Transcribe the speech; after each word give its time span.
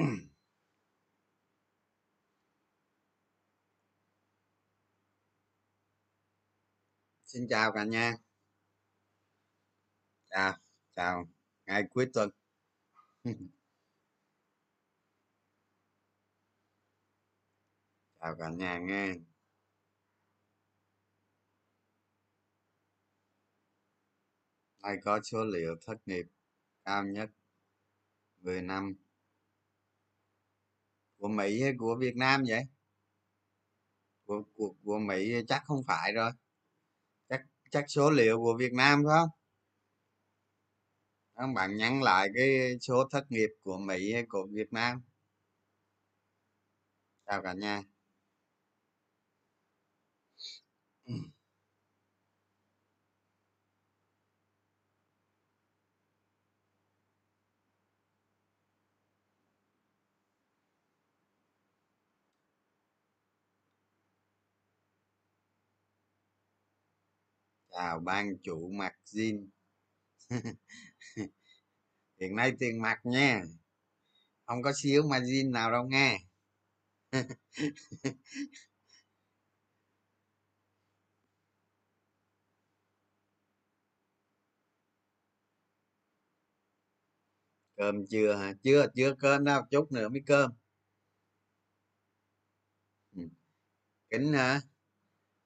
xin 7.24 7.46
chào 7.50 7.72
cả 7.72 7.84
nhà. 7.84 8.16
Chào 10.30 10.54
chào 10.96 11.28
ngày 11.66 11.84
cuối 11.90 12.10
tuần. 12.14 12.30
Chào 18.20 18.36
cả 18.38 18.48
nhà 18.50 18.78
nghe. 18.78 19.14
Nay 24.82 24.96
có 25.04 25.20
số 25.22 25.44
liệu 25.44 25.76
thất 25.86 25.96
nghiệp 26.06 26.26
cao 26.84 27.04
nhất 27.04 27.30
10 28.40 28.62
năm 28.62 28.94
của 31.20 31.28
Mỹ 31.28 31.62
hay 31.62 31.72
của 31.78 31.96
Việt 32.00 32.16
Nam 32.16 32.44
vậy? 32.48 32.62
Của 34.26 34.42
của, 34.54 34.74
của 34.84 34.98
Mỹ 34.98 35.34
chắc 35.48 35.62
không 35.66 35.82
phải 35.86 36.12
rồi. 36.12 36.30
Chắc 37.28 37.40
chắc 37.70 37.84
số 37.88 38.10
liệu 38.10 38.38
của 38.38 38.56
Việt 38.58 38.72
Nam 38.72 39.02
phải 39.06 39.18
không? 39.20 39.28
Các 41.36 41.46
bạn 41.54 41.76
nhắn 41.76 42.02
lại 42.02 42.28
cái 42.34 42.78
số 42.80 43.08
thất 43.10 43.24
nghiệp 43.32 43.50
của 43.62 43.78
Mỹ 43.78 44.12
hay 44.12 44.24
của 44.28 44.48
Việt 44.52 44.72
Nam. 44.72 45.02
Chào 47.26 47.42
cả 47.42 47.52
nhà. 47.52 47.82
Chào 67.80 68.00
ban 68.00 68.36
chủ 68.42 68.68
mặt 68.68 68.92
zin. 69.06 69.46
Hiện 72.20 72.36
nay 72.36 72.52
tiền 72.58 72.82
mặt 72.82 72.98
nha. 73.04 73.42
Không 74.46 74.62
có 74.62 74.72
xíu 74.76 75.02
margin 75.02 75.50
nào 75.50 75.72
đâu 75.72 75.84
nghe. 75.88 76.18
Cơm 87.76 88.06
chưa 88.06 88.36
hả? 88.36 88.54
Chưa 88.62 88.86
chưa 88.94 89.14
cơm 89.18 89.44
đâu. 89.44 89.62
Chút 89.70 89.92
nữa 89.92 90.08
mới 90.08 90.22
cơm. 90.26 90.50
Ừ. 93.16 93.22
Kính 94.10 94.32
hả? 94.32 94.60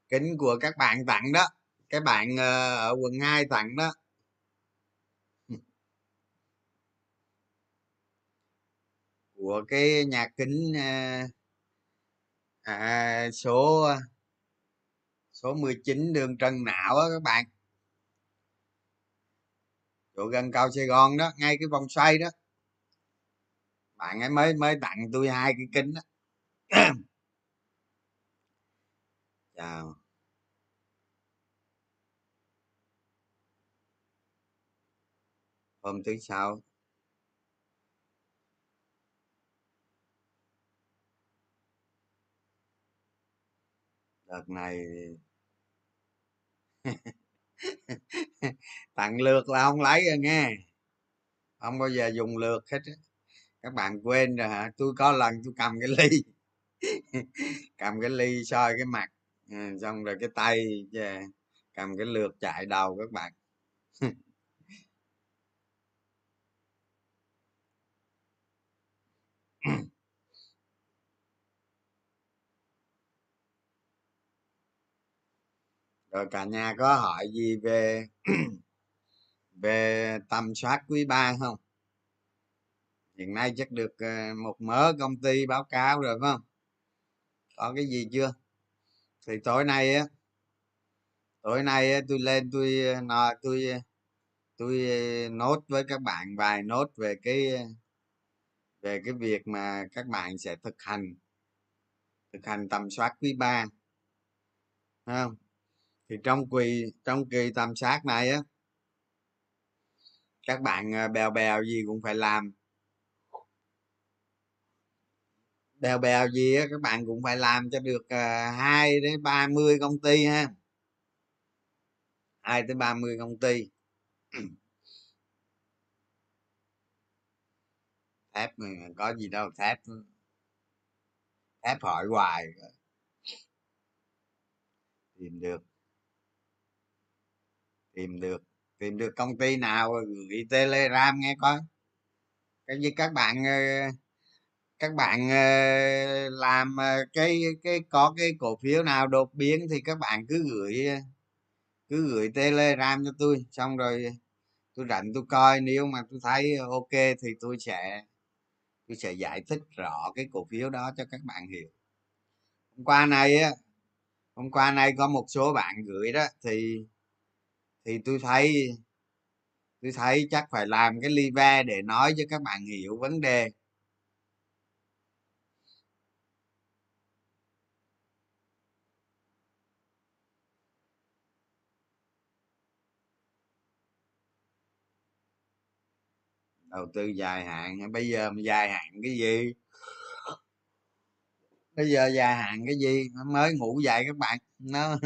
Kính 0.09 0.39
của 0.39 0.59
các 0.61 0.75
bạn 0.79 1.07
tặng 1.07 1.33
đó 1.33 1.49
cái 1.95 2.01
bạn 2.01 2.37
ờ, 2.37 2.77
ở 2.77 2.95
quận 3.01 3.13
2 3.21 3.45
tặng 3.51 3.77
đó. 3.77 3.93
Của 9.35 9.65
cái 9.69 10.05
nhà 10.05 10.29
kính 10.37 10.73
à, 10.77 11.27
à, 12.65 13.31
số 13.33 13.87
số 15.33 15.55
19 15.55 16.13
đường 16.13 16.37
Trần 16.39 16.65
Nạo 16.65 16.97
á 16.97 17.07
các 17.13 17.23
bạn. 17.23 17.45
Chỗ 20.17 20.27
gần 20.27 20.53
cầu 20.53 20.69
Sài 20.77 20.87
Gòn 20.87 21.17
đó 21.17 21.33
ngay 21.37 21.57
cái 21.61 21.69
vòng 21.71 21.89
xoay 21.89 22.19
đó. 22.19 22.29
Bạn 23.97 24.21
ấy 24.21 24.31
mới 24.31 24.55
mới 24.55 24.77
tặng 24.81 24.99
tôi 25.13 25.29
hai 25.29 25.53
cái 25.59 25.67
kính 25.73 25.95
đó. 25.95 26.01
Chào. 29.57 29.97
Hôm 35.85 36.03
thứ 36.05 36.17
sáu. 36.21 36.61
Đợt 44.27 44.49
này 44.49 44.79
tặng 48.95 49.21
lượt 49.21 49.49
là 49.49 49.65
không 49.65 49.81
lấy 49.81 50.03
rồi 50.09 50.19
nghe. 50.19 50.51
Không 51.59 51.79
bao 51.79 51.89
giờ 51.89 52.11
dùng 52.15 52.37
lượt 52.37 52.61
hết 52.73 52.79
các 53.63 53.75
bạn 53.75 54.01
quên 54.05 54.37
rồi 54.37 54.49
hả? 54.49 54.73
Tôi 54.77 54.95
có 54.99 55.13
lần 55.13 55.35
tôi 55.45 55.55
cầm 55.59 55.73
cái 55.81 55.91
ly. 56.11 56.19
Cầm 57.79 58.01
cái 58.01 58.11
ly 58.11 58.45
soi 58.45 58.75
cái 58.77 58.85
mặt. 58.87 59.09
Ừ, 59.51 59.57
xong 59.83 60.05
rồi 60.05 60.17
cái 60.21 60.29
tay 60.35 60.59
cầm 61.75 61.97
cái 61.99 62.07
lượt 62.07 62.33
chạy 62.41 62.67
đầu 62.67 62.97
các 63.01 63.11
bạn. 63.13 63.33
rồi 76.15 76.27
cả 76.31 76.45
nhà 76.45 76.75
có 76.79 76.95
hỏi 76.95 77.27
gì 77.33 77.57
về 77.63 78.07
về 79.63 80.19
tầm 80.29 80.55
soát 80.55 80.83
quý 80.89 81.05
ba 81.05 81.37
không? 81.41 81.57
Hiện 83.19 83.35
nay 83.35 83.53
chắc 83.57 83.71
được 83.71 83.99
ờ, 83.99 84.35
một 84.45 84.57
mớ 84.61 84.93
công 84.99 85.17
ty 85.17 85.47
báo 85.47 85.65
cáo 85.65 86.01
rồi 86.01 86.19
phải 86.21 86.33
không? 86.33 86.41
Có 87.57 87.73
cái 87.77 87.87
gì 87.87 88.09
chưa? 88.13 88.35
Thì 89.27 89.33
tối 89.45 89.65
nay 89.65 89.95
á 89.95 90.07
tối 91.43 91.63
nay 91.63 91.93
á, 91.93 92.01
tôi 92.09 92.19
lên 92.19 92.51
tôi 92.53 92.85
ờ, 92.95 93.01
nói 93.01 93.35
tôi 93.43 93.65
ờ, 93.67 93.79
tôi 94.57 94.89
nốt 95.31 95.65
với 95.69 95.85
các 95.89 96.03
bạn 96.03 96.37
vài 96.37 96.63
nốt 96.63 96.91
về 96.97 97.15
cái 97.23 97.53
về 98.83 99.01
cái 99.05 99.15
việc 99.15 99.47
mà 99.47 99.85
các 99.93 100.07
bạn 100.07 100.39
sẽ 100.39 100.57
thực 100.57 100.75
hành 100.79 101.15
thực 102.33 102.47
hành 102.47 102.69
tầm 102.69 102.91
soát 102.91 103.15
quý 103.21 103.35
ba. 103.39 103.67
Không? 105.07 105.44
Thì 106.09 106.17
trong 106.25 106.51
kỳ 106.51 106.85
trong 107.05 107.29
kỳ 107.31 107.53
tầm 107.55 107.77
soát 107.77 108.05
này 108.05 108.31
á, 108.31 108.39
các 110.47 110.61
bạn 110.63 110.95
à, 110.95 111.09
bèo 111.09 111.31
bèo 111.31 111.63
gì 111.65 111.83
cũng 111.87 112.01
phải 112.03 112.15
làm. 112.15 112.53
Bèo 115.81 115.99
bèo 115.99 116.29
gì 116.31 116.55
á, 116.57 116.67
các 116.71 116.81
bạn 116.81 117.07
cũng 117.07 117.23
phải 117.23 117.37
làm 117.37 117.71
cho 117.71 117.81
được 117.81 118.09
à, 118.09 118.51
hai 118.59 119.01
đến 119.01 119.23
ba 119.23 119.47
mươi 119.49 119.79
công 119.81 120.01
ty 120.01 120.25
ha. 120.25 120.49
Hai 122.41 122.63
tới 122.67 122.75
ba 122.75 122.95
mươi 122.95 123.17
công 123.21 123.39
ty. 123.39 123.71
Thép 128.35 128.51
có 128.97 129.15
gì 129.15 129.29
đâu, 129.29 129.51
thép 129.59 129.79
thép 131.65 131.83
hỏi 131.83 132.07
hoài. 132.11 132.45
Tìm 135.19 135.41
được 135.41 135.74
tìm 137.95 138.21
được 138.21 138.43
tìm 138.79 138.99
được 138.99 139.13
công 139.17 139.39
ty 139.39 139.57
nào 139.57 139.93
gửi 140.31 140.47
telegram 140.51 141.21
nghe 141.21 141.35
coi. 141.41 141.59
Cái 142.67 142.77
như 142.79 142.91
các 142.97 143.13
bạn 143.13 143.45
ờ, 143.45 143.91
các 144.79 144.95
bạn 144.95 145.31
ờ, 145.31 146.29
làm 146.31 146.77
ờ, 146.77 147.05
cái 147.13 147.43
cái, 147.63 147.81
có 147.91 148.15
cái 148.17 148.31
cổ 148.39 148.59
phiếu 148.63 148.83
nào 148.83 149.07
đột 149.07 149.35
biến 149.35 149.67
thì 149.71 149.81
các 149.85 149.99
bạn 149.99 150.27
cứ 150.29 150.45
gửi 150.51 150.87
cứ 151.89 152.09
gửi 152.15 152.31
telegram 152.35 153.05
cho 153.05 153.11
tôi, 153.19 153.45
xong 153.53 153.77
rồi 153.77 154.07
tôi 154.75 154.87
rảnh 154.89 155.13
tôi 155.15 155.25
coi, 155.29 155.61
nếu 155.61 155.87
mà 155.87 156.03
tôi 156.11 156.21
thấy 156.23 156.57
ok 156.71 156.91
thì 156.93 157.29
tôi 157.41 157.57
sẽ 157.61 158.03
tôi 158.89 158.97
sẽ 158.97 159.13
giải 159.13 159.43
thích 159.49 159.61
rõ 159.77 160.13
cái 160.15 160.27
cổ 160.33 160.47
phiếu 160.51 160.71
đó 160.71 160.93
cho 160.97 161.05
các 161.11 161.21
bạn 161.25 161.47
hiểu. 161.49 161.69
Hôm 162.77 162.85
qua 162.85 163.07
này 163.07 163.37
á, 163.37 163.51
hôm 164.35 164.51
qua 164.51 164.71
nay 164.73 164.93
có 164.99 165.09
một 165.09 165.25
số 165.29 165.53
bạn 165.53 165.77
gửi 165.87 166.13
đó, 166.13 166.27
thì 166.45 166.87
thì 167.85 167.99
tôi 168.05 168.19
thấy 168.23 168.69
tôi 169.83 169.93
thấy 169.93 170.29
chắc 170.31 170.45
phải 170.51 170.67
làm 170.67 171.01
cái 171.01 171.11
live 171.11 171.63
để 171.63 171.83
nói 171.83 172.15
cho 172.17 172.25
các 172.31 172.43
bạn 172.43 172.61
hiểu 172.67 172.97
vấn 173.01 173.21
đề. 173.21 173.51
Đầu 186.71 186.87
tư 186.95 187.07
dài 187.07 187.45
hạn 187.45 187.93
bây 187.93 188.09
giờ 188.09 188.31
dài 188.45 188.69
hạn 188.71 188.93
cái 189.03 189.13
gì? 189.19 189.53
Bây 191.77 191.91
giờ 191.91 192.07
dài 192.07 192.35
hạn 192.37 192.59
cái 192.67 192.75
gì? 192.79 193.09
Mới 193.27 193.55
ngủ 193.55 193.81
dậy 193.85 194.05
các 194.07 194.17
bạn. 194.17 194.39
Nó 194.59 194.99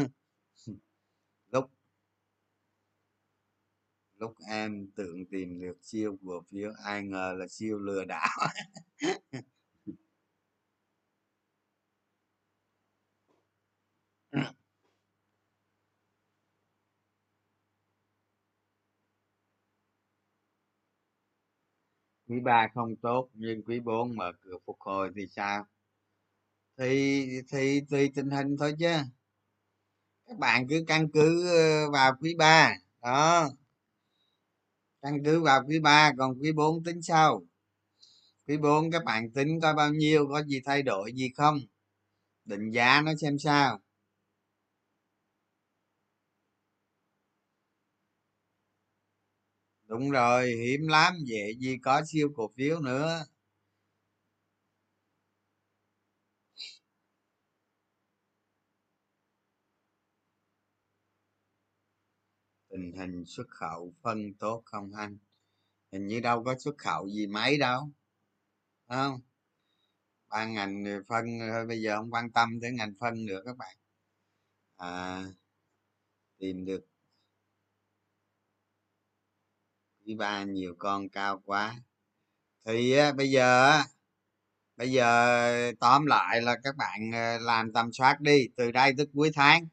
lúc 4.19 4.35
em 4.49 4.87
tưởng 4.95 5.25
tìm 5.31 5.59
được 5.61 5.77
siêu 5.81 6.17
cổ 6.25 6.41
phiếu 6.51 6.71
ai 6.85 7.03
ngờ 7.03 7.33
là 7.37 7.47
siêu 7.47 7.79
lừa 7.79 8.05
đảo. 8.05 8.37
Quý 22.27 22.39
ba 22.39 22.67
không 22.73 22.95
tốt, 22.95 23.29
nhưng 23.33 23.63
quý 23.63 23.79
bốn 23.79 24.15
mở 24.15 24.31
cửa 24.41 24.57
phục 24.65 24.77
hồi 24.79 25.11
thì 25.15 25.27
sao? 25.35 25.65
Thì 26.77 27.25
thì, 27.51 27.81
tùy 27.89 28.11
tình 28.15 28.29
hình 28.29 28.57
thôi 28.59 28.73
chứ. 28.79 28.91
Các 30.27 30.37
bạn 30.37 30.67
cứ 30.69 30.83
căn 30.87 31.07
cứ 31.13 31.47
ờ, 31.47 31.91
vào 31.91 32.11
quý 32.21 32.35
ba, 32.35 32.73
đó 33.01 33.49
căn 35.01 35.23
cứ 35.25 35.41
vào 35.41 35.63
quý 35.67 35.79
ba, 35.79 36.11
còn 36.17 36.39
quý 36.41 36.51
bốn 36.51 36.83
tính 36.83 37.01
sau. 37.01 37.41
Quý 38.47 38.57
bốn, 38.57 38.91
các 38.91 39.03
bạn 39.05 39.31
tính 39.31 39.59
coi 39.61 39.73
bao 39.73 39.93
nhiêu, 39.93 40.27
có 40.29 40.43
gì 40.43 40.61
thay 40.65 40.83
đổi, 40.83 41.13
gì 41.13 41.29
không? 41.37 41.59
Định 42.45 42.71
giá 42.71 43.01
nó 43.01 43.11
xem 43.21 43.39
sao. 43.39 43.79
Đúng 49.87 50.09
rồi, 50.11 50.47
hiếm 50.55 50.87
lắm, 50.87 51.13
dễ 51.25 51.53
gì 51.59 51.77
có 51.81 52.01
siêu 52.07 52.29
cổ 52.35 52.51
phiếu 52.57 52.79
nữa. 52.79 53.25
Tình 62.79 62.91
hình 62.91 63.25
xuất 63.25 63.47
khẩu 63.49 63.93
phân 64.01 64.33
tốt 64.33 64.61
không 64.65 64.91
anh? 64.93 65.17
Hình 65.91 66.07
như 66.07 66.19
đâu 66.19 66.43
có 66.43 66.55
xuất 66.59 66.77
khẩu 66.77 67.09
gì 67.09 67.27
mấy 67.27 67.57
đâu 67.57 67.89
không? 68.87 69.21
Ban 70.29 70.53
ngành 70.53 70.85
phân 71.07 71.25
thôi 71.51 71.65
bây 71.67 71.81
giờ 71.81 71.97
không 71.97 72.11
quan 72.13 72.31
tâm 72.31 72.59
tới 72.61 72.71
ngành 72.71 72.93
phân 72.99 73.25
nữa 73.25 73.41
các 73.45 73.57
bạn. 73.57 73.77
À, 74.77 75.23
tìm 76.37 76.65
được. 76.65 76.85
Quý 80.05 80.15
ba 80.15 80.43
nhiều 80.43 80.75
con 80.79 81.09
cao 81.09 81.41
quá. 81.45 81.75
Thì 82.65 82.95
bây 83.17 83.31
giờ 83.31 83.81
bây 84.77 84.91
giờ 84.91 85.71
tóm 85.79 86.05
lại 86.05 86.41
là 86.41 86.57
các 86.63 86.75
bạn 86.75 87.11
ờ, 87.13 87.37
làm 87.39 87.73
tầm 87.73 87.91
soát 87.91 88.21
đi 88.21 88.47
từ 88.55 88.71
đây 88.71 88.93
tới 88.97 89.07
cuối 89.13 89.31
tháng 89.33 89.67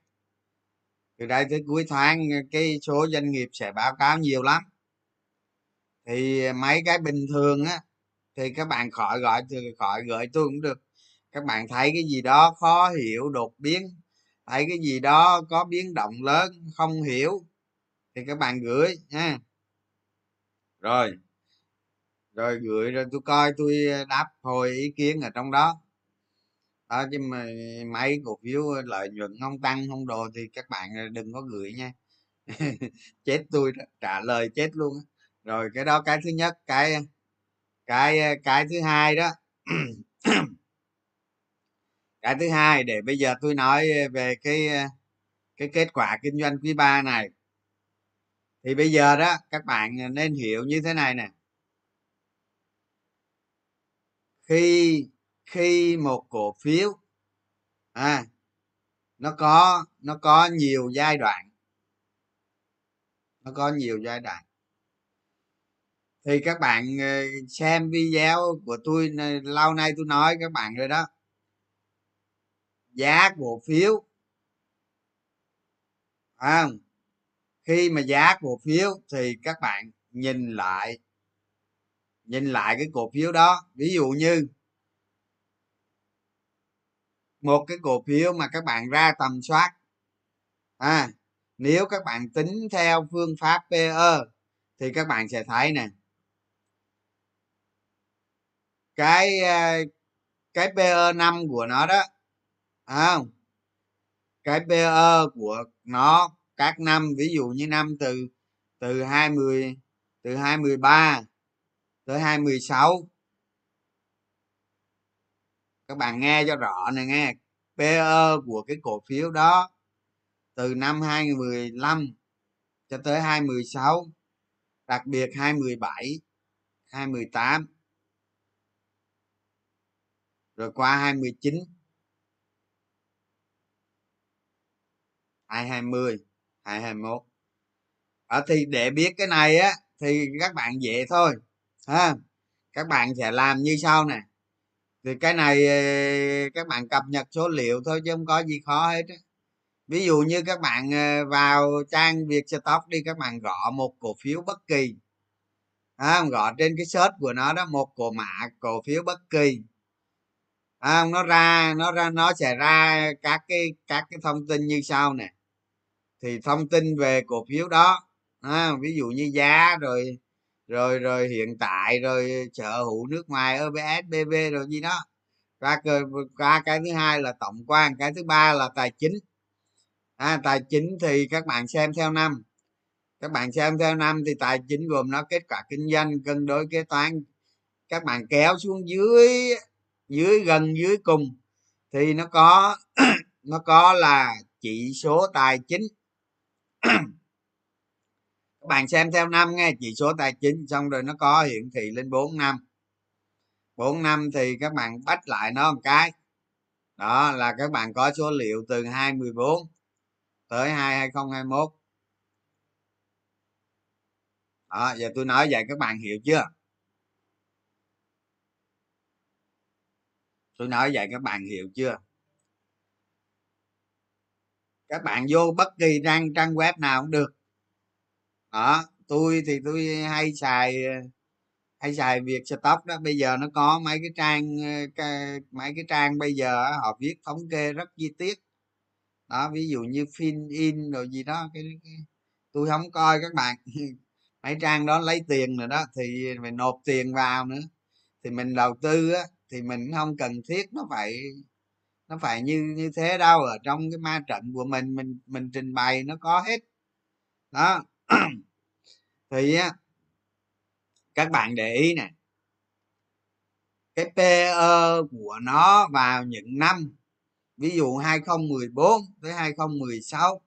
từ 1.18 1.26
đây 1.26 1.44
tới 1.50 1.62
cuối 1.66 1.84
tháng, 1.88 2.28
cái 2.50 2.78
số 2.82 3.06
doanh 3.12 3.30
nghiệp 3.30 3.48
sẽ 3.52 3.72
báo 3.72 3.94
cáo 3.98 4.18
nhiều 4.18 4.42
lắm. 4.42 4.62
Thì 6.06 6.52
mấy 6.52 6.82
cái 6.86 6.98
bình 6.98 7.26
thường 7.28 7.64
á, 7.64 7.80
thì 8.36 8.54
các 8.54 8.68
bạn 8.68 8.90
khỏi 8.90 9.20
gọi 9.20 9.42
từ 9.50 9.56
khỏi 9.78 10.02
gửi 10.08 10.26
tôi 10.32 10.44
cũng 10.44 10.60
được. 10.60 10.80
Các 11.32 11.44
bạn 11.44 11.68
thấy 11.68 11.90
cái 11.94 12.04
gì 12.04 12.22
đó 12.22 12.54
khó 12.60 12.90
hiểu, 12.90 13.28
đột 13.28 13.52
biến, 13.58 13.82
thấy 14.46 14.66
cái 14.68 14.78
gì 14.78 15.00
đó 15.00 15.42
có 15.50 15.64
biến 15.64 15.94
động 15.94 16.14
lớn, 16.22 16.52
không 16.74 17.02
hiểu, 17.02 17.40
thì 18.14 18.22
các 18.26 18.38
bạn 18.38 18.60
gửi 18.60 18.94
nha 19.08 19.38
rồi. 20.80 21.12
Rồi 22.32 22.58
gửi, 22.58 22.90
rồi 22.90 23.04
tôi 23.12 23.20
coi 23.24 23.52
tôi 23.56 23.74
đáp 24.08 24.26
hồi 24.42 24.70
ý 24.70 24.92
kiến 24.96 25.20
ở 25.20 25.30
trong 25.30 25.50
đó 25.50 25.80
đó, 26.88 27.04
chứ 27.12 27.18
mà 27.20 27.46
mấy 27.92 28.20
cổ 28.24 28.38
phiếu 28.44 28.62
lợi 28.86 29.08
nhuận 29.10 29.32
không 29.40 29.60
tăng, 29.60 29.88
không 29.88 30.06
đồ 30.06 30.28
thì 30.34 30.40
các 30.52 30.64
bạn 30.70 30.90
ờ, 30.96 31.08
đừng 31.08 31.32
có 31.32 31.40
gửi 31.42 31.72
nha. 31.72 31.92
Chết 33.24 33.44
tôi 33.52 33.72
trả 34.00 34.20
lời 34.20 34.50
chết 34.54 34.70
luôn 34.74 34.94
rồi 35.44 35.70
cái 35.74 35.84
đó, 35.84 36.02
cái 36.02 36.18
thứ 36.24 36.30
nhất, 36.30 36.54
cái 36.66 36.96
cái 37.86 38.20
cái 38.44 38.66
thứ 38.70 38.80
hai 38.82 39.16
đó. 39.16 39.30
Cái 42.22 42.34
thứ 42.40 42.48
hai 42.50 42.84
để 42.84 43.00
bây 43.02 43.18
giờ 43.18 43.34
tôi 43.40 43.54
nói 43.54 43.88
về 44.12 44.34
cái 44.42 44.68
cái 45.56 45.68
kết 45.74 45.92
quả 45.94 46.18
kinh 46.22 46.38
doanh 46.40 46.58
quý 46.62 46.74
ba 46.74 47.02
này. 47.02 47.30
Thì 48.64 48.74
bây 48.74 48.92
giờ 48.92 49.16
đó, 49.16 49.36
các 49.50 49.64
bạn 49.64 49.98
ờ, 50.02 50.08
nên 50.08 50.34
hiểu 50.34 50.64
như 50.64 50.80
thế 50.84 50.94
này 50.94 51.14
nè. 51.14 51.28
Khi 54.48 55.08
khi 55.46 55.96
một 55.96 56.26
cổ 56.28 56.56
phiếu 56.60 56.98
à 57.92 58.24
nó 59.18 59.34
có 59.38 59.84
nó 59.98 60.18
có 60.22 60.48
nhiều 60.52 60.90
giai 60.94 61.18
đoạn 61.18 61.46
nó 63.46 63.52
có 63.52 63.72
nhiều 63.72 63.98
giai 64.04 64.20
đoạn. 64.20 64.44
Thì 66.24 66.40
các 66.44 66.60
bạn 66.60 66.84
ờ, 67.00 67.22
xem 67.48 67.90
video 67.90 68.60
của 68.66 68.76
tôi 68.84 69.10
lâu 69.42 69.74
nay 69.74 69.92
tôi 69.96 70.06
nói 70.06 70.36
các 70.40 70.52
bạn 70.52 70.74
rồi 70.74 70.88
đó. 70.88 71.06
Giá 72.92 73.30
cổ 73.38 73.62
phiếu 73.66 74.04
à, 76.36 76.66
khi 77.64 77.90
mà 77.90 78.00
giá 78.00 78.36
cổ 78.40 78.60
phiếu 78.64 79.00
thì 79.12 79.36
các 79.42 79.56
bạn 79.62 79.90
nhìn 80.10 80.52
lại 80.52 80.98
nhìn 82.24 82.44
lại 82.46 82.74
cái 82.78 82.86
cổ 82.92 83.10
phiếu 83.14 83.32
đó. 83.32 83.68
Ví 83.74 83.90
dụ 83.94 84.08
như 84.08 84.46
một 87.46 87.64
cái 87.68 87.76
cổ 87.82 88.02
phiếu 88.06 88.32
mà 88.32 88.48
các 88.52 88.64
bạn 88.64 88.90
ra 88.90 89.12
tầm 89.18 89.40
soát. 89.42 89.72
À 90.78 91.08
nếu 91.58 91.86
các 91.86 92.02
bạn 92.04 92.30
tính 92.30 92.68
theo 92.72 93.08
phương 93.12 93.34
pháp 93.40 93.62
PE 93.70 93.92
thì 94.80 94.92
các 94.92 95.08
bạn 95.08 95.28
sẽ 95.28 95.44
thấy 95.44 95.72
nè. 95.72 95.88
Cái 98.96 99.40
à, 99.40 99.78
cái 100.54 100.72
PE 100.76 101.12
5 101.12 101.48
của 101.48 101.66
nó 101.66 101.86
đó 101.86 102.02
à, 102.84 103.18
cái 104.44 104.60
PE 104.68 104.86
của 105.34 105.64
nó 105.84 106.36
các 106.56 106.80
năm 106.80 107.08
ví 107.18 107.28
dụ 107.34 107.46
như 107.48 107.66
năm 107.66 107.96
từ 108.00 108.28
từ 108.78 109.02
20 109.02 109.76
từ 110.22 110.36
213 110.36 111.22
tới 112.04 112.20
216 112.20 113.08
các 115.88 115.96
bạn 115.98 116.20
nghe 116.20 116.44
cho 116.46 116.56
rõ 116.56 116.90
này 116.94 117.06
nghe. 117.06 117.34
PE 117.76 118.00
của 118.46 118.62
cái 118.62 118.76
cổ 118.82 119.02
phiếu 119.08 119.30
đó 119.30 119.70
từ 120.54 120.74
năm 120.74 121.00
2015 121.02 122.06
cho 122.88 122.98
tới 123.04 123.20
2016 123.20 124.06
đặc 124.88 125.06
biệt 125.06 125.30
2017 125.36 126.20
2018 126.88 127.66
rồi 130.56 130.72
qua 130.72 130.96
2019 130.96 131.54
220 135.48 136.18
221 136.64 137.22
ở 138.26 138.44
thì 138.48 138.66
để 138.66 138.90
biết 138.90 139.14
cái 139.16 139.26
này 139.26 139.58
á 139.58 139.72
thì 140.00 140.26
các 140.40 140.54
bạn 140.54 140.72
dễ 140.82 141.06
thôi, 141.08 141.36
ha. 141.88 142.14
Các 142.72 142.88
bạn 142.88 143.08
sẽ 143.18 143.30
làm 143.32 143.58
như 143.62 143.76
sau 143.82 144.04
nè 144.04 144.20
thì 145.06 145.12
cái 145.20 145.34
này 145.34 145.66
ờ, 145.66 146.50
các 146.54 146.66
bạn 146.68 146.88
cập 146.88 147.02
nhật 147.08 147.26
số 147.30 147.48
liệu 147.48 147.80
thôi 147.84 148.00
chứ 148.04 148.12
không 148.12 148.26
có 148.26 148.42
gì 148.44 148.60
khó 148.66 148.90
hết 148.90 149.02
ví 149.88 150.04
dụ 150.06 150.18
như 150.26 150.42
các 150.46 150.60
bạn 150.60 150.90
ờ, 150.92 151.26
vào 151.26 151.82
trang 151.90 152.26
việt 152.28 152.48
stock 152.48 152.88
đi 152.88 152.98
các 153.04 153.18
bạn 153.18 153.40
gõ 153.40 153.70
một 153.74 153.94
cổ 154.00 154.16
phiếu 154.20 154.42
bất 154.42 154.66
kỳ. 154.68 154.94
À, 155.96 156.24
gõ 156.30 156.52
trên 156.58 156.74
cái 156.76 156.86
search 156.86 157.14
của 157.20 157.32
nó 157.32 157.52
đó 157.52 157.66
một 157.70 157.92
cổ 157.96 158.10
mã 158.10 158.24
cổ 158.60 158.82
phiếu 158.86 159.02
bất 159.02 159.30
kỳ. 159.30 159.60
À, 160.78 161.04
nó 161.04 161.22
ra 161.22 161.74
nó 161.76 161.92
ra 161.92 162.10
nó 162.10 162.32
sẽ 162.38 162.56
ra 162.56 163.12
các 163.22 163.40
cái 163.48 163.74
các 163.86 164.04
cái 164.10 164.20
thông 164.22 164.46
tin 164.46 164.66
như 164.66 164.80
sau 164.82 165.14
nè. 165.14 165.32
Thì 166.22 166.40
thông 166.40 166.68
tin 166.68 166.96
về 166.98 167.22
cổ 167.26 167.44
phiếu 167.48 167.68
đó 167.68 168.08
à, 168.40 168.72
ví 168.80 168.96
dụ 168.96 169.06
như 169.08 169.30
giá 169.34 169.76
rồi 169.80 170.18
rồi 170.68 170.98
rồi 170.98 171.28
hiện 171.28 171.58
tại 171.58 172.00
rồi 172.00 172.48
sở 172.52 172.82
hữu 172.84 173.06
nước 173.06 173.28
ngoài 173.28 173.58
OBS 173.58 174.06
BV 174.08 174.50
rồi 174.50 174.66
gì 174.68 174.80
đó. 174.80 175.04
Qua 175.60 175.82
qua 176.36 176.62
cái 176.64 176.80
thứ 176.84 176.92
hai 176.92 177.22
là 177.22 177.32
tổng 177.40 177.64
quan 177.66 177.92
cái 177.98 178.12
thứ 178.16 178.24
ba 178.24 178.52
là 178.52 178.70
tài 178.74 178.92
chính. 178.98 179.12
À, 180.16 180.40
tài 180.44 180.60
chính 180.70 180.98
thì 181.00 181.28
các 181.28 181.46
bạn 181.46 181.68
xem 181.68 181.92
theo 181.96 182.12
năm. 182.12 182.42
Các 183.20 183.32
bạn 183.32 183.52
xem 183.52 183.78
theo 183.78 183.94
năm 183.94 184.22
thì 184.26 184.32
tài 184.40 184.58
chính 184.68 184.88
gồm 184.88 185.10
nó 185.10 185.22
kết 185.22 185.42
quả 185.48 185.64
kinh 185.70 185.88
doanh 185.92 186.22
cân 186.24 186.46
đối 186.46 186.66
kế 186.70 186.82
toán. 186.84 187.22
Các 187.88 188.04
bạn 188.04 188.26
kéo 188.30 188.58
xuống 188.58 188.88
dưới 188.88 189.28
dưới 190.08 190.40
gần 190.40 190.76
dưới 190.76 190.96
cùng 190.96 191.36
thì 191.92 192.14
nó 192.14 192.26
có 192.26 192.76
nó 193.42 193.58
có 193.58 193.92
là 193.92 194.34
chỉ 194.60 194.92
số 195.02 195.26
tài 195.34 195.58
chính. 195.68 195.82
các 198.66 198.68
bạn 198.68 198.88
xem 198.88 199.12
theo 199.12 199.28
năm 199.28 199.56
nghe, 199.56 199.72
chỉ 199.80 199.94
số 199.98 200.12
tài 200.18 200.34
chính, 200.40 200.66
xong 200.68 200.88
rồi 200.88 201.02
nó 201.02 201.14
có 201.18 201.44
hiển 201.44 201.70
thị 201.74 201.90
lên 201.90 202.10
4 202.10 202.36
năm. 202.36 202.56
4 203.76 204.02
năm 204.02 204.28
thì 204.34 204.56
các 204.60 204.72
bạn 204.74 205.04
bắt 205.04 205.20
lại 205.28 205.52
nó 205.52 205.72
một 205.72 205.80
cái. 205.84 206.12
Đó, 206.96 207.32
là 207.32 207.54
các 207.58 207.70
bạn 207.70 207.94
có 207.94 208.12
số 208.18 208.30
liệu 208.30 208.64
từ 208.68 208.86
2014 208.86 209.68
tới 210.48 210.70
2021 210.70 211.72
đó, 214.70 214.94
giờ 214.98 215.10
tôi 215.14 215.24
nói 215.24 215.48
vậy 215.50 215.64
các 215.68 215.78
bạn 215.78 215.98
hiểu 215.98 216.18
chưa? 216.24 216.44
Tôi 220.58 220.68
nói 220.68 220.90
vậy 220.94 221.08
các 221.12 221.22
bạn 221.22 221.44
hiểu 221.44 221.68
chưa? 221.74 221.98
Các 224.88 225.02
bạn 225.04 225.26
vô 225.30 225.54
bất 225.56 225.68
kỳ 225.78 226.00
trang 226.04 226.34
trang 226.34 226.54
web 226.54 226.72
nào 226.78 227.02
cũng 227.02 227.10
được 227.10 227.35
đó 228.52 228.84
tôi 229.08 229.42
thì 229.46 229.58
tôi 229.64 229.86
hay 229.96 230.32
xài 230.34 230.74
hay 231.78 231.94
xài 231.94 232.20
việc 232.20 232.42
stock 232.46 232.84
đó. 232.86 232.98
Bây 233.02 233.16
giờ 233.18 233.36
nó 233.36 233.46
có 233.54 233.78
mấy 233.78 233.98
cái 233.98 234.10
trang 234.16 234.56
ờ, 234.62 234.86
cái, 234.96 235.40
mấy 235.50 235.72
cái 235.76 235.84
trang 235.88 236.18
bây 236.18 236.34
giờ 236.34 236.70
họ 236.82 236.96
viết 237.00 237.14
thống 237.26 237.38
kê 237.50 237.72
rất 237.72 237.88
chi 237.96 238.10
tiết. 238.18 238.38
Đó 239.28 239.50
ví 239.54 239.68
dụ 239.68 239.82
như 239.82 240.04
fin 240.04 240.48
in 240.50 240.90
rồi 240.90 241.08
gì 241.10 241.22
đó 241.24 241.50
cái, 241.54 241.62
cái 241.84 241.92
tôi 242.52 242.68
không 242.68 242.90
coi 242.90 243.18
các 243.22 243.34
bạn. 243.34 243.56
Mấy 244.42 244.56
trang 244.60 244.86
đó 244.86 244.98
lấy 245.00 245.20
tiền 245.28 245.56
rồi 245.58 245.68
đó 245.68 245.84
thì 245.96 246.26
phải 246.42 246.50
nộp 246.52 246.80
tiền 246.84 247.14
vào 247.14 247.46
nữa. 247.46 247.60
Thì 248.24 248.30
mình 248.30 248.54
đầu 248.54 248.76
tư 248.82 249.12
á 249.12 249.22
thì 249.52 249.62
mình 249.62 249.92
không 249.94 250.16
cần 250.16 250.32
thiết 250.48 250.74
nó 250.74 250.86
phải 250.90 251.14
nó 252.08 252.18
phải 252.18 252.42
như 252.42 252.74
như 252.76 252.90
thế 252.96 253.18
đâu. 253.18 253.40
Ở 253.40 253.58
trong 253.64 253.80
cái 253.90 253.98
ma 253.98 254.20
trận 254.28 254.52
của 254.54 254.64
mình 254.64 254.94
mình 254.94 255.18
mình 255.26 255.50
trình 255.54 255.74
bày 255.74 256.04
nó 256.04 256.16
có 256.20 256.40
hết. 256.48 256.60
Đó 257.52 257.84
thì 259.30 259.54
á, 259.54 259.72
các 261.14 261.30
bạn 261.30 261.54
để 261.54 261.74
ý 261.74 261.94
nè. 261.94 262.10
Cái 263.94 264.12
PE 264.16 264.52
của 265.10 265.38
nó 265.42 265.88
vào 265.92 266.24
những 266.24 266.58
năm, 266.58 266.96
ví 267.56 267.70
dụ 267.76 267.96
2014 267.96 269.02
tới 269.22 269.32
2016 269.32 270.40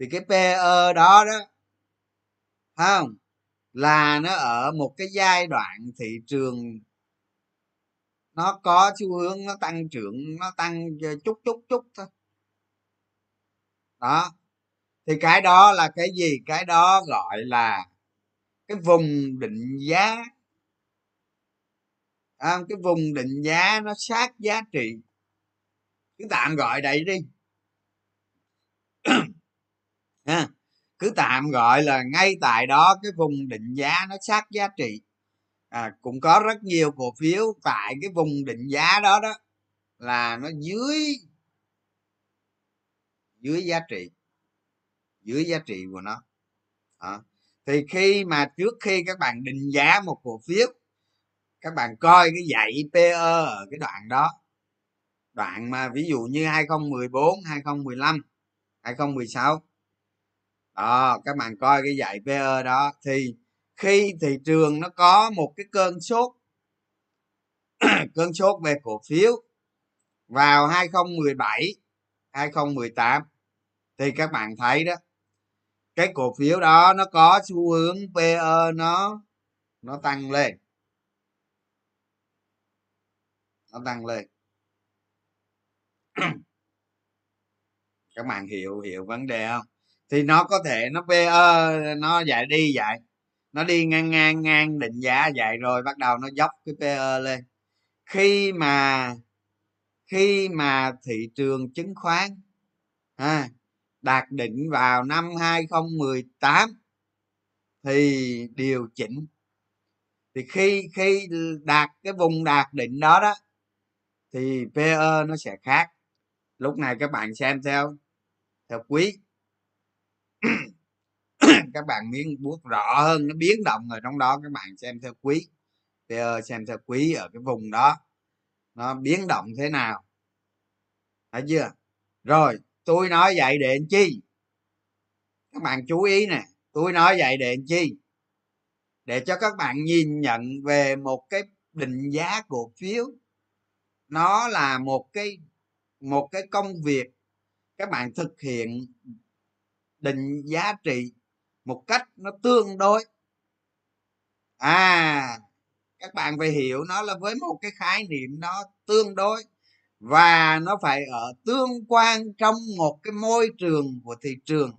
thì 0.00 0.06
cái 0.10 0.20
PE 0.28 0.56
đó 0.94 1.24
đó 1.24 1.46
không? 2.76 3.14
Là 3.72 4.20
nó 4.20 4.34
ở 4.34 4.72
một 4.72 4.94
cái 4.96 5.08
giai 5.12 5.46
đoạn 5.46 5.80
thị 5.98 6.06
trường 6.26 6.80
nó 8.34 8.58
có 8.62 8.92
xu 9.00 9.18
hướng 9.18 9.46
nó 9.46 9.56
tăng 9.60 9.88
trưởng, 9.88 10.14
nó 10.40 10.50
tăng 10.56 10.88
ờ, 11.02 11.08
chút 11.24 11.40
chút 11.44 11.64
chút 11.68 11.84
thôi. 11.96 12.06
Đó 14.00 14.37
thì 15.08 15.14
cái 15.20 15.40
đó 15.40 15.72
là 15.72 15.90
cái 15.96 16.08
gì? 16.14 16.38
Cái 16.46 16.64
đó 16.64 17.02
gọi 17.08 17.38
là 17.44 17.84
cái 18.68 18.76
vùng 18.84 19.38
định 19.38 19.76
giá. 19.88 20.24
À, 22.38 22.58
cái 22.68 22.78
vùng 22.82 23.14
định 23.14 23.42
giá 23.42 23.80
nó 23.80 23.94
sát 23.98 24.32
giá 24.38 24.60
trị. 24.72 24.96
Cứ 26.18 26.24
tạm 26.30 26.56
gọi 26.56 26.80
đấy 26.80 27.04
đi. 27.04 27.18
À, 30.24 30.48
cứ 30.98 31.12
tạm 31.16 31.50
gọi 31.50 31.82
là 31.82 32.02
ngay 32.12 32.36
tại 32.40 32.66
đó 32.66 32.96
cái 33.02 33.12
vùng 33.16 33.48
định 33.48 33.74
giá 33.74 34.06
nó 34.08 34.16
sát 34.22 34.44
giá 34.50 34.68
trị. 34.76 35.00
À, 35.68 35.96
cũng 36.02 36.20
có 36.20 36.42
rất 36.46 36.62
nhiều 36.62 36.92
cổ 36.92 37.14
phiếu 37.18 37.54
tại 37.62 37.94
cái 38.02 38.10
vùng 38.14 38.44
định 38.44 38.68
giá 38.68 39.00
đó 39.02 39.20
đó 39.20 39.34
là 39.98 40.36
nó 40.36 40.48
dưới 40.60 41.16
dưới 43.40 43.62
giá 43.64 43.80
trị 43.88 44.10
dưới 45.28 45.44
giá 45.44 45.58
trị 45.58 45.84
của 45.92 46.00
nó. 46.00 46.22
À. 46.98 47.20
thì 47.66 47.84
khi 47.90 48.24
mà 48.24 48.50
trước 48.56 48.74
khi 48.80 49.04
các 49.06 49.18
bạn 49.18 49.44
định 49.44 49.70
giá 49.72 50.00
một 50.04 50.20
cổ 50.22 50.40
phiếu, 50.46 50.66
các 51.60 51.74
bạn 51.74 51.96
coi 52.00 52.30
cái 52.30 52.42
dạy 52.50 52.70
PE 52.92 53.10
ở 53.10 53.66
cái 53.70 53.78
đoạn 53.78 54.08
đó. 54.08 54.30
Đoạn 55.32 55.70
mà 55.70 55.88
ví 55.88 56.04
dụ 56.08 56.20
như 56.30 56.46
2014 56.46 57.44
2015 57.44 58.22
2016 58.82 59.62
đó, 60.76 61.20
các 61.24 61.36
bạn 61.36 61.56
coi 61.60 61.82
cái 61.82 61.96
dạy 61.96 62.20
PE 62.26 62.62
đó. 62.62 62.92
Thì 63.04 63.34
khi 63.76 64.14
thị 64.20 64.38
trường 64.44 64.80
nó 64.80 64.88
có 64.88 65.30
một 65.30 65.52
cái 65.56 65.66
cơn 65.72 66.00
sốt 66.00 66.32
cơn 68.14 68.34
sốt 68.34 68.62
về 68.64 68.74
cổ 68.82 69.00
phiếu 69.08 69.32
vào 70.28 70.66
2017 70.66 71.74
2018 72.32 73.22
thì 73.98 74.10
các 74.10 74.32
bạn 74.32 74.56
thấy 74.58 74.84
đó 74.84 74.94
cái 75.98 76.10
cổ 76.14 76.34
phiếu 76.38 76.60
đó 76.60 76.92
nó 76.96 77.04
có 77.04 77.40
xu 77.48 77.72
hướng 77.72 77.96
PE 78.14 78.38
nó 78.74 79.22
nó 79.82 80.00
tăng 80.02 80.30
lên. 80.30 80.58
Nó 83.72 83.80
tăng 83.84 84.06
lên. 84.06 84.26
Các 88.16 88.26
bạn 88.28 88.46
hiểu 88.46 88.80
hiểu 88.80 89.04
vấn 89.06 89.26
đề 89.26 89.48
không? 89.48 89.66
Thì 90.10 90.22
nó 90.22 90.44
có 90.44 90.60
thể 90.64 90.88
nó 90.92 91.02
PE 91.08 91.94
nó 91.94 92.20
dạy 92.20 92.46
đi 92.46 92.72
vậy 92.76 92.98
nó 93.52 93.64
đi 93.64 93.86
ngang 93.86 94.10
ngang 94.10 94.42
ngang 94.42 94.78
định 94.78 95.00
giá 95.00 95.30
vậy 95.36 95.56
rồi 95.60 95.82
bắt 95.82 95.98
đầu 95.98 96.18
nó 96.18 96.28
dốc 96.34 96.50
cái 96.66 96.74
PE 96.80 97.18
lên. 97.20 97.40
Khi 98.06 98.52
mà 98.52 99.14
khi 100.06 100.48
mà 100.48 100.92
thị 101.06 101.30
trường 101.34 101.72
chứng 101.72 101.94
khoán 101.94 102.30
à, 103.16 103.48
đạt 104.02 104.24
định 104.30 104.70
vào 104.70 105.04
năm 105.04 105.30
2018 105.40 106.70
thì 107.82 108.48
điều 108.56 108.88
chỉnh. 108.94 109.26
Thì 110.34 110.46
khi 110.50 110.88
khi 110.94 111.28
đạt 111.64 111.90
cái 112.02 112.12
vùng 112.12 112.44
đạt 112.44 112.66
định 112.72 113.00
đó 113.00 113.20
đó, 113.20 113.34
thì 114.32 114.64
PE 114.74 115.24
nó 115.26 115.36
sẽ 115.36 115.56
khác. 115.62 115.88
Lúc 116.58 116.78
này 116.78 116.96
các 117.00 117.10
bạn 117.10 117.34
xem 117.34 117.62
theo 117.62 117.96
theo 118.68 118.84
quý. 118.88 119.18
Các 121.74 121.86
bạn 121.86 122.10
miếng 122.10 122.36
buốt 122.42 122.64
rõ 122.64 123.02
hơn, 123.02 123.28
nó 123.28 123.34
biến 123.38 123.64
động 123.64 123.88
ở 123.90 124.00
trong 124.00 124.18
đó, 124.18 124.40
các 124.42 124.52
bạn 124.52 124.76
xem 124.76 125.00
theo 125.00 125.14
quý. 125.22 125.48
PE 126.08 126.40
xem 126.44 126.66
theo 126.66 126.76
quý 126.86 127.12
ở 127.12 127.28
cái 127.32 127.42
vùng 127.44 127.70
đó, 127.70 127.96
nó 128.74 128.94
biến 128.94 129.26
động 129.26 129.46
thế 129.58 129.68
nào. 129.70 130.04
Thấy 131.32 131.42
chưa? 131.48 131.70
Rồi 132.24 132.58
tôi 132.88 133.08
nói 133.08 133.34
vậy 133.36 133.58
để 133.58 133.78
làm 133.78 133.88
chi? 133.90 134.20
Các 135.52 135.62
bạn 135.62 135.80
chú 135.88 136.02
ý 136.02 136.26
nè, 136.26 136.42
tôi 136.72 136.92
nói 136.92 137.16
vậy 137.18 137.36
để 137.36 137.56
làm 137.56 137.64
chi? 137.66 137.94
Để 139.04 139.22
cho 139.26 139.36
các 139.40 139.52
bạn 139.58 139.84
nhìn 139.84 140.20
nhận 140.20 140.42
về 140.64 140.96
một 140.96 141.26
cái 141.30 141.42
định 141.72 142.10
giá 142.10 142.42
cổ 142.48 142.72
phiếu. 142.76 143.06
Nó 144.08 144.48
là 144.48 144.78
một 144.78 145.08
cái 145.12 145.38
một 146.00 146.28
cái 146.32 146.42
công 146.50 146.82
việc 146.84 147.06
các 147.76 147.90
bạn 147.90 148.14
thực 148.14 148.40
hiện 148.40 148.86
định 150.00 150.42
giá 150.44 150.72
trị 150.84 151.12
một 151.64 151.84
cách 151.86 152.08
nó 152.16 152.30
tương 152.42 152.78
đối. 152.78 153.04
À 154.56 155.38
các 155.98 156.14
bạn 156.14 156.34
phải 156.38 156.50
hiểu 156.50 156.84
nó 156.84 157.02
là 157.02 157.14
với 157.20 157.34
một 157.34 157.58
cái 157.60 157.70
khái 157.70 158.04
niệm 158.08 158.40
nó 158.40 158.64
tương 158.86 159.14
đối 159.14 159.44
và 160.00 160.58
nó 160.62 160.78
phải 160.82 161.04
ở 161.04 161.32
tương 161.44 161.84
quan 161.88 162.34
trong 162.38 162.54
một 162.76 163.00
cái 163.02 163.12
môi 163.12 163.50
trường 163.58 164.00
của 164.04 164.16
thị 164.22 164.36
trường. 164.44 164.72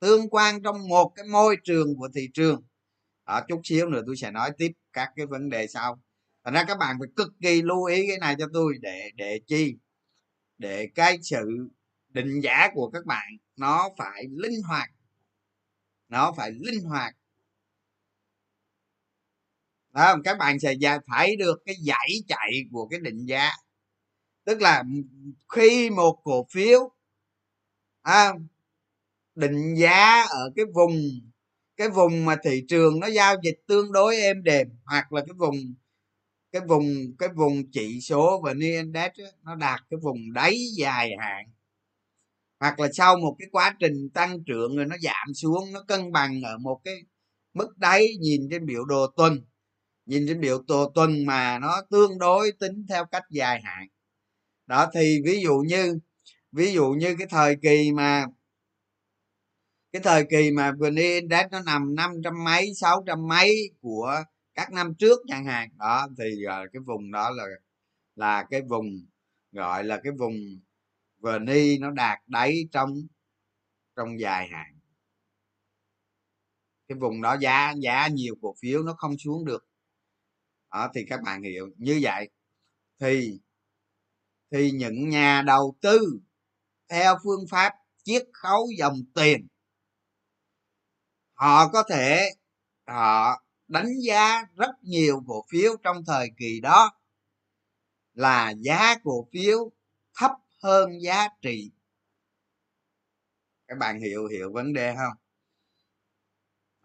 Tương 0.00 0.28
quan 0.30 0.62
trong 0.62 0.88
một 0.88 1.12
cái 1.14 1.26
môi 1.26 1.56
trường 1.64 1.96
của 1.96 2.08
thị 2.14 2.28
trường. 2.34 2.62
Ở 3.24 3.44
chút 3.48 3.60
xíu 3.64 3.88
nữa 3.88 4.02
tôi 4.06 4.16
sẽ 4.16 4.30
nói 4.30 4.50
tiếp 4.58 4.72
các 4.92 5.12
cái 5.16 5.26
vấn 5.26 5.50
đề 5.50 5.66
sau. 5.66 6.00
Thành 6.44 6.54
ra 6.54 6.64
các 6.64 6.78
bạn 6.78 6.96
phải 6.98 7.08
cực 7.16 7.28
kỳ 7.42 7.62
lưu 7.62 7.84
ý 7.84 8.06
cái 8.08 8.18
này 8.18 8.36
cho 8.38 8.46
tôi 8.52 8.74
để 8.80 9.10
để 9.14 9.40
chi? 9.46 9.76
Để 10.58 10.88
cái 10.94 11.18
sự 11.22 11.68
định 12.08 12.40
giá 12.42 12.68
của 12.74 12.90
các 12.90 13.06
bạn 13.06 13.26
nó 13.56 13.88
phải 13.98 14.24
linh 14.30 14.62
hoạt. 14.62 14.90
Nó 16.08 16.32
phải 16.36 16.50
linh 16.50 16.84
hoạt 16.84 17.14
đó, 19.92 20.16
các 20.24 20.38
bạn 20.38 20.58
sẽ 20.60 20.74
phải 21.06 21.36
được 21.36 21.62
cái 21.66 21.74
dãy 21.86 22.08
chạy 22.28 22.50
của 22.72 22.88
cái 22.88 23.00
định 23.00 23.26
giá. 23.26 23.50
Tức 24.44 24.60
là 24.62 24.84
khi 25.48 25.90
một 25.90 26.20
cổ 26.24 26.46
phiếu 26.50 26.90
à, 28.02 28.32
định 29.34 29.74
giá 29.74 30.22
ở 30.30 30.52
cái 30.56 30.64
vùng 30.74 30.92
cái 31.76 31.88
vùng 31.88 32.24
mà 32.24 32.36
thị 32.44 32.64
trường 32.68 33.00
nó 33.00 33.06
giao 33.06 33.36
dịch 33.42 33.60
tương 33.66 33.92
đối 33.92 34.16
êm 34.16 34.42
đềm 34.42 34.68
hoặc 34.84 35.12
là 35.12 35.20
cái 35.26 35.34
vùng 35.38 35.74
cái 36.52 36.62
vùng 36.68 36.84
cái 37.18 37.28
vùng 37.36 37.70
chỉ 37.72 38.00
số 38.00 38.40
và 38.44 38.54
index 38.60 39.12
nó 39.42 39.54
đạt 39.54 39.80
cái 39.90 39.98
vùng 40.02 40.32
đáy 40.32 40.58
dài 40.78 41.10
hạn. 41.20 41.46
Hoặc 42.60 42.80
là 42.80 42.88
sau 42.92 43.16
một 43.16 43.36
cái 43.38 43.48
quá 43.52 43.76
trình 43.80 44.10
tăng 44.14 44.44
trưởng 44.44 44.76
rồi 44.76 44.86
nó 44.86 44.96
giảm 45.02 45.34
xuống 45.34 45.72
nó 45.72 45.82
cân 45.88 46.12
bằng 46.12 46.42
ở 46.42 46.58
một 46.58 46.80
cái 46.84 46.94
mức 47.54 47.78
đáy 47.78 48.06
nhìn 48.20 48.48
trên 48.50 48.66
biểu 48.66 48.84
đồ 48.84 49.06
tuần 49.16 49.40
nhìn 50.08 50.24
trên 50.28 50.40
biểu 50.40 50.62
đồ 50.68 50.90
tuần 50.94 51.26
mà 51.26 51.58
nó 51.58 51.82
tương 51.90 52.18
đối 52.18 52.52
tính 52.52 52.86
theo 52.88 53.04
cách 53.04 53.22
dài 53.30 53.60
hạn. 53.64 53.88
Đó, 54.66 54.90
thì 54.94 55.20
ví 55.24 55.40
dụ 55.42 55.58
như, 55.66 55.98
ví 56.52 56.72
dụ 56.72 56.90
như 56.90 57.16
cái 57.18 57.26
thời 57.30 57.56
kỳ 57.62 57.92
mà, 57.92 58.26
cái 59.92 60.02
thời 60.02 60.24
kỳ 60.30 60.50
mà 60.50 60.72
vn 60.72 60.96
index 60.96 61.46
nó 61.50 61.60
nằm 61.60 61.94
năm 61.94 62.10
trăm 62.24 62.44
mấy, 62.44 62.74
sáu 62.74 63.04
trăm 63.06 63.28
mấy 63.28 63.70
của 63.80 64.22
các 64.54 64.72
năm 64.72 64.94
trước 64.94 65.18
chẳng 65.28 65.44
hạn. 65.44 65.68
Đó, 65.78 66.08
thì 66.18 66.44
ờ, 66.44 66.66
cái 66.72 66.80
vùng 66.86 67.10
đó 67.10 67.30
là 67.30 67.44
là 68.16 68.44
cái 68.50 68.62
vùng, 68.68 68.86
gọi 69.52 69.84
là 69.84 70.00
cái 70.04 70.12
vùng 70.18 70.34
vn 71.18 71.46
nó 71.80 71.90
đạt 71.90 72.18
đáy 72.26 72.68
trong 72.72 72.94
trong 73.96 74.20
dài 74.20 74.48
hạn. 74.48 74.78
Cái 76.88 76.98
vùng 76.98 77.22
đó 77.22 77.36
giá 77.40 77.74
giá 77.82 78.08
nhiều 78.08 78.34
cổ 78.42 78.54
phiếu 78.60 78.82
nó 78.82 78.94
không 78.98 79.18
xuống 79.18 79.44
được 79.44 79.67
đó, 80.78 80.90
thì 80.94 81.04
các 81.08 81.20
bạn 81.24 81.42
hiểu. 81.42 81.68
Như 81.76 81.98
vậy, 82.02 82.30
thì 83.00 83.40
thì 84.50 84.70
những 84.70 85.08
nhà 85.08 85.42
đầu 85.46 85.76
tư 85.80 86.20
theo 86.88 87.18
phương 87.24 87.46
pháp 87.50 87.74
chiết 88.04 88.22
khấu 88.32 88.66
dòng 88.78 88.98
tiền, 89.14 89.48
họ 91.32 91.68
có 91.68 91.82
thể, 91.90 92.30
họ 92.86 93.44
đánh 93.68 93.92
giá 94.06 94.44
rất 94.56 94.70
nhiều 94.82 95.22
cổ 95.26 95.44
phiếu 95.50 95.76
trong 95.82 96.04
thời 96.06 96.30
kỳ 96.36 96.60
đó 96.60 96.90
là 98.12 98.54
giá 98.58 98.94
cổ 99.04 99.28
phiếu 99.32 99.70
thấp 100.14 100.30
hơn 100.62 100.90
giá 101.02 101.28
trị. 101.42 101.70
Các 103.68 103.78
bạn 103.78 104.00
hiểu 104.00 104.26
hiểu 104.26 104.52
vấn 104.52 104.72
đề 104.72 104.94
không? 104.96 105.27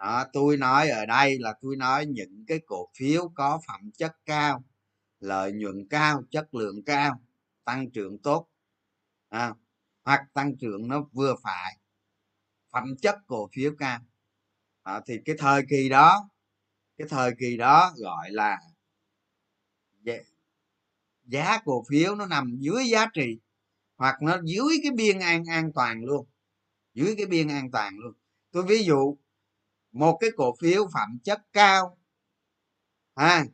Đó, 0.04 0.26
tôi 0.34 0.58
nói 0.58 0.90
ở 0.90 1.06
đây 1.06 1.40
là 1.40 1.54
tôi 1.62 1.76
nói 1.76 2.06
những 2.06 2.46
cái 2.48 2.60
cổ 2.66 2.90
phiếu 2.98 3.32
có 3.36 3.60
phẩm 3.68 3.92
chất 3.98 4.12
cao 4.26 4.64
lợi 5.20 5.52
nhuận 5.52 5.88
cao 5.90 6.24
chất 6.32 6.54
lượng 6.54 6.84
cao 6.86 7.22
tăng 7.64 7.92
trưởng 7.92 8.20
tốt 8.20 8.48
à, 9.30 9.54
hoặc 10.06 10.22
tăng 10.34 10.58
trưởng 10.58 10.88
nó 10.88 11.06
vừa 11.12 11.36
phải 11.44 11.78
phẩm 12.72 12.96
chất 13.02 13.16
cổ 13.28 13.50
phiếu 13.56 13.72
cao. 13.80 14.00
À, 14.84 15.02
thì 15.08 15.20
cái 15.26 15.36
thời 15.40 15.64
kỳ 15.70 15.90
đó 15.90 16.30
cái 16.98 17.08
thời 17.10 17.32
kỳ 17.40 17.58
đó 17.58 17.94
gọi 17.96 18.32
là 18.32 18.60
giá 21.24 21.60
cổ 21.66 21.84
phiếu 21.90 22.16
nó 22.16 22.26
nằm 22.26 22.58
dưới 22.60 22.86
giá 22.90 23.06
trị 23.14 23.40
hoặc 23.98 24.22
nó 24.22 24.38
dưới 24.44 24.78
cái 24.84 24.92
biên 24.92 25.20
an 25.20 25.44
an 25.50 25.72
toàn 25.76 26.04
luôn 26.04 26.28
dưới 26.94 27.16
cái 27.18 27.26
biên 27.26 27.48
an 27.48 27.72
toàn 27.72 27.94
luôn. 28.00 28.14
Tôi 28.52 28.64
ví 28.64 28.84
dụ 28.84 29.18
một 29.94 30.18
cái 30.22 30.30
cổ 30.38 30.56
phiếu 30.62 30.88
phẩm 30.94 31.20
chất 31.24 31.42
cao. 31.54 31.98
Ha 33.16 33.46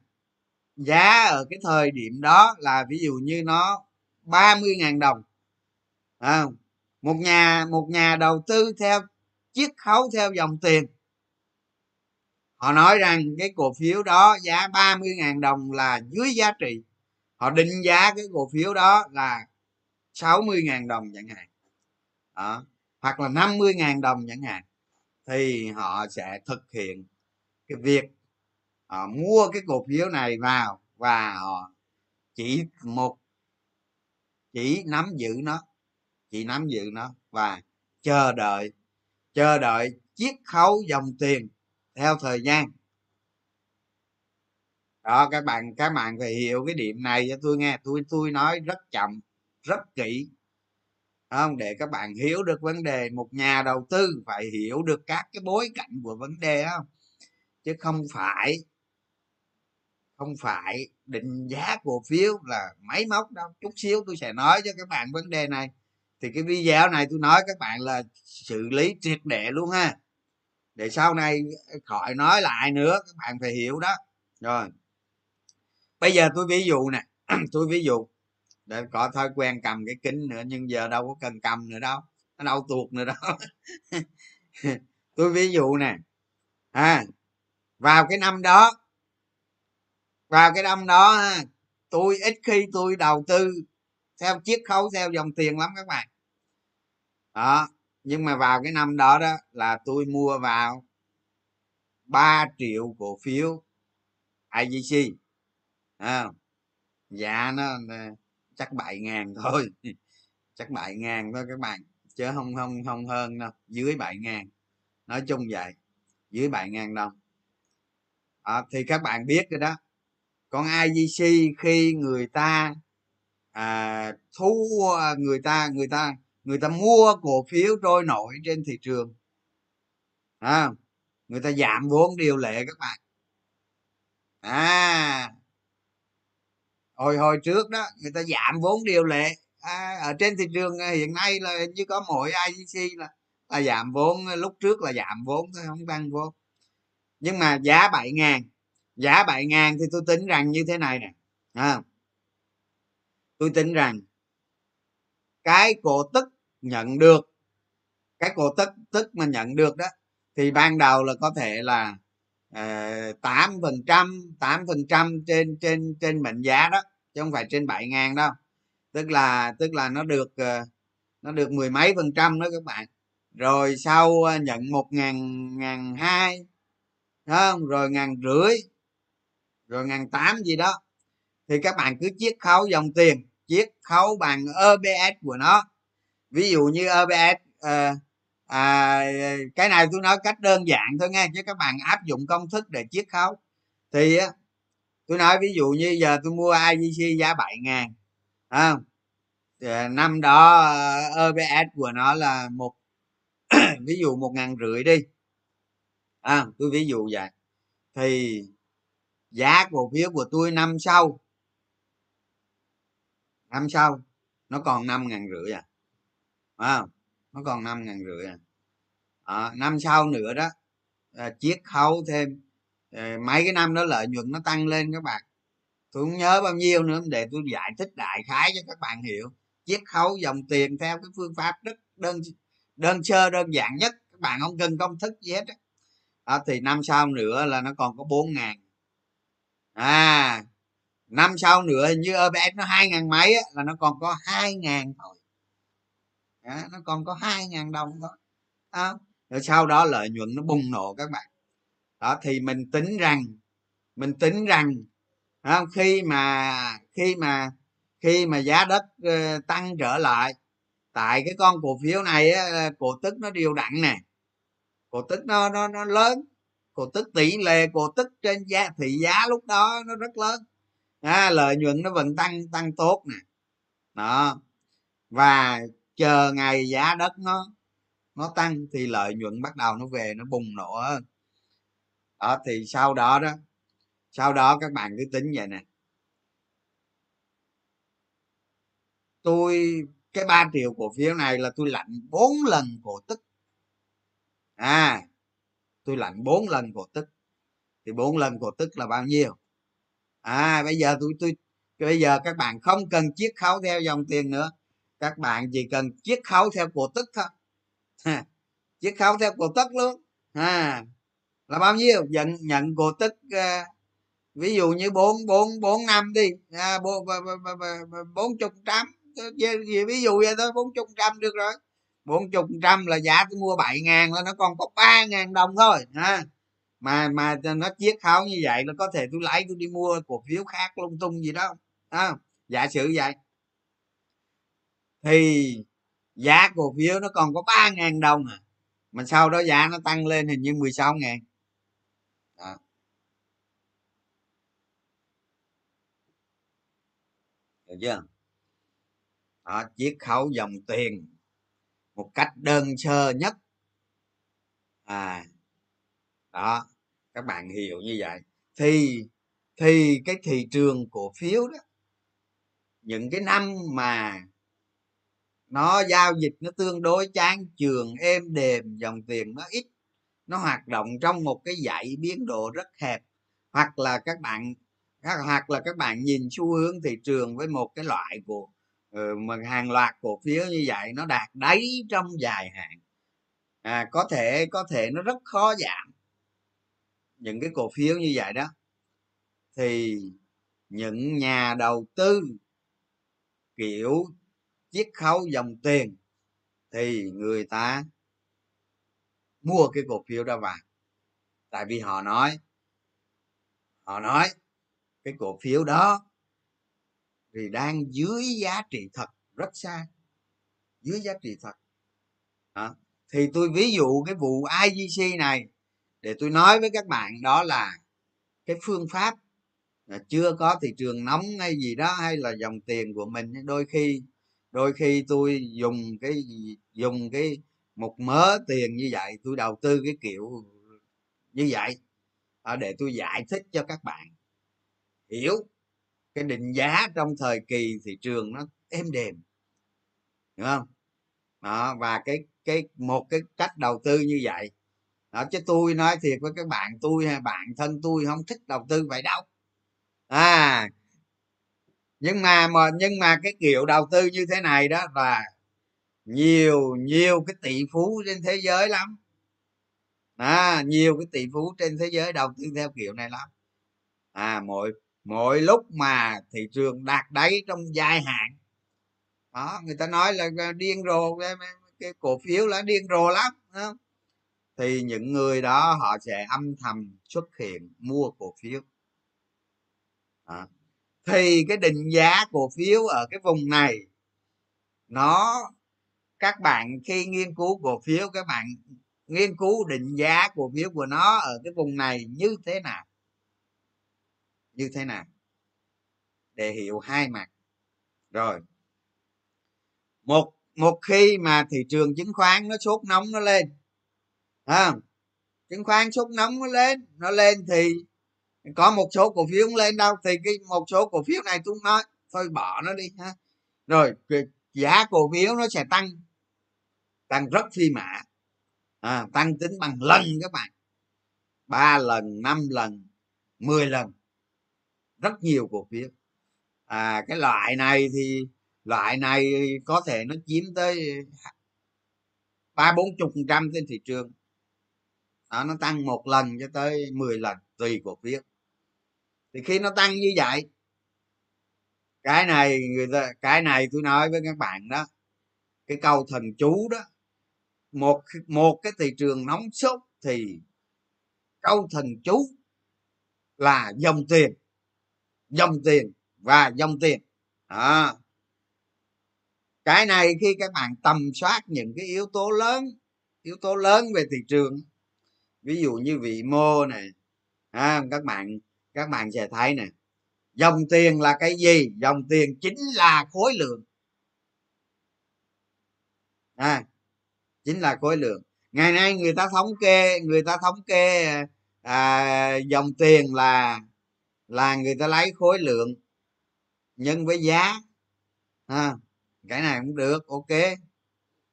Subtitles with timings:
[0.80, 3.86] giá ở cái thời điểm đó là ví dụ như nó
[4.24, 5.22] 30.000 đồng.
[6.20, 6.46] À,
[7.02, 9.02] một nhà một nhà đầu tư theo
[9.54, 10.86] chiết khấu theo dòng tiền.
[12.56, 16.82] Họ nói rằng cái cổ phiếu đó giá 30.000 đồng là dưới giá trị.
[17.36, 19.48] Họ định giá cái cổ phiếu đó là
[20.14, 21.48] 60.000 đồng chẳng hạn.
[22.36, 22.66] Đó.
[23.02, 24.64] hoặc là 50.000 đồng chẳng hạn
[25.30, 27.06] thì họ sẽ thực hiện
[27.68, 28.04] cái việc
[28.88, 31.72] họ mua cái cổ phiếu này vào và họ
[32.36, 33.18] chỉ một,
[34.54, 35.62] chỉ nắm giữ nó,
[36.32, 37.62] chỉ nắm giữ nó và
[38.02, 38.74] chờ đợi
[39.34, 41.48] chờ đợi chiết khấu dòng tiền
[41.96, 42.72] theo thời gian.
[45.04, 48.32] Đó, các bạn các bạn phải hiểu cái điểm này cho tôi nghe, tôi tôi
[48.32, 49.20] nói rất chậm,
[49.62, 50.30] rất kỹ
[51.30, 55.02] không, để các bạn hiểu được vấn đề, một nhà đầu tư phải hiểu được
[55.08, 56.86] các cái bối cảnh của vấn đề không
[57.64, 58.58] chứ không phải
[60.18, 63.50] không phải định giá cổ phiếu là máy móc đâu.
[63.62, 65.70] Chút xíu tôi sẽ nói cho các bạn vấn đề này.
[66.22, 69.96] Thì cái video này tôi nói các bạn là xử lý triệt để luôn ha.
[70.76, 71.42] Để sau này
[71.86, 73.96] khỏi nói lại nữa, các bạn phải hiểu đó.
[74.40, 74.70] Rồi.
[76.00, 77.04] Bây giờ tôi ví dụ nè,
[77.52, 78.08] tôi ví dụ
[78.70, 81.80] để có thói quen cầm cái kính nữa nhưng giờ đâu có cần cầm nữa
[81.80, 82.00] đâu
[82.38, 83.38] nó đâu tuột nữa đâu.
[85.16, 85.98] Tôi ví dụ nè
[86.72, 87.04] à
[87.80, 88.72] vào cái năm đó
[90.28, 91.24] vào cái năm đó
[91.90, 93.54] tôi ít khi tôi đầu tư
[94.22, 96.08] theo chiết khấu theo dòng tiền lắm các bạn.
[97.34, 97.68] Đó
[98.04, 100.86] nhưng mà vào cái năm đó đó là tôi mua vào
[102.06, 103.64] 3 triệu cổ phiếu
[104.56, 105.14] IGC
[105.98, 106.30] à,
[107.10, 107.78] giá nó
[108.60, 109.70] chắc bảy ngàn thôi.
[110.56, 111.82] Chắc bảy ngàn thôi các bạn
[112.16, 114.50] chứ không không không hơn đâu dưới bảy ngàn
[115.08, 115.74] nói chung vậy
[116.32, 117.14] dưới bảy ngàn đồng
[118.42, 119.76] à, thì các bạn biết rồi đó.
[120.50, 121.26] Còn IGC
[121.60, 122.76] khi người ta
[123.52, 128.64] à, thu à, người ta người ta người ta mua cổ phiếu trôi nổi trên
[128.68, 129.14] thị trường
[130.40, 130.72] à,
[131.28, 133.00] người ta giảm vốn điều lệ các bạn.
[134.42, 135.39] À
[137.00, 139.36] hồi hồi trước đó người ta giảm vốn điều lệ.
[139.62, 143.10] À, ở trên thị trường à, hiện nay là như có mỗi IGC là
[143.50, 146.34] là giảm vốn à, lúc trước là giảm vốn thôi không tăng vốn.
[147.20, 148.44] Nhưng mà giá bảy ngàn
[148.96, 151.14] giá bảy ngàn thì tôi tính rằng như thế này nè
[151.54, 151.82] à,
[153.38, 154.00] tôi tính rằng
[155.44, 156.26] cái cổ tức
[156.62, 157.30] nhận được
[158.20, 159.86] cái cổ tức tức mà nhận được đó
[160.36, 161.98] thì ban đầu là có thể là
[162.54, 166.82] Ờ, tám phần trăm tám phần trăm trên trên trên mệnh giá đó
[167.14, 168.32] chứ không phải trên bảy ngàn đâu.
[168.94, 170.66] Tức là tức là nó được ờ,
[171.22, 172.86] nó được mười mấy phần trăm đó các bạn.
[173.36, 176.46] Rồi sau ờ, nhận một ngàn ngàn hai
[177.28, 177.66] không?
[177.66, 178.56] Rồi ngàn rưỡi
[179.68, 180.82] rồi ngàn tám gì đó.
[181.50, 185.64] Thì các bạn cứ chiết khấu dòng tiền chiết khấu bằng obs của nó.
[186.32, 187.98] Ví dụ như obs uh,
[188.50, 189.04] à,
[189.56, 192.50] cái này tôi nói cách đơn giản thôi nghe chứ các bạn áp dụng công
[192.50, 193.36] thức để chiết khấu.
[193.94, 194.20] Thì
[195.08, 197.94] tôi nói ví dụ như giờ tôi mua IGC giá 7 ngàn
[198.50, 198.76] à,
[199.92, 200.62] năm đó
[201.16, 202.74] ờ, obs của nó là một
[203.88, 204.98] ví dụ một ngàn rưỡi đi.
[206.22, 207.30] À, tôi ví dụ vậy.
[207.96, 208.44] Thì
[209.32, 211.20] giá cổ phiếu của tôi năm sau
[213.50, 214.00] năm sau
[214.50, 215.64] nó còn năm ngàn rưỡi à
[216.58, 216.86] à,
[217.34, 218.38] nó còn năm ngàn rưỡi à.
[219.24, 220.50] à năm sau nữa đó
[221.18, 222.42] à, chiết khấu thêm.
[222.92, 225.22] À, mấy cái năm đó lợi nhuận nó tăng lên các bạn.
[225.92, 229.04] Tôi không nhớ bao nhiêu nữa để tôi giải thích đại khái cho các bạn
[229.04, 229.30] hiểu.
[229.66, 232.22] Chiết khấu dòng tiền theo cái phương pháp rất đơn
[232.76, 233.96] đơn sơ đơn giản nhất.
[234.12, 235.54] Các bạn không cần công thức gì hết đó.
[236.24, 238.58] À, thì năm sau nữa là nó còn có bốn ngàn.
[239.74, 240.44] À
[241.10, 244.16] năm sau nữa hình như OBS nó hai ngàn mấy á, là nó còn có
[244.26, 245.16] hai ngàn thôi
[246.50, 248.18] à, nó còn có hai ngàn đồng thôi.
[248.70, 248.94] À,
[249.30, 251.26] rồi sau đó lợi nhuận nó bùng nổ các bạn.
[252.00, 253.24] Đó thì mình tính rằng
[253.96, 254.74] mình tính rằng
[255.42, 257.52] à, khi mà khi mà
[258.02, 260.34] khi mà giá đất uh, tăng trở lại
[260.94, 263.98] tại cái con cổ phiếu này á, cổ tức nó điều đặn nè.
[264.90, 266.22] Cổ tức nó nó nó lớn
[266.74, 270.44] cổ tức tỷ lệ cổ tức trên giá thị giá lúc đó nó rất lớn.
[271.02, 273.16] À, lợi nhuận nó vẫn tăng tăng tốt nè.
[273.94, 274.42] Đó
[275.10, 275.62] và
[276.00, 277.52] chờ ngày giá đất nó
[278.16, 280.76] nó tăng thì lợi nhuận bắt đầu nó về, nó bùng nổ.
[280.82, 281.04] Hơn
[282.20, 283.32] đó, thì sau đó đó,
[284.12, 285.64] sau đó các bạn cứ tính vậy nè.
[289.24, 289.82] Tôi,
[290.14, 293.24] cái 3 triệu cổ phiếu này là tôi lạnh bốn lần cổ tức.
[294.56, 295.02] À
[295.84, 297.10] tôi lạnh bốn lần cổ tức.
[297.86, 299.38] Thì bốn lần cổ tức là bao nhiêu?
[300.22, 301.36] À bây giờ tôi tôi,
[301.80, 304.52] bây giờ các bạn không cần chiết khấu theo dòng tiền nữa
[305.00, 307.26] các bạn chỉ cần chiết khấu theo cổ tức thôi.
[308.82, 310.02] Chiết khấu theo cổ tức luôn.
[310.34, 310.84] À
[311.48, 312.06] là bao nhiêu?
[312.10, 313.66] Nhận nhận cổ tức à,
[314.36, 316.30] ví dụ như bốn bốn bốn năm đi.
[318.16, 318.88] Bốn chục trăm.
[319.88, 321.54] Ví dụ vậy thôi bốn chục trăm được rồi.
[322.06, 325.34] Bốn chục trăm là giá tôi mua bảy ngàn là nó còn có ba ngàn
[325.34, 325.86] đồng thôi.
[325.94, 326.24] Ha
[326.80, 330.02] mà mà nó chiết khấu như vậy là có thể tôi lấy tôi đi mua
[330.08, 331.56] cổ phiếu khác lung tung gì đó.
[331.90, 332.14] À,
[332.48, 333.14] giả sử vậy
[335.04, 335.56] thì
[336.16, 338.40] giá cổ phiếu nó còn có ba ngàn đồng à.
[338.92, 341.20] Mà sau đó giá nó tăng lên hình như 16 ngàn.
[342.38, 342.58] Đó.
[347.68, 348.04] được chưa?
[349.46, 351.16] Đó, chiết khấu dòng tiền
[351.96, 353.34] một cách đơn sơ nhất.
[354.86, 355.26] À
[356.32, 356.68] đó
[357.14, 358.20] các bạn hiểu như vậy.
[358.56, 359.04] Thì
[359.58, 361.58] thì cái thị trường cổ phiếu đó
[362.82, 364.22] những cái năm mà
[365.50, 369.66] nó giao dịch nó tương đối chán trường êm đềm dòng tiền nó ít.
[370.28, 373.02] Nó hoạt động trong một cái dãy biến độ rất hẹp.
[373.54, 374.54] Hoặc là các bạn
[375.04, 378.48] hoặc là các bạn nhìn xu hướng thị trường với một cái loại của
[378.92, 382.80] ờ, mà hàng loạt cổ phiếu như vậy nó đạt đáy trong dài hạn.
[383.62, 385.94] À, có thể có thể nó rất khó giảm
[387.18, 388.48] những cái cổ phiếu như vậy đó.
[389.58, 389.98] Thì
[390.70, 392.22] những nhà đầu tư
[393.58, 394.06] kiểu
[394.72, 395.96] chiết khấu dòng tiền,
[396.72, 397.84] thì người ta
[399.42, 400.58] mua cái cổ phiếu đó vào
[401.50, 402.40] tại vì họ nói
[403.84, 404.30] họ nói
[405.04, 406.06] cái cổ phiếu đó
[407.34, 409.88] thì đang dưới giá trị thật, rất xa,
[410.82, 411.54] dưới giá trị thật
[412.56, 412.76] đó.
[413.14, 415.46] thì tôi ví dụ cái vụ IGC này
[416.02, 417.78] để tôi nói với các bạn, đó là
[418.46, 419.14] cái phương pháp
[420.08, 423.66] chưa có thị trường nóng hay gì đó, hay là dòng tiền của mình, đôi
[423.66, 424.02] khi
[424.52, 426.24] đôi khi tôi dùng cái
[426.74, 427.38] dùng cái
[427.76, 430.32] một mớ tiền như vậy tôi đầu tư cái kiểu
[431.32, 431.80] như vậy
[432.44, 434.08] à, để tôi giải thích cho các bạn.
[435.12, 435.34] Hiểu
[436.16, 439.16] cái định giá trong thời kỳ thị trường nó êm đềm
[440.38, 440.68] đúng không?
[441.42, 444.52] Đó, và cái cái một cái cách đầu tư như vậy.
[445.12, 448.42] Đó, chứ tôi nói thiệt với các bạn tôi hay bạn thân tôi không thích
[448.48, 449.22] đầu tư vậy đâu.
[450.08, 450.70] À
[452.00, 455.24] nhưng mà mà, nhưng mà cái kiểu đầu tư như thế này đó là
[456.06, 458.98] nhiều nhiều cái tỷ phú trên thế giới lắm
[460.16, 463.30] à nhiều cái tỷ phú trên thế giới đầu tư theo kiểu này lắm
[464.12, 468.38] à mỗi mỗi lúc mà thị trường đạt đáy trong dài hạn,
[469.34, 471.18] đó, người ta nói là à, điên rồ,
[471.80, 473.76] cái cổ phiếu là điên rồ lắm đó.
[474.58, 478.62] thì những người đó họ sẽ âm thầm xuất hiện mua cổ phiếu
[480.28, 480.48] đó
[481.12, 483.78] thì cái định giá cổ phiếu ở cái vùng này
[484.88, 485.36] nó
[486.20, 488.46] các bạn khi nghiên cứu cổ phiếu các bạn
[489.08, 492.86] nghiên cứu định giá cổ phiếu của nó ở cái vùng này như thế nào?
[494.54, 495.06] Như thế nào?
[496.34, 497.28] Để hiểu hai mặt.
[498.12, 498.40] Rồi.
[500.04, 503.54] Một một khi mà thị trường chứng khoán nó sốt nóng nó lên
[504.46, 504.74] à,
[505.50, 507.74] chứng khoán sốt nóng nó lên nó lên thì
[508.56, 511.40] có một số cổ phiếu không lên đâu thì cái một số cổ phiếu này
[511.46, 513.14] tôi nói thôi bỏ nó đi ha.
[513.68, 513.94] Rồi
[514.54, 515.90] giá cổ phiếu nó sẽ tăng
[517.08, 518.02] tăng rất phi mã.
[518.80, 520.50] À, tăng tính bằng lần các bạn.
[521.48, 522.88] Ba lần năm lần
[523.40, 523.92] 10 lần.
[524.98, 525.90] Rất nhiều cổ phiếu.
[526.66, 528.28] À cái loại này thì
[528.64, 529.32] loại này
[529.66, 531.06] có thể nó chiếm tới
[532.56, 534.12] ba bốn chục phần trăm trên thị trường.
[535.30, 538.22] Đó nó tăng một lần cho tới 10 lần tùy cổ phiếu
[539.34, 540.50] thì khi nó tăng như vậy
[542.04, 544.86] cái này người ta cái này tôi nói với các bạn đó
[545.68, 546.80] cái câu thần chú đó
[547.72, 550.40] một một cái thị trường nóng sốt thì
[551.42, 552.26] câu thần chú
[553.38, 554.34] là dòng tiền
[555.30, 557.02] dòng tiền và dòng tiền
[557.48, 557.94] à.
[559.66, 562.64] cái này khi các bạn tầm soát những cái yếu tố lớn
[563.22, 564.56] yếu tố lớn về thị trường
[565.42, 566.88] ví dụ như vị mô này
[567.52, 568.40] à, các bạn
[568.80, 569.68] các bạn sẽ thấy nè
[570.34, 571.70] dòng tiền là cái gì?
[571.82, 573.64] Dòng tiền chính là khối lượng.
[576.36, 576.64] À,
[577.46, 578.24] chính là khối lượng.
[578.52, 581.08] Ngày nay người ta thống kê người ta thống kê
[581.62, 583.60] à, dòng tiền là
[584.28, 585.70] là người ta lấy khối lượng
[586.78, 587.54] nhân với giá.
[588.48, 588.76] À,
[589.30, 590.40] cái này cũng được ok.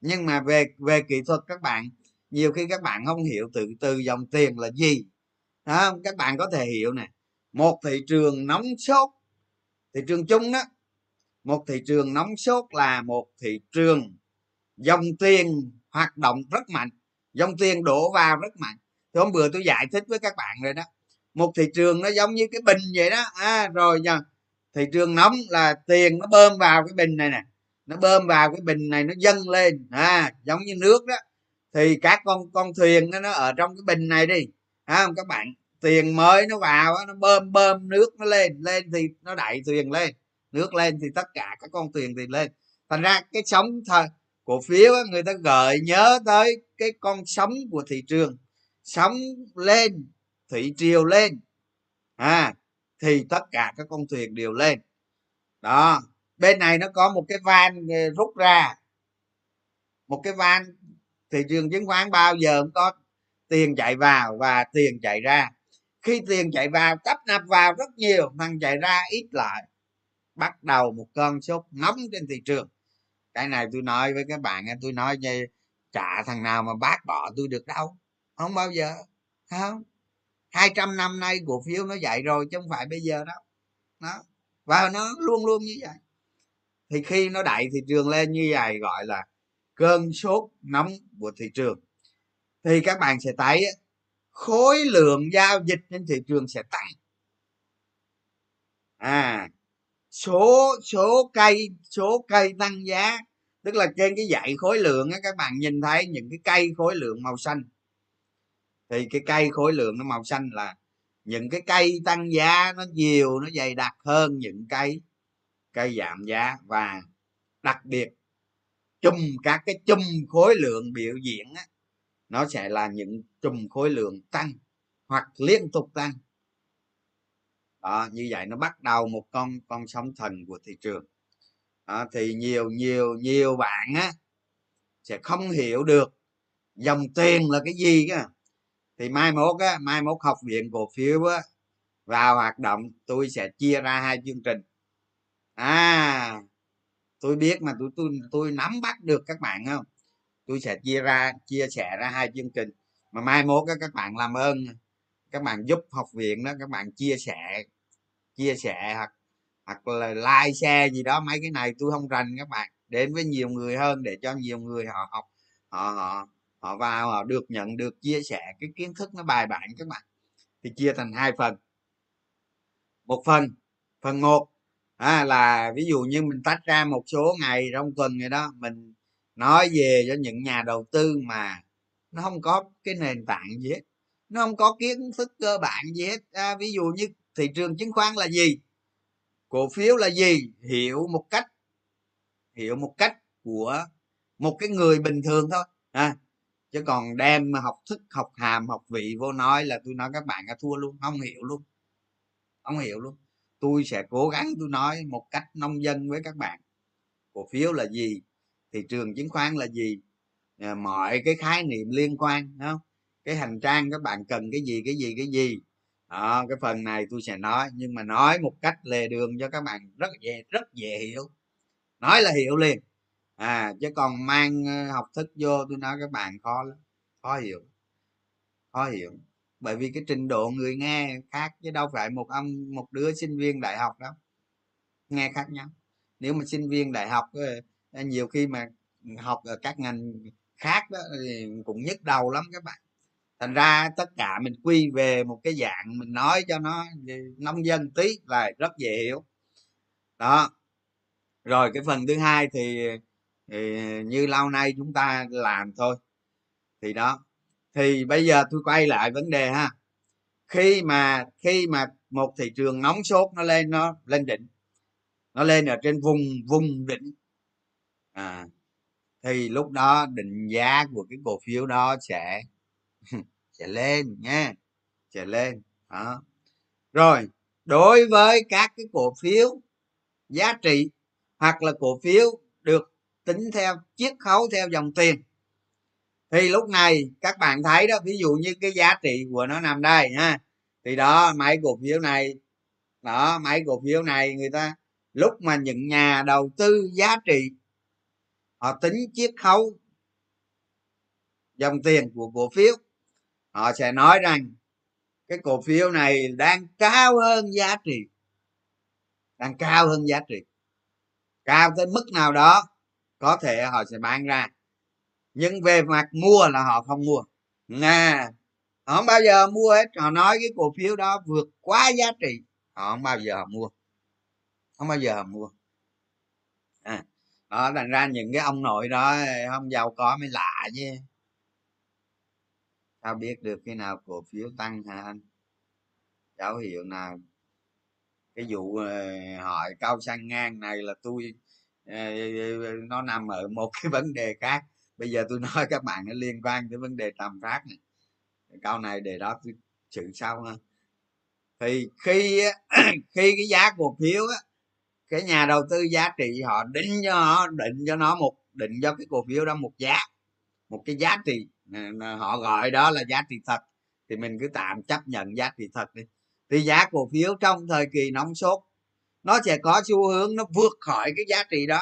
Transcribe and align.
Nhưng 0.01 0.25
mà 0.25 0.41
về 0.41 0.65
về 0.77 1.01
kỹ 1.09 1.21
thuật 1.27 1.39
các 1.47 1.61
bạn 1.61 1.89
nhiều 2.29 2.51
khi 2.51 2.67
các 2.69 2.81
bạn 2.81 3.05
không 3.05 3.23
hiểu 3.23 3.49
từ 3.53 3.67
từ 3.79 3.97
dòng 3.97 4.27
tiền 4.31 4.59
là 4.59 4.71
gì. 4.71 5.05
À, 5.63 5.91
các 6.03 6.15
bạn 6.17 6.37
có 6.37 6.49
thể 6.53 6.65
hiểu 6.65 6.93
nè 6.93 7.07
một 7.53 7.79
thị 7.85 8.03
trường 8.07 8.47
nóng 8.47 8.65
sốt. 8.77 9.09
Thị 9.93 10.01
trường 10.07 10.27
chung 10.27 10.51
đó 10.51 10.63
một 11.43 11.63
thị 11.67 11.81
trường 11.87 12.13
nóng 12.13 12.37
sốt 12.37 12.65
là 12.71 13.01
một 13.01 13.27
thị 13.41 13.59
trường 13.71 14.17
dòng 14.77 15.03
tiền 15.19 15.71
hoạt 15.89 16.17
động 16.17 16.41
rất 16.51 16.69
mạnh 16.69 16.89
dòng 17.37 17.57
tiền 17.57 17.83
đổ 17.83 18.11
vào 18.13 18.37
rất 18.37 18.57
mạnh. 18.57 18.77
Thì 19.13 19.19
hôm 19.19 19.31
bữa 19.31 19.49
tôi 19.49 19.63
giải 19.65 19.85
thích 19.91 20.03
với 20.07 20.19
các 20.19 20.33
bạn 20.37 20.57
rồi 20.63 20.73
đó. 20.73 20.83
Một 21.33 21.53
thị 21.57 21.63
trường 21.73 22.01
nó 22.01 22.09
giống 22.09 22.35
như 22.35 22.47
cái 22.51 22.61
bình 22.65 22.77
vậy 22.95 23.09
đó. 23.09 23.23
À, 23.35 23.67
rồi 23.67 23.99
nha 24.01 24.19
thị 24.75 24.81
trường 24.93 25.15
nóng 25.15 25.33
là 25.49 25.75
tiền 25.87 26.19
nó 26.19 26.27
bơm 26.27 26.57
vào 26.57 26.83
cái 26.87 26.93
bình 26.93 27.17
này 27.17 27.29
nè. 27.29 27.43
Nó 27.85 27.97
bơm 27.97 28.27
vào 28.27 28.51
cái 28.51 28.61
bình 28.63 28.89
này 28.89 29.03
nó 29.03 29.13
dâng 29.17 29.49
lên. 29.49 29.87
À 29.91 30.31
giống 30.43 30.59
như 30.65 30.73
nước 30.81 31.05
đó. 31.05 31.15
Thì 31.73 31.95
các 32.01 32.19
con 32.25 32.51
con 32.53 32.71
thuyền 32.77 33.09
nó, 33.09 33.19
nó 33.19 33.31
ở 33.31 33.53
trong 33.57 33.71
cái 33.75 33.95
bình 33.95 34.07
này 34.07 34.27
đi. 34.27 34.47
À, 34.85 35.05
không 35.05 35.15
các 35.15 35.27
bạn? 35.27 35.47
Tiền 35.81 36.15
mới 36.15 36.47
nó 36.47 36.59
vào 36.59 36.95
nó 37.07 37.13
bơm 37.13 37.51
bơm 37.51 37.89
nước 37.89 38.09
nó 38.17 38.25
lên 38.25 38.57
lên 38.59 38.91
thì 38.93 39.07
nó 39.21 39.35
đẩy 39.35 39.61
thuyền 39.65 39.91
lên. 39.91 40.15
Nước 40.51 40.73
lên 40.73 40.99
thì 41.01 41.07
tất 41.15 41.27
cả 41.33 41.57
các 41.59 41.69
con 41.71 41.91
thuyền 41.93 42.15
thì 42.17 42.23
lên. 42.29 42.51
Thành 42.89 43.01
ra 43.01 43.21
cái 43.33 43.43
sóng 43.45 43.65
thời 43.87 44.07
cổ 44.43 44.61
phiếu 44.67 44.93
á, 44.93 45.01
người 45.11 45.23
ta 45.23 45.33
gợi 45.43 45.79
nhớ 45.83 46.19
tới 46.25 46.61
cái 46.77 46.89
con 46.99 47.25
sóng 47.25 47.53
của 47.71 47.83
thị 47.87 48.03
trường. 48.07 48.37
Sóng 48.83 49.17
lên 49.55 50.07
thị 50.51 50.73
triều 50.77 51.05
lên. 51.05 51.39
À 52.15 52.53
thì 53.01 53.25
tất 53.29 53.41
cả 53.51 53.73
các 53.77 53.87
con 53.89 54.07
thuyền 54.09 54.35
đều 54.35 54.51
lên. 54.51 54.79
Đó 55.61 56.01
bên 56.37 56.59
này 56.59 56.77
nó 56.77 56.87
có 56.93 57.13
một 57.13 57.25
cái 57.27 57.37
van 57.43 57.87
ờ, 57.89 58.09
rút 58.17 58.37
ra. 58.37 58.75
Một 60.07 60.21
cái 60.23 60.33
van 60.33 60.63
thị 61.31 61.39
trường 61.49 61.71
chứng 61.71 61.85
khoán 61.85 62.11
bao 62.11 62.35
giờ 62.35 62.61
cũng 62.61 62.71
có 62.73 62.91
tiền 63.47 63.75
chạy 63.75 63.95
vào 63.95 64.37
và 64.39 64.65
tiền 64.73 64.99
chạy 65.01 65.21
ra 65.21 65.49
khi 66.07 66.21
tiền 66.27 66.51
chạy 66.51 66.69
vào 66.69 66.97
cấp 66.97 67.17
nạp 67.27 67.41
vào 67.47 67.73
rất 67.73 67.89
nhiều 67.97 68.33
thằng 68.39 68.59
chạy 68.59 68.77
ra 68.77 68.99
ít 69.11 69.27
lại. 69.31 69.63
Bắt 70.35 70.63
đầu 70.63 70.91
một 70.91 71.07
cơn 71.13 71.41
sốt 71.41 71.65
nóng 71.71 71.95
trên 72.11 72.27
thị 72.29 72.41
trường. 72.45 72.69
Cái 73.33 73.47
này 73.47 73.65
tôi 73.71 73.81
nói 73.81 74.13
với 74.13 74.23
các 74.27 74.41
bạn 74.41 74.65
tôi 74.81 74.93
nói 74.93 75.17
như 75.17 75.45
trả 75.91 76.23
thằng 76.23 76.43
nào 76.43 76.63
mà 76.63 76.71
bác 76.79 77.05
bỏ 77.05 77.31
tôi 77.37 77.47
được 77.47 77.65
đâu. 77.65 77.97
Không 78.35 78.53
bao 78.53 78.71
giờ 78.71 78.93
không? 79.49 79.83
Hai 80.49 80.69
trăm 80.75 80.97
năm 80.97 81.19
nay 81.19 81.39
cổ 81.47 81.63
phiếu 81.65 81.85
nó 81.85 81.95
dậy 81.95 82.21
rồi 82.21 82.47
chứ 82.51 82.57
không 82.59 82.69
phải 82.69 82.85
bây 82.85 82.99
giờ 83.01 83.23
đâu. 83.25 83.43
Nó, 83.99 84.13
và 84.65 84.89
nó 84.93 85.13
luôn 85.19 85.45
luôn 85.45 85.61
như 85.63 85.75
vậy. 85.81 85.95
Thì 86.89 87.03
khi 87.03 87.29
nó 87.29 87.43
đẩy 87.43 87.69
thị 87.73 87.79
trường 87.87 88.09
lên 88.09 88.31
như 88.31 88.49
vậy 88.51 88.79
gọi 88.79 89.05
là 89.05 89.25
cơn 89.75 90.13
sốt 90.13 90.49
nóng 90.61 90.91
của 91.19 91.31
thị 91.37 91.51
trường. 91.53 91.79
Thì 92.63 92.81
các 92.81 92.99
bạn 92.99 93.19
sẽ 93.19 93.31
thấy 93.37 93.65
khối 94.37 94.85
lượng 94.85 95.29
giao 95.33 95.59
dịch 95.65 95.79
trên 95.89 96.05
thị 96.07 96.15
trường 96.27 96.47
sẽ 96.47 96.63
tăng. 96.71 96.87
À 98.97 99.49
số 100.11 100.75
số 100.83 101.31
cây 101.33 101.69
số 101.83 102.25
cây 102.27 102.53
tăng 102.59 102.85
giá 102.85 103.17
tức 103.63 103.75
là 103.75 103.87
trên 103.97 104.13
cái 104.15 104.27
dãy 104.31 104.55
khối 104.57 104.79
lượng 104.79 105.11
á 105.11 105.19
các 105.23 105.35
bạn 105.37 105.53
nhìn 105.57 105.81
thấy 105.81 106.07
những 106.07 106.29
cái 106.29 106.39
cây 106.43 106.69
khối 106.77 106.95
lượng 106.95 107.23
màu 107.23 107.37
xanh. 107.37 107.63
Thì 108.89 109.07
cái 109.09 109.21
cây 109.25 109.49
khối 109.51 109.73
lượng 109.73 109.97
nó 109.97 110.03
màu 110.03 110.23
xanh 110.23 110.49
là 110.53 110.75
những 111.23 111.49
cái 111.49 111.61
cây 111.67 111.99
tăng 112.05 112.31
giá 112.31 112.73
nó 112.77 112.85
nhiều 112.93 113.39
nó 113.39 113.49
dày 113.55 113.75
đặc 113.75 113.93
hơn 114.05 114.37
những 114.37 114.65
cây 114.69 115.01
cây 115.73 115.95
giảm 115.97 116.23
giá. 116.23 116.57
Và 116.65 117.01
đặc 117.63 117.77
biệt 117.85 118.07
chùm 119.01 119.15
các 119.43 119.61
cái 119.65 119.79
chùm 119.85 119.99
khối 120.29 120.55
lượng 120.55 120.93
biểu 120.93 121.15
diễn 121.23 121.53
á, 121.55 121.65
nó 122.29 122.47
sẽ 122.49 122.69
là 122.69 122.87
những 122.87 123.23
chùm 123.41 123.67
khối 123.69 123.89
lượng 123.89 124.21
tăng 124.31 124.51
hoặc 125.07 125.27
liên 125.37 125.71
tục 125.71 125.89
tăng. 125.93 126.11
Đó 127.81 128.07
như 128.11 128.27
vậy 128.31 128.45
nó 128.45 128.57
bắt 128.57 128.81
đầu 128.81 129.07
một 129.07 129.23
con 129.31 129.59
con 129.67 129.87
sóng 129.87 130.13
thần 130.15 130.45
của 130.47 130.59
thị 130.63 130.77
trường. 130.81 131.05
Đó, 131.87 132.05
thì 132.13 132.33
nhiều 132.33 132.69
nhiều 132.69 133.13
nhiều 133.15 133.57
bạn 133.57 133.87
á 133.95 134.11
sẽ 135.03 135.19
không 135.23 135.49
hiểu 135.51 135.83
được 135.83 136.09
dòng 136.75 137.03
tiền 137.15 137.41
là 137.51 137.61
cái 137.65 137.73
gì 137.73 138.07
á. 138.09 138.27
Thì 138.99 139.09
mai 139.09 139.31
mốt 139.33 139.61
á 139.61 139.77
mai 139.81 140.01
mốt 140.01 140.17
học 140.21 140.37
viện 140.45 140.71
cổ 140.73 140.89
phiếu 140.95 141.25
á 141.25 141.41
vào 142.05 142.35
hoạt 142.35 142.59
động 142.59 142.81
tôi 143.05 143.29
sẽ 143.29 143.49
chia 143.59 143.81
ra 143.81 144.01
hai 144.01 144.19
chương 144.25 144.43
trình. 144.43 144.61
À 145.55 146.41
tôi 147.21 147.35
biết 147.35 147.61
mà 147.61 147.73
tôi 147.79 147.89
tôi 147.97 148.09
tôi 148.31 148.51
nắm 148.51 148.81
bắt 148.81 149.01
được 149.03 149.23
các 149.27 149.39
bạn 149.41 149.65
không? 149.67 149.85
Tôi 150.47 150.59
sẽ 150.59 150.77
chia 150.83 151.01
ra 151.01 151.33
chia 151.45 151.67
sẻ 151.71 151.97
ra 151.99 152.09
hai 152.09 152.31
chương 152.35 152.51
trình. 152.51 152.69
Mà 153.11 153.21
mai 153.21 153.45
mốt 153.45 153.67
đó, 153.67 153.73
các 153.79 153.93
bạn 153.93 154.17
làm 154.17 154.33
ơn 154.33 154.57
các 155.31 155.43
bạn 155.43 155.65
giúp 155.65 155.79
học 155.91 156.07
viện 156.13 156.43
đó 156.43 156.51
các 156.59 156.69
bạn 156.69 156.91
chia 156.91 157.15
sẻ 157.17 157.63
chia 158.35 158.55
sẻ 158.55 158.93
hoặc 158.95 159.13
hoặc 159.65 159.87
là 159.87 160.13
like 160.13 160.53
share 160.61 160.89
gì 160.89 161.03
đó 161.03 161.19
mấy 161.19 161.39
cái 161.41 161.51
này 161.51 161.73
tôi 161.79 161.91
không 161.91 162.07
rành 162.07 162.35
các 162.37 162.49
bạn. 162.49 162.71
Đến 162.87 163.13
với 163.13 163.23
nhiều 163.23 163.49
người 163.49 163.77
hơn 163.77 164.03
để 164.03 164.17
cho 164.21 164.33
nhiều 164.33 164.59
người 164.59 164.85
họ 164.85 165.09
học 165.11 165.25
họ 165.69 165.91
họ 165.91 166.27
họ 166.59 166.77
vào 166.77 167.07
họ 167.11 167.23
được 167.23 167.45
nhận 167.49 167.77
được 167.77 168.01
chia 168.01 168.21
sẻ. 168.23 168.39
Cái 168.59 168.69
kiến 168.75 168.93
thức 168.93 169.13
nó 169.15 169.23
bài 169.23 169.47
bản 169.47 169.69
các 169.77 169.87
bạn. 169.87 170.01
Thì 170.63 170.71
chia 170.77 170.93
thành 170.93 171.13
hai 171.13 171.31
phần. 171.37 171.55
Một 173.05 173.23
phần 173.25 173.55
phần 174.01 174.21
một 174.21 174.47
à, 174.97 175.23
là 175.25 175.71
ví 175.75 175.85
dụ 175.85 176.01
như 176.01 176.21
mình 176.21 176.41
tách 176.43 176.59
ra 176.63 176.85
một 176.85 177.03
số 177.07 177.35
ngày 177.41 177.69
trong 177.73 177.91
tuần 177.95 178.19
rồi 178.19 178.29
đó 178.29 178.53
mình 178.55 178.93
nói 179.37 179.69
về 179.73 180.05
cho 180.07 180.15
những 180.19 180.43
nhà 180.43 180.63
đầu 180.65 180.85
tư 180.91 181.17
mà 181.23 181.61
nó 182.11 182.21
không 182.21 182.41
có 182.41 182.63
cái 182.83 182.95
nền 182.95 183.25
tảng 183.25 183.49
gì 183.59 183.69
hết. 183.69 183.81
Nó 184.29 184.41
không 184.41 184.55
có 184.55 184.75
kiến 184.79 185.11
thức 185.17 185.33
cơ 185.39 185.57
bản 185.61 185.85
gì 185.93 186.05
hết. 186.05 186.19
À, 186.31 186.57
ví 186.59 186.71
dụ 186.71 186.83
như 186.95 187.07
thị 187.35 187.47
trường 187.55 187.77
chứng 187.77 187.91
khoán 187.91 188.15
là 188.15 188.27
gì? 188.27 188.59
Cổ 189.49 189.69
phiếu 189.69 189.97
là 189.97 190.09
gì? 190.09 190.51
Hiểu 190.69 191.07
một 191.07 191.27
cách 191.29 191.45
hiểu 192.55 192.75
một 192.75 192.95
cách 192.97 193.17
của 193.43 193.85
một 194.37 194.57
cái 194.59 194.69
người 194.69 194.99
bình 194.99 195.21
thường 195.23 195.49
thôi. 195.51 195.63
À, 195.91 196.15
chứ 196.71 196.83
còn 196.87 197.17
đem 197.17 197.53
học 197.53 197.81
thức 197.89 198.01
học 198.09 198.31
hàm 198.35 198.67
học 198.69 198.83
vị 198.89 199.15
vô 199.19 199.31
nói 199.31 199.65
là 199.65 199.79
tôi 199.85 199.93
nói 199.93 200.09
các 200.13 200.25
bạn 200.25 200.45
đã 200.47 200.55
thua 200.59 200.75
luôn. 200.75 200.97
Không 201.01 201.21
hiểu 201.21 201.43
luôn. 201.43 201.63
Không 202.63 202.79
hiểu 202.79 202.99
luôn. 202.99 203.15
Tôi 203.59 203.83
sẽ 203.83 204.03
cố 204.09 204.29
gắng 204.29 204.47
tôi 204.59 204.69
nói 204.69 205.05
một 205.05 205.27
cách 205.31 205.43
nông 205.53 205.83
dân 205.83 206.09
với 206.09 206.21
các 206.23 206.35
bạn. 206.35 206.61
Cổ 207.33 207.47
phiếu 207.51 207.73
là 207.73 207.87
gì? 207.87 208.21
Thị 208.73 208.83
trường 208.89 209.15
chứng 209.15 209.29
khoán 209.29 209.55
là 209.55 209.67
gì? 209.67 209.99
À, 210.61 210.75
mọi 210.75 211.21
cái 211.25 211.35
khái 211.35 211.63
niệm 211.63 211.87
liên 211.91 212.17
quan 212.17 212.57
không? 212.61 212.79
Cái 213.25 213.35
hành 213.35 213.59
trang 213.59 213.91
các 213.91 214.01
bạn 214.01 214.25
cần 214.25 214.43
cái 214.51 214.61
gì 214.61 214.81
cái 214.85 214.95
gì 214.95 215.13
cái 215.17 215.27
gì? 215.27 215.59
Đó 216.09 216.45
cái 216.49 216.57
phần 216.61 216.83
này 216.83 217.05
tôi 217.09 217.21
sẽ 217.21 217.37
nói 217.37 217.69
nhưng 217.73 217.93
mà 217.93 218.03
nói 218.03 218.39
một 218.39 218.53
cách 218.61 218.75
lề 218.83 219.07
đường 219.07 219.31
cho 219.39 219.49
các 219.49 219.61
bạn 219.63 219.81
rất 219.97 220.09
dễ 220.21 220.43
rất 220.49 220.73
dễ 220.73 220.99
hiểu. 220.99 221.23
Nói 221.99 222.21
là 222.21 222.31
hiểu 222.37 222.57
liền. 222.57 222.79
À 223.35 223.73
chứ 223.81 223.89
còn 223.95 224.25
mang 224.25 224.65
ờ, 224.65 224.91
học 224.91 225.05
thức 225.15 225.27
vô 225.35 225.65
tôi 225.69 225.77
nói 225.77 225.97
các 226.01 226.11
bạn 226.11 226.37
khó 226.43 226.63
lắm 226.63 226.77
khó 227.23 227.39
hiểu 227.39 227.59
khó 228.73 228.89
hiểu. 228.89 229.11
Bởi 229.59 229.75
vì 229.75 229.91
cái 229.93 230.03
trình 230.07 230.27
độ 230.27 230.49
người 230.49 230.75
nghe 230.75 231.19
khác 231.31 231.51
chứ 231.63 231.71
đâu 231.71 231.87
phải 231.93 232.09
một 232.09 232.27
ông 232.29 232.75
một 232.75 232.87
đứa 232.91 233.13
sinh 233.13 233.37
viên 233.37 233.61
đại 233.61 233.77
học 233.77 233.99
đâu. 233.99 234.13
Nghe 235.09 235.31
khác 235.35 235.47
nhau. 235.49 235.67
Nếu 236.19 236.33
mà 236.33 236.45
sinh 236.47 236.69
viên 236.69 236.91
đại 236.91 237.09
học 237.09 237.25
ờ, 237.33 237.61
nhiều 237.91 238.27
khi 238.27 238.47
mà 238.47 238.67
học 239.19 239.41
ở 239.45 239.57
các 239.61 239.79
ngành 239.79 240.13
khác 240.57 240.83
đó 240.91 240.99
thì 241.23 241.45
cũng 241.65 241.83
nhức 241.83 242.01
đầu 242.03 242.29
lắm 242.29 242.43
các 242.53 242.63
bạn. 242.63 242.79
Thành 243.39 243.53
ra 243.53 243.89
tất 243.97 244.09
cả 244.17 244.39
mình 244.41 244.53
quy 244.63 244.89
về 244.93 245.23
một 245.23 245.41
cái 245.43 245.53
dạng 245.55 245.97
mình 245.97 246.13
nói 246.13 246.43
cho 246.47 246.59
nó 246.59 246.85
nông 247.37 247.65
dân 247.65 247.91
tí 247.95 248.19
là 248.27 248.51
rất 248.57 248.71
dễ 248.77 248.97
hiểu. 249.03 249.25
Đó. 250.19 250.49
Rồi 251.43 251.71
cái 251.73 251.83
phần 251.85 252.07
thứ 252.07 252.17
hai 252.17 252.47
thì, 252.53 252.87
thì 253.51 253.81
như 254.03 254.27
lâu 254.27 254.49
nay 254.49 254.73
chúng 254.77 254.93
ta 254.93 255.25
làm 255.29 255.71
thôi. 255.77 255.95
Thì 256.81 256.93
đó. 256.93 257.25
Thì 257.75 258.05
bây 258.05 258.25
giờ 258.25 258.43
tôi 258.51 258.61
quay 258.63 258.87
lại 258.87 259.11
vấn 259.11 259.29
đề 259.29 259.51
ha. 259.51 259.71
Khi 260.47 260.81
mà 260.81 261.25
khi 261.43 261.67
mà 261.67 261.87
một 262.09 262.33
thị 262.37 262.51
trường 262.55 262.81
nóng 262.81 263.03
sốt 263.03 263.29
nó 263.35 263.43
lên 263.43 263.69
nó 263.69 263.95
lên 264.05 264.25
đỉnh. 264.25 264.47
Nó 265.33 265.43
lên 265.43 265.65
ở 265.65 265.77
trên 265.83 266.01
vùng 266.01 266.19
vùng 266.47 266.85
đỉnh 266.85 267.13
à 268.17 268.47
thì 269.23 269.49
lúc 269.49 269.71
đó 269.71 270.05
định 270.13 270.47
giá 270.47 270.85
của 270.93 271.05
cái 271.09 271.19
cổ 271.25 271.39
phiếu 271.43 271.65
đó 271.65 271.95
sẽ 272.01 272.41
sẽ 273.51 273.67
lên 273.67 274.15
nha, 274.19 274.53
sẽ 275.13 275.25
lên, 275.25 275.61
đó. 275.89 276.23
Rồi, 276.93 277.29
đối 277.65 278.07
với 278.07 278.45
các 278.49 278.73
cái 278.77 278.85
cổ 278.93 279.13
phiếu 279.21 279.61
giá 280.29 280.53
trị 280.53 280.89
hoặc 281.37 281.63
là 281.63 281.71
cổ 281.79 281.99
phiếu 282.03 282.39
được 282.61 282.93
tính 283.25 283.51
theo, 283.53 283.75
chiết 283.95 284.13
khấu 284.19 284.47
theo 284.51 284.69
dòng 284.69 284.93
tiền, 284.93 285.23
thì 286.31 286.49
lúc 286.49 286.69
này 286.69 287.03
các 287.21 287.37
bạn 287.39 287.63
thấy 287.63 287.87
đó, 287.87 287.95
ví 288.05 288.17
dụ 288.17 288.29
như 288.41 288.53
cái 288.61 288.71
giá 288.71 288.95
trị 289.03 289.25
của 289.31 289.47
nó 289.47 289.59
nằm 289.59 289.81
đây 289.81 290.09
ha, 290.17 290.39
thì 290.85 290.95
đó 290.95 291.33
mấy 291.33 291.57
cổ 291.63 291.79
phiếu 291.81 291.99
này, 291.99 292.35
đó 293.01 293.39
mấy 293.39 293.63
cổ 293.67 293.81
phiếu 293.85 294.03
này 294.03 294.35
người 294.35 294.49
ta, 294.53 294.75
lúc 295.13 295.33
mà 295.41 295.55
những 295.55 295.87
nhà 295.87 296.23
đầu 296.27 296.51
tư 296.57 296.89
giá 296.93 297.15
trị 297.25 297.49
họ 298.57 298.77
tính 298.81 298.93
chiết 299.13 299.31
khấu 299.37 299.79
dòng 301.55 301.81
tiền 301.83 302.11
của 302.15 302.31
cổ 302.33 302.49
phiếu. 302.55 302.75
Họ 303.53 303.73
sẽ 303.73 303.91
nói 303.91 304.19
rằng 304.23 304.53
cái 305.27 305.37
cổ 305.43 305.61
phiếu 305.61 305.91
này 305.91 306.27
đang 306.37 306.67
cao 306.77 307.13
hơn 307.19 307.45
giá 307.53 307.75
trị, 307.83 307.97
đang 309.37 309.57
cao 309.57 309.87
hơn 309.87 310.07
giá 310.07 310.19
trị. 310.27 310.35
Cao 311.45 311.69
tới 311.77 311.85
mức 311.87 312.05
nào 312.13 312.31
đó 312.33 312.63
có 313.19 313.37
thể 313.41 313.63
họ 313.63 313.83
sẽ 313.91 313.97
bán 313.99 314.25
ra. 314.25 314.47
Nhưng 315.33 315.61
về 315.61 315.81
mặt 315.81 316.05
mua 316.11 316.47
là 316.47 316.63
họ 316.63 316.81
không 316.81 317.05
mua. 317.05 317.23
Nè, 317.67 318.27
họ 318.85 318.95
không 318.95 319.05
bao 319.05 319.19
giờ 319.25 319.47
mua 319.47 319.73
hết. 319.73 319.85
Họ 319.97 320.09
nói 320.09 320.37
cái 320.39 320.49
cổ 320.55 320.73
phiếu 320.77 320.95
đó 320.95 321.21
vượt 321.25 321.47
quá 321.61 321.91
giá 321.97 322.11
trị. 322.19 322.39
Họ 322.73 322.91
không 322.91 323.03
bao 323.03 323.19
giờ 323.19 323.35
họ 323.35 323.45
mua. 323.45 323.69
Không 324.77 324.87
bao 324.87 324.99
giờ 324.99 325.23
mua 325.23 325.49
đó, 327.49 327.71
thành 327.75 327.89
ra 327.89 328.07
những 328.07 328.29
cái 328.33 328.41
ông 328.41 328.61
nội 328.61 328.87
đó, 328.89 329.15
không 329.49 329.71
giàu 329.71 329.93
có 329.97 330.17
mới 330.19 330.29
lạ 330.29 330.67
chứ. 330.75 330.81
Sao 333.03 333.15
biết 333.15 333.43
được 333.43 333.61
khi 333.65 333.75
nào 333.75 334.01
cổ 334.05 334.23
phiếu 334.31 334.49
tăng 334.57 334.83
hả 334.83 335.01
anh? 335.01 335.21
Dấu 336.37 336.57
hiệu 336.57 336.83
nào. 336.83 337.19
Cái 338.35 338.45
vụ 338.49 338.75
ờ, 338.77 339.11
hỏi 339.43 339.75
cao 339.79 340.01
sang 340.01 340.27
ngang 340.27 340.59
này 340.59 340.77
là 340.81 340.93
tôi 341.03 341.33
ờ, 341.85 341.95
nó 342.89 343.01
nằm 343.01 343.27
ở 343.27 343.47
một 343.47 343.71
cái 343.83 343.89
vấn 343.91 344.13
đề 344.13 344.35
khác. 344.41 344.63
Bây 344.97 345.11
giờ 345.11 345.25
tôi 345.29 345.39
nói 345.39 345.67
các 345.69 345.83
bạn 345.83 346.05
nó 346.05 346.13
liên 346.13 346.41
quan 346.41 346.69
tới 346.69 346.77
vấn 346.77 346.97
đề 346.97 347.11
tầm 347.17 347.39
phát 347.41 347.61
này. 347.67 347.77
Câu 348.63 348.79
này 348.79 349.01
để 349.01 349.17
đó 349.17 349.39
tôi 349.43 349.53
xử 349.91 350.11
sau 350.13 350.43
ha. 350.43 350.53
Thì 351.59 351.89
khi 352.05 352.41
khi 353.15 353.33
cái 353.37 353.47
giá 353.49 353.71
cổ 353.77 353.97
phiếu 353.99 354.23
á 354.27 354.37
cái 355.09 355.23
nhà 355.23 355.45
đầu 355.45 355.61
tư 355.69 355.81
giá 355.91 356.09
trị 356.17 356.41
họ 356.41 356.63
định 356.63 357.01
cho 357.03 357.13
họ 357.15 357.47
định 357.47 357.85
cho 357.87 357.95
nó 357.95 358.15
một, 358.15 358.33
định 358.53 358.71
cho 358.81 358.95
cái 358.95 359.07
cổ 359.09 359.25
phiếu 359.27 359.45
đó 359.45 359.55
một 359.55 359.71
giá, 359.77 359.97
một 360.69 360.83
cái 360.85 360.95
giá 360.95 361.17
trị. 361.25 361.47
Họ 362.19 362.37
gọi 362.37 362.71
đó 362.71 362.91
là 362.91 363.01
giá 363.09 363.21
trị 363.29 363.35
thật. 363.45 363.59
Thì 364.09 364.15
mình 364.15 364.37
cứ 364.41 364.47
tạm 364.53 364.83
chấp 364.83 365.07
nhận 365.07 365.37
giá 365.37 365.51
trị 365.57 365.63
thật 365.73 365.95
đi. 365.95 366.03
Thì 366.51 366.59
giá 366.61 366.85
cổ 366.91 367.09
phiếu 367.13 367.35
trong 367.39 367.67
thời 367.67 367.85
kỳ 367.93 368.11
nóng 368.11 368.35
sốt, 368.35 368.59
nó 369.23 369.39
sẽ 369.45 369.57
có 369.57 369.81
xu 369.85 370.07
hướng 370.07 370.35
nó 370.35 370.45
vượt 370.55 370.73
khỏi 370.79 371.11
cái 371.15 371.25
giá 371.29 371.43
trị 371.51 371.67
đó. 371.67 371.81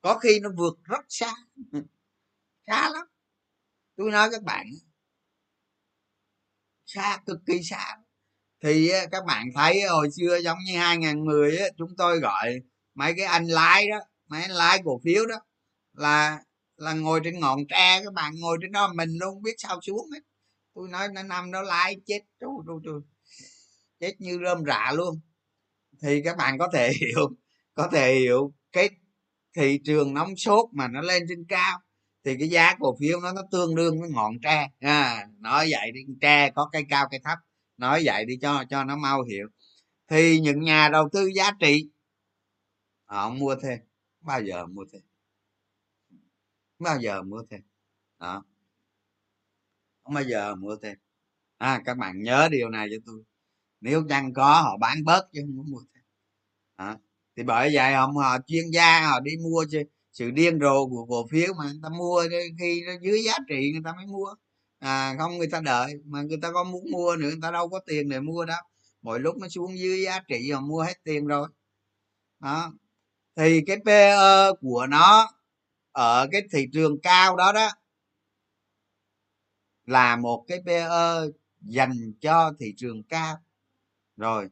Có 0.00 0.18
khi 0.18 0.40
nó 0.40 0.50
vượt 0.56 0.78
rất 0.84 1.04
xa. 1.08 1.32
Xa 2.66 2.90
lắm. 2.92 3.06
Tôi 3.96 4.10
nói 4.10 4.28
các 4.32 4.42
bạn, 4.42 4.66
xa 6.86 7.18
cực 7.26 7.38
kỳ 7.46 7.62
xa 7.62 7.96
thì 8.62 8.90
các 9.10 9.24
bạn 9.26 9.46
thấy 9.54 9.82
hồi 9.82 10.08
xưa 10.10 10.38
giống 10.44 10.58
như 10.66 10.78
2010 10.78 11.58
á, 11.58 11.66
chúng 11.78 11.90
tôi 11.98 12.18
gọi 12.18 12.54
mấy 12.94 13.14
cái 13.16 13.26
anh 13.26 13.46
lái 13.46 13.88
đó 13.88 13.98
mấy 14.28 14.42
anh 14.42 14.50
lái 14.50 14.80
cổ 14.84 15.00
phiếu 15.04 15.26
đó 15.26 15.36
là 15.92 16.38
là 16.76 16.92
ngồi 16.92 17.20
trên 17.24 17.40
ngọn 17.40 17.58
tre 17.68 18.00
các 18.04 18.12
bạn 18.12 18.32
ngồi 18.40 18.58
trên 18.62 18.72
đó 18.72 18.92
mình 18.94 19.10
luôn 19.20 19.42
biết 19.42 19.54
sao 19.58 19.80
xuống 19.82 20.10
hết. 20.14 20.20
Tôi 20.74 20.88
nói 20.88 21.08
nó 21.14 21.22
nằm 21.22 21.50
nó 21.50 21.62
lái 21.62 21.96
chết 22.06 22.20
trú 22.40 22.62
trú 22.66 22.80
trú 22.84 23.00
chết 24.00 24.14
như 24.18 24.38
rơm 24.44 24.64
rạ 24.64 24.92
luôn. 24.94 25.20
Thì 26.02 26.22
các 26.24 26.36
bạn 26.36 26.58
có 26.58 26.68
thể 26.72 26.92
hiểu 27.00 27.28
có 27.74 27.88
thể 27.92 28.14
hiểu 28.14 28.52
cái 28.72 28.90
thị 29.56 29.80
trường 29.84 30.14
nóng 30.14 30.36
sốt 30.36 30.68
mà 30.72 30.88
nó 30.88 31.00
lên 31.00 31.22
trên 31.28 31.44
cao 31.48 31.80
thì 32.24 32.36
cái 32.38 32.48
giá 32.48 32.74
cổ 32.80 32.96
phiếu 33.00 33.20
nó 33.20 33.32
nó 33.32 33.42
tương 33.52 33.74
đương 33.74 34.00
với 34.00 34.10
ngọn 34.10 34.40
tre. 34.42 34.68
À, 34.80 35.26
nói 35.38 35.68
vậy 35.70 35.92
tre 36.20 36.50
có 36.54 36.68
cây 36.72 36.84
cao 36.88 37.08
cây 37.10 37.20
thấp 37.24 37.38
nói 37.76 38.02
vậy 38.04 38.24
đi 38.24 38.36
cho 38.42 38.64
cho 38.70 38.84
nó 38.84 38.96
mau 38.96 39.22
hiểu. 39.22 39.48
Thì 40.08 40.40
những 40.40 40.60
nhà 40.60 40.88
đầu 40.92 41.08
tư 41.12 41.30
giá 41.34 41.50
trị 41.60 41.90
họ 43.04 43.30
mua 43.30 43.56
thêm 43.62 43.78
bao 44.20 44.42
giờ 44.42 44.66
mua 44.66 44.84
thêm? 44.92 45.02
Bao 46.78 47.00
giờ 47.00 47.22
mua 47.22 47.42
thêm? 47.50 47.60
Đó. 48.18 48.44
Không 50.04 50.14
bao 50.14 50.24
giờ 50.24 50.54
mua 50.54 50.76
thêm. 50.82 50.98
À 51.58 51.82
các 51.84 51.96
bạn 51.98 52.22
nhớ 52.22 52.48
điều 52.52 52.68
này 52.70 52.88
cho 52.90 52.96
tôi. 53.06 53.22
Nếu 53.80 54.04
chăng 54.08 54.32
có 54.34 54.62
họ 54.62 54.76
bán 54.76 55.04
bớt 55.04 55.28
chứ 55.32 55.40
không 55.46 55.56
có 55.56 55.62
mua 55.62 55.80
thêm. 55.94 56.04
À, 56.76 56.98
thì 57.36 57.42
bởi 57.42 57.70
vậy 57.74 57.94
họ, 57.94 58.06
họ 58.06 58.38
chuyên 58.46 58.64
gia 58.70 59.06
họ 59.06 59.20
đi 59.20 59.32
mua 59.36 59.64
chứ. 59.70 59.82
Sự 60.12 60.30
điên 60.30 60.58
rồ 60.60 60.86
của 60.88 61.06
cổ 61.08 61.26
phiếu 61.30 61.54
mà 61.58 61.64
người 61.64 61.80
ta 61.82 61.88
mua 61.88 62.24
khi 62.58 62.82
nó 62.86 62.92
dưới 63.02 63.22
giá 63.24 63.34
trị 63.48 63.72
người 63.72 63.82
ta 63.84 63.92
mới 63.96 64.06
mua 64.06 64.34
à 64.78 65.14
không, 65.18 65.38
người 65.38 65.48
ta 65.50 65.60
đợi, 65.60 65.94
mà 66.04 66.22
người 66.22 66.38
ta 66.42 66.52
có 66.52 66.64
muốn 66.64 66.90
mua 66.90 67.16
nữa, 67.16 67.28
người 67.28 67.38
ta 67.42 67.50
đâu 67.50 67.68
có 67.68 67.80
tiền 67.86 68.08
để 68.08 68.20
mua 68.20 68.44
đâu 68.44 68.62
mỗi 69.02 69.20
lúc 69.20 69.36
nó 69.36 69.48
xuống 69.48 69.78
dưới 69.78 70.02
giá 70.02 70.20
trị 70.28 70.50
họ 70.50 70.60
mua 70.60 70.82
hết 70.82 70.94
tiền 71.04 71.26
rồi. 71.26 71.48
Đó. 72.40 72.72
Thì 73.36 73.60
cái 73.66 73.76
PE 73.86 74.16
của 74.60 74.86
nó 74.86 75.30
ở 75.92 76.28
cái 76.32 76.42
thị 76.52 76.66
trường 76.72 77.00
cao 77.00 77.36
đó 77.36 77.52
đó 77.52 77.70
là 79.86 80.16
một 80.16 80.44
cái 80.48 80.62
PE 80.66 80.88
dành 81.60 82.12
cho 82.20 82.52
thị 82.58 82.74
trường 82.76 83.02
cao. 83.02 83.36
Rồi, 84.16 84.48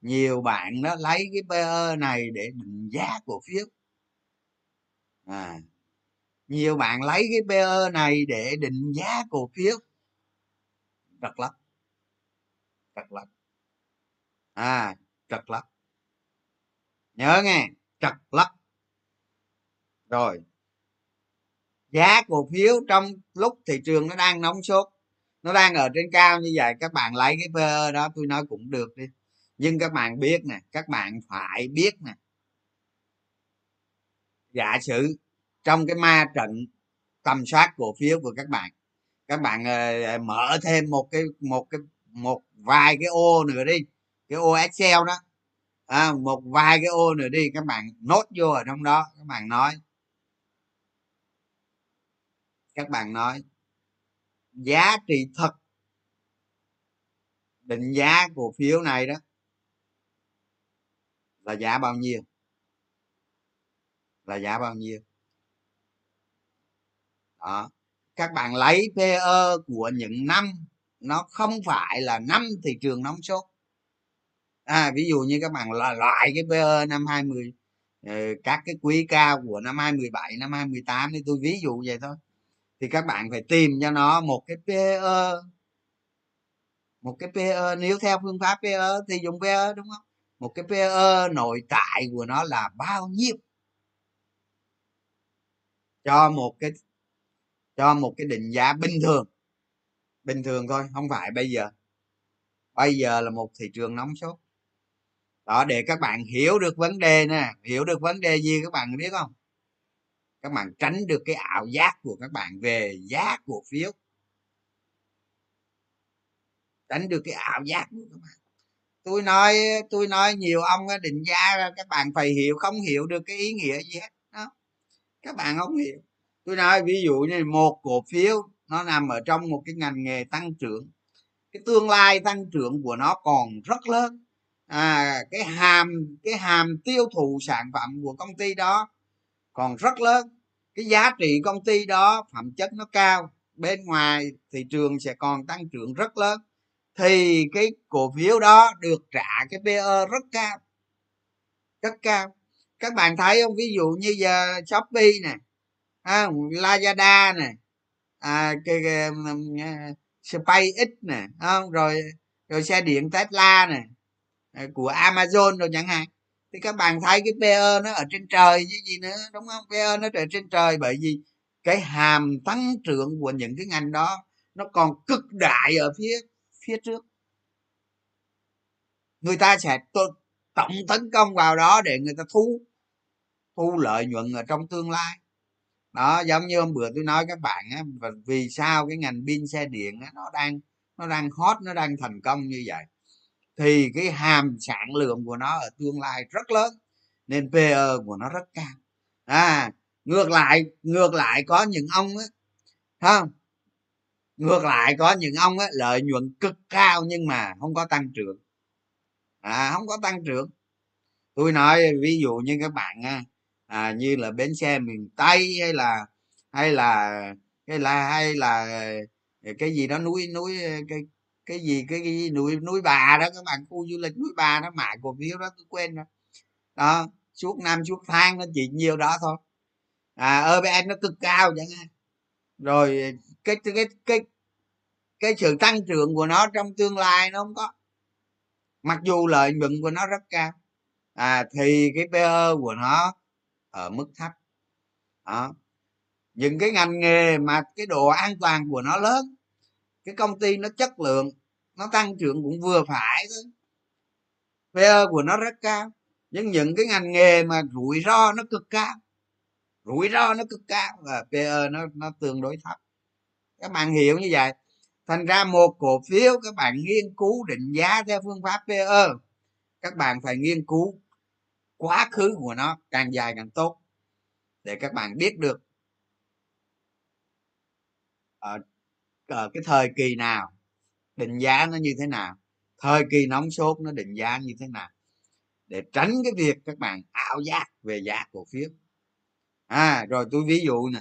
nhiều 0.00 0.42
bạn 0.42 0.82
nó 0.82 0.94
lấy 0.94 1.30
cái 1.32 1.42
PE 1.50 1.96
này 1.96 2.30
để 2.34 2.50
định 2.54 2.88
giá 2.92 3.20
cổ 3.26 3.40
phiếu. 3.46 3.66
À 5.26 5.60
nhiều 6.48 6.76
bạn 6.76 7.02
lấy 7.02 7.28
cái 7.30 7.40
PE 7.48 7.90
này 7.92 8.24
để 8.28 8.56
định 8.60 8.92
giá 8.96 9.22
cổ 9.30 9.50
phiếu. 9.54 9.78
Trật 11.22 11.32
lắm 11.36 11.50
trật 12.94 13.12
lắm 13.12 13.28
à 14.54 14.96
trật 15.28 15.50
lắm 15.50 15.64
nhớ 17.14 17.40
nghe, 17.44 17.68
trật 18.00 18.14
lắm 18.30 18.46
rồi. 20.10 20.40
Giá 21.92 22.22
cổ 22.28 22.48
phiếu 22.52 22.74
trong 22.88 23.12
lúc 23.34 23.58
thị 23.66 23.80
trường 23.84 24.08
nó 24.08 24.16
đang 24.16 24.40
nóng 24.40 24.62
sốt, 24.62 24.88
nó 25.42 25.52
đang 25.52 25.74
ở 25.74 25.88
trên 25.94 26.06
cao 26.12 26.40
như 26.40 26.50
vậy, 26.56 26.74
các 26.80 26.92
bạn 26.92 27.14
lấy 27.14 27.36
cái 27.38 27.48
PE 27.54 27.92
đó, 27.92 28.08
tôi 28.14 28.26
nói 28.26 28.42
cũng 28.48 28.70
được 28.70 28.96
đi. 28.96 29.04
Nhưng 29.58 29.78
các 29.78 29.92
bạn 29.92 30.18
biết 30.20 30.44
nè, 30.44 30.60
các 30.72 30.88
bạn 30.88 31.20
phải 31.28 31.68
biết 31.72 31.94
nè. 32.00 32.12
Giả 34.52 34.78
sử 34.82 35.16
trong 35.66 35.86
cái 35.86 35.96
ma 35.96 36.24
trận 36.34 36.50
tầm 37.22 37.46
soát 37.46 37.74
cổ 37.76 37.94
phiếu 37.98 38.20
của 38.20 38.32
các 38.36 38.48
bạn. 38.48 38.70
Các 39.28 39.40
bạn 39.40 39.60
uh, 39.60 40.22
mở 40.22 40.58
thêm 40.62 40.90
một 40.90 41.08
cái 41.10 41.22
một 41.40 41.66
cái 41.70 41.80
một 42.06 42.42
vài 42.54 42.96
cái 43.00 43.08
ô 43.08 43.44
nữa 43.44 43.64
đi 43.64 43.78
cái 44.28 44.38
ô 44.38 44.52
excel 44.52 44.98
đó. 45.06 45.14
À, 45.86 46.12
một 46.12 46.42
vài 46.46 46.78
cái 46.78 46.86
ô 46.86 47.14
nữa 47.14 47.28
đi 47.28 47.50
các 47.54 47.64
bạn 47.64 47.88
nốt 48.00 48.24
vô 48.36 48.50
ở 48.50 48.64
trong 48.66 48.82
đó 48.82 49.06
các 49.18 49.26
bạn 49.26 49.48
nói. 49.48 49.74
Các 52.74 52.88
bạn 52.88 53.12
nói 53.12 53.44
giá 54.52 54.96
trị 55.06 55.14
thật 55.36 55.50
định 57.62 57.92
giá 57.92 58.28
cổ 58.36 58.52
phiếu 58.58 58.82
này 58.82 59.06
đó 59.06 59.14
là 61.40 61.52
giá 61.52 61.78
bao 61.78 61.94
nhiêu? 61.94 62.22
Là 64.24 64.36
giá 64.36 64.58
bao 64.58 64.74
nhiêu? 64.74 65.05
Đó. 67.46 67.70
Các 68.16 68.32
bạn 68.34 68.54
lấy 68.54 68.92
PE 68.96 69.18
của 69.66 69.90
những 69.94 70.26
năm, 70.26 70.52
nó 71.00 71.26
không 71.30 71.60
phải 71.66 72.00
là 72.02 72.18
năm 72.18 72.46
thị 72.64 72.78
trường 72.80 73.02
nóng 73.02 73.22
sốt. 73.22 73.44
À 74.64 74.92
ví 74.94 75.06
dụ 75.08 75.20
như 75.20 75.38
các 75.42 75.52
bạn 75.52 75.72
là 75.72 75.92
loại 75.92 76.32
cái 76.34 76.44
PE 76.50 76.86
năm 76.86 77.06
20 77.06 77.52
ờ, 78.06 78.14
các 78.44 78.62
cái 78.66 78.74
quý 78.82 79.06
cao 79.08 79.42
của 79.46 79.60
năm 79.60 79.78
2017 79.78 80.36
năm 80.40 80.52
2018 80.52 81.10
thì 81.12 81.22
tôi 81.26 81.38
ví 81.42 81.60
dụ 81.62 81.82
vậy 81.86 81.98
thôi. 82.02 82.16
Thì 82.80 82.88
các 82.88 83.06
bạn 83.06 83.30
phải 83.30 83.42
tìm 83.48 83.70
cho 83.82 83.90
nó 83.90 84.20
một 84.20 84.44
cái 84.46 84.56
PE 84.66 85.00
một 87.02 87.16
cái 87.18 87.30
PE 87.34 87.76
nếu 87.76 87.98
theo 87.98 88.18
phương 88.22 88.38
pháp 88.40 88.58
PE 88.62 88.78
thì 89.08 89.18
dùng 89.22 89.40
PE 89.40 89.74
đúng 89.74 89.86
không? 89.90 90.06
Một 90.38 90.48
cái 90.48 90.64
PE 90.68 90.88
nội 91.34 91.62
tại 91.68 92.02
của 92.12 92.26
nó 92.26 92.44
là 92.44 92.70
bao 92.76 93.08
nhiêu? 93.08 93.36
Cho 96.04 96.30
một 96.30 96.56
cái 96.60 96.72
cho 97.76 97.94
một 97.94 98.14
cái 98.16 98.26
định 98.26 98.50
giá 98.50 98.72
bình 98.72 99.00
thường. 99.02 99.26
Bình 100.24 100.42
thường 100.42 100.68
thôi, 100.68 100.84
không 100.94 101.08
phải 101.08 101.30
bây 101.30 101.50
giờ. 101.50 101.70
Bây 102.74 102.94
giờ 102.94 103.20
là 103.20 103.30
một 103.30 103.50
thị 103.58 103.66
trường 103.74 103.96
nóng 103.96 104.16
sốt. 104.16 104.36
Đó, 105.46 105.64
để 105.64 105.84
các 105.86 106.00
bạn 106.00 106.24
hiểu 106.24 106.58
được 106.58 106.76
vấn 106.76 106.98
đề 106.98 107.26
nè, 107.26 107.52
hiểu 107.64 107.84
được 107.84 108.00
vấn 108.00 108.20
đề 108.20 108.36
gì 108.40 108.60
các 108.64 108.72
bạn 108.72 108.96
biết 108.96 109.10
không? 109.10 109.32
Các 110.42 110.52
bạn 110.52 110.72
tránh 110.78 111.06
được 111.06 111.22
cái 111.24 111.34
ảo 111.34 111.66
giác 111.66 111.98
của 112.02 112.16
các 112.20 112.32
bạn 112.32 112.60
về 112.62 112.98
giá 113.02 113.36
cổ 113.46 113.62
phiếu. 113.70 113.92
Tránh 116.88 117.08
được 117.08 117.22
cái 117.24 117.34
ảo 117.34 117.60
giác 117.64 117.86
của 117.90 118.04
các 118.10 118.18
bạn. 118.22 118.38
Tôi 119.04 119.22
nói 119.22 119.56
tôi 119.90 120.08
nói 120.08 120.34
nhiều 120.34 120.62
ông 120.62 120.86
định 121.02 121.22
giá 121.26 121.70
các 121.76 121.88
bạn 121.88 122.08
phải 122.14 122.28
hiểu, 122.30 122.56
không 122.58 122.80
hiểu 122.80 123.06
được 123.06 123.22
cái 123.26 123.36
ý 123.36 123.52
nghĩa 123.52 123.78
gì 123.78 124.00
hết. 124.00 124.08
Đó. 124.32 124.50
Các 125.22 125.36
bạn 125.36 125.58
không 125.58 125.76
hiểu 125.76 126.02
tôi 126.46 126.56
nói 126.56 126.82
ví 126.82 127.02
dụ 127.04 127.14
như 127.14 127.44
một 127.44 127.80
cổ 127.82 128.04
phiếu, 128.10 128.42
nó 128.70 128.82
nằm 128.82 129.08
ở 129.08 129.20
trong 129.26 129.50
một 129.50 129.62
cái 129.66 129.74
ngành 129.74 130.04
nghề 130.04 130.24
tăng 130.24 130.54
trưởng. 130.54 130.90
Cái 131.52 131.62
tương 131.66 131.90
lai 131.90 132.20
tăng 132.20 132.50
trưởng 132.50 132.82
của 132.82 132.96
nó 132.96 133.14
còn 133.24 133.48
rất 133.64 133.88
lớn. 133.88 134.24
À 134.66 135.18
cái 135.30 135.44
hàm 135.44 135.88
cái 136.24 136.34
hàm 136.36 136.76
tiêu 136.84 137.04
thụ 137.14 137.38
sản 137.46 137.70
phẩm 137.72 137.90
của 138.02 138.12
công 138.18 138.36
ty 138.36 138.54
đó 138.54 138.88
còn 139.52 139.76
rất 139.76 140.00
lớn. 140.00 140.28
Cái 140.74 140.84
giá 140.84 141.10
trị 141.18 141.40
công 141.44 141.64
ty 141.64 141.86
đó, 141.86 142.26
phẩm 142.32 142.52
chất 142.56 142.72
nó 142.72 142.84
cao. 142.84 143.32
Bên 143.54 143.84
ngoài 143.84 144.26
thị 144.52 144.64
trường 144.70 145.00
sẽ 145.00 145.14
còn 145.14 145.46
tăng 145.46 145.68
trưởng 145.72 145.94
rất 145.94 146.18
lớn. 146.18 146.40
Thì 146.98 147.44
cái 147.54 147.70
cổ 147.88 148.12
phiếu 148.16 148.40
đó 148.40 148.72
được 148.80 149.02
trả 149.10 149.44
cái 149.50 149.60
PE 149.64 150.06
rất 150.10 150.24
cao 150.32 150.58
rất 151.82 151.94
cao. 152.02 152.34
Các 152.78 152.94
bạn 152.94 153.16
thấy 153.16 153.42
không? 153.42 153.54
Ví 153.56 153.74
dụ 153.76 153.86
như 153.98 154.14
giờ 154.18 154.60
Shopee 154.66 155.10
nè 155.22 155.34
à, 156.06 156.28
Lazada 156.50 157.32
nè. 157.32 157.50
À, 158.18 158.54
cái, 158.64 158.80
cái 158.84 159.08
um, 159.08 159.56
SpaceX 160.22 160.88
nè 161.02 161.26
không? 161.40 161.70
Rồi 161.70 162.00
rồi 162.48 162.62
xe 162.62 162.80
điện 162.80 163.10
Tesla 163.10 163.66
nè 163.70 163.82
à, 164.52 164.66
của 164.74 164.92
Amazon 164.92 165.58
rồi 165.58 165.68
chẳng 165.72 165.86
hạn. 165.86 166.06
Thì 166.52 166.58
các 166.62 166.76
bạn 166.76 167.00
thấy 167.02 167.20
cái 167.24 167.32
PE 167.40 167.80
nó 167.84 167.92
ở 167.92 168.04
trên 168.10 168.26
trời 168.28 168.64
chứ 168.70 168.76
gì 168.86 168.98
nữa 169.02 169.16
đúng 169.32 169.46
không? 169.46 169.64
PE 169.70 169.96
nó 169.96 170.08
ở 170.14 170.24
trên 170.30 170.48
trời 170.50 170.76
bởi 170.80 170.96
vì 171.02 171.20
cái 171.62 171.80
hàm 171.80 172.30
tăng 172.44 172.74
trưởng 172.84 173.08
của 173.20 173.30
những 173.30 173.54
cái 173.56 173.66
ngành 173.66 173.92
đó 173.92 174.24
nó 174.54 174.64
còn 174.72 174.90
cực 175.06 175.24
đại 175.32 175.76
ở 175.76 175.92
phía 175.98 176.16
phía 176.66 176.76
trước. 176.84 177.04
Người 179.20 179.36
ta 179.36 179.58
sẽ 179.58 179.78
tổng 180.54 180.72
tấn 180.88 181.10
công 181.12 181.34
vào 181.34 181.56
đó 181.56 181.82
để 181.84 181.98
người 182.02 182.14
ta 182.18 182.24
thu 182.34 182.60
thu 183.56 183.78
lợi 183.78 184.06
nhuận 184.06 184.32
ở 184.32 184.42
trong 184.48 184.68
tương 184.68 184.90
lai 184.90 185.18
đó 185.96 186.22
giống 186.26 186.46
như 186.46 186.60
hôm 186.60 186.74
bữa 186.74 186.90
tôi 186.94 187.04
nói 187.04 187.24
các 187.28 187.40
bạn 187.40 187.64
á 187.76 187.82
và 188.00 188.10
vì 188.26 188.48
sao 188.50 188.88
cái 188.88 188.96
ngành 188.96 189.22
pin 189.26 189.46
xe 189.46 189.66
điện 189.66 190.00
á, 190.00 190.10
nó 190.14 190.30
đang 190.32 190.60
nó 190.98 191.08
đang 191.08 191.30
hot 191.30 191.56
nó 191.62 191.74
đang 191.74 191.96
thành 192.00 192.20
công 192.20 192.48
như 192.48 192.64
vậy? 192.66 192.84
Thì 193.58 193.90
cái 193.94 194.12
hàm 194.12 194.56
sản 194.60 194.94
lượng 194.94 195.24
của 195.26 195.36
nó 195.36 195.58
ở 195.60 195.70
tương 195.78 196.00
lai 196.00 196.24
rất 196.30 196.50
lớn 196.50 196.74
nên 197.26 197.50
PE 197.52 197.76
của 198.06 198.16
nó 198.16 198.28
rất 198.28 198.44
cao. 198.54 198.74
À 199.26 199.72
ngược 200.04 200.30
lại 200.30 200.64
ngược 200.82 201.14
lại 201.14 201.44
có 201.46 201.62
những 201.64 201.86
ông 201.94 202.08
á 202.18 202.24
không 203.00 203.30
ngược 204.36 204.64
lại 204.64 204.96
có 204.98 205.12
những 205.18 205.34
ông 205.34 205.58
á 205.58 205.66
lợi 205.72 206.02
nhuận 206.02 206.34
cực 206.40 206.54
cao 206.70 207.02
nhưng 207.08 207.26
mà 207.26 207.54
không 207.60 207.74
có 207.74 207.86
tăng 207.90 208.08
trưởng. 208.14 208.38
À 209.40 209.72
không 209.74 209.86
có 209.86 209.98
tăng 210.02 210.24
trưởng. 210.24 210.50
Tôi 211.34 211.52
nói 211.52 211.82
ví 212.02 212.18
dụ 212.22 212.36
như 212.44 212.58
các 212.60 212.72
bạn 212.74 213.02
á 213.04 213.24
à, 213.66 213.92
như 213.92 214.16
là 214.16 214.30
bến 214.30 214.54
xe 214.54 214.78
miền 214.78 215.08
tây 215.16 215.58
hay 215.60 215.72
là 215.74 216.06
hay 216.52 216.72
là 216.72 217.10
hay 217.68 217.78
là 217.78 218.08
hay 218.10 218.34
là 218.34 218.66
ờ, 219.44 219.52
cái 219.58 219.74
gì 219.74 219.86
đó 219.86 219.98
núi 219.98 220.26
núi 220.34 220.62
ờ, 220.62 220.70
cái 220.88 220.98
cái 221.46 221.60
gì 221.60 221.84
cái, 221.88 222.00
cái 222.04 222.12
gì, 222.12 222.30
núi 222.30 222.56
núi 222.56 222.80
bà 222.82 223.18
đó 223.20 223.26
các 223.34 223.44
bạn 223.46 223.66
khu 223.70 223.86
du 223.90 223.98
lịch 223.98 224.16
núi 224.18 224.28
bà 224.36 224.60
nó 224.60 224.70
mãi 224.70 224.96
cổ 225.02 225.16
phiếu 225.20 225.38
đó 225.38 225.50
tôi 225.56 225.66
quên 225.68 225.94
rồi. 225.94 226.04
Đó 226.76 227.06
suốt 227.34 227.58
năm 227.64 227.84
suốt 227.84 228.02
tháng 228.08 228.38
nó 228.38 228.44
chỉ 228.54 228.68
nhiều 228.68 228.96
đó 228.96 229.16
thôi. 229.20 229.36
À 230.14 230.54
EPS 230.54 230.86
nó 230.88 230.94
cực 231.02 231.14
cao 231.20 231.52
chẳng 231.56 231.66
hạn. 231.78 231.88
Rồi 232.58 233.02
ờ, 233.02 233.10
cái 233.44 233.56
cái 233.64 233.86
cái 234.06 234.20
cái 235.20 235.34
sự 235.38 235.56
tăng 235.60 235.86
trưởng 235.86 236.14
của 236.14 236.26
nó 236.26 236.46
trong 236.54 236.74
tương 236.76 236.98
lai 236.98 237.30
nó 237.30 237.38
không 237.44 237.54
có. 237.54 237.72
Mặc 238.82 239.00
dù 239.04 239.26
lợi 239.26 239.52
nhuận 239.54 239.72
của 239.82 239.90
nó 239.90 240.06
rất 240.06 240.22
cao. 240.30 240.52
À 241.14 241.44
thì 241.58 241.90
cái 241.96 242.08
PE 242.12 242.54
của 242.62 242.74
nó 242.74 243.14
ở 243.76 243.90
mức 243.90 244.06
thấp. 244.16 244.32
Đó. 245.26 245.54
Những 246.34 246.58
cái 246.58 246.70
ngành 246.70 247.00
nghề 247.00 247.38
mà 247.38 247.62
cái 247.76 247.86
độ 247.86 248.06
an 248.06 248.32
toàn 248.40 248.70
của 248.70 248.82
nó 248.82 248.96
lớn, 248.96 249.36
cái 250.04 250.14
công 250.14 250.38
ty 250.38 250.56
nó 250.56 250.68
chất 250.76 251.00
lượng, 251.00 251.28
nó 251.76 251.86
tăng 251.92 252.18
trưởng 252.18 252.42
cũng 252.42 252.60
vừa 252.60 252.84
phải 252.88 253.24
thôi. 253.28 253.52
PE 254.74 255.04
của 255.10 255.22
nó 255.22 255.36
rất 255.36 255.54
cao, 255.62 255.90
nhưng 256.30 256.50
những 256.50 256.74
cái 256.76 256.86
ngành 256.86 257.12
nghề 257.12 257.44
mà 257.44 257.62
rủi 257.74 258.02
ro 258.06 258.32
nó 258.32 258.42
cực 258.50 258.62
cao, 258.70 258.94
rủi 259.84 260.08
ro 260.12 260.34
nó 260.34 260.44
cực 260.50 260.60
cao 260.68 260.98
và 261.02 261.24
PE 261.32 261.68
nó 261.70 261.86
nó 261.94 262.10
tương 262.20 262.40
đối 262.40 262.56
thấp. 262.64 262.76
Các 263.60 263.72
bạn 263.72 263.92
hiểu 263.92 264.18
như 264.18 264.28
vậy. 264.30 264.52
Thành 265.06 265.26
ra 265.26 265.44
một 265.44 265.76
cổ 265.78 266.02
phiếu 266.08 266.40
các 266.44 266.54
bạn 266.54 266.76
nghiên 266.76 267.14
cứu 267.16 267.44
định 267.44 267.72
giá 267.72 268.02
theo 268.02 268.20
phương 268.24 268.42
pháp 268.44 268.60
PE 268.68 269.08
các 269.82 269.96
bạn 269.96 270.18
phải 270.22 270.36
nghiên 270.36 270.66
cứu 270.66 271.00
quá 271.76 272.08
khứ 272.12 272.34
của 272.38 272.54
nó 272.54 272.78
càng 272.90 273.12
dài 273.12 273.32
càng 273.36 273.50
tốt 273.50 273.80
để 274.64 274.76
các 274.80 274.92
bạn 274.92 275.16
biết 275.16 275.38
được 275.38 275.60
ở, 278.38 278.58
ở 279.26 279.50
cái 279.54 279.62
thời 279.66 279.90
kỳ 279.96 280.14
nào 280.14 280.52
định 281.16 281.38
giá 281.38 281.66
nó 281.66 281.76
như 281.76 281.94
thế 281.98 282.06
nào 282.06 282.36
thời 282.78 283.04
kỳ 283.10 283.26
nóng 283.26 283.50
sốt 283.50 283.80
nó 283.80 283.92
định 283.92 284.14
giá 284.14 284.38
như 284.38 284.54
thế 284.60 284.66
nào 284.68 284.90
để 285.66 285.82
tránh 285.92 286.10
cái 286.24 286.32
việc 286.36 286.58
các 286.66 286.78
bạn 286.78 287.02
ảo 287.12 287.40
giác 287.40 287.64
về 287.82 287.98
giá 288.04 288.24
cổ 288.32 288.46
phiếu. 288.52 288.68
À 289.66 290.06
rồi 290.08 290.26
tôi 290.30 290.44
ví 290.48 290.60
dụ 290.66 290.88
nè 290.88 291.00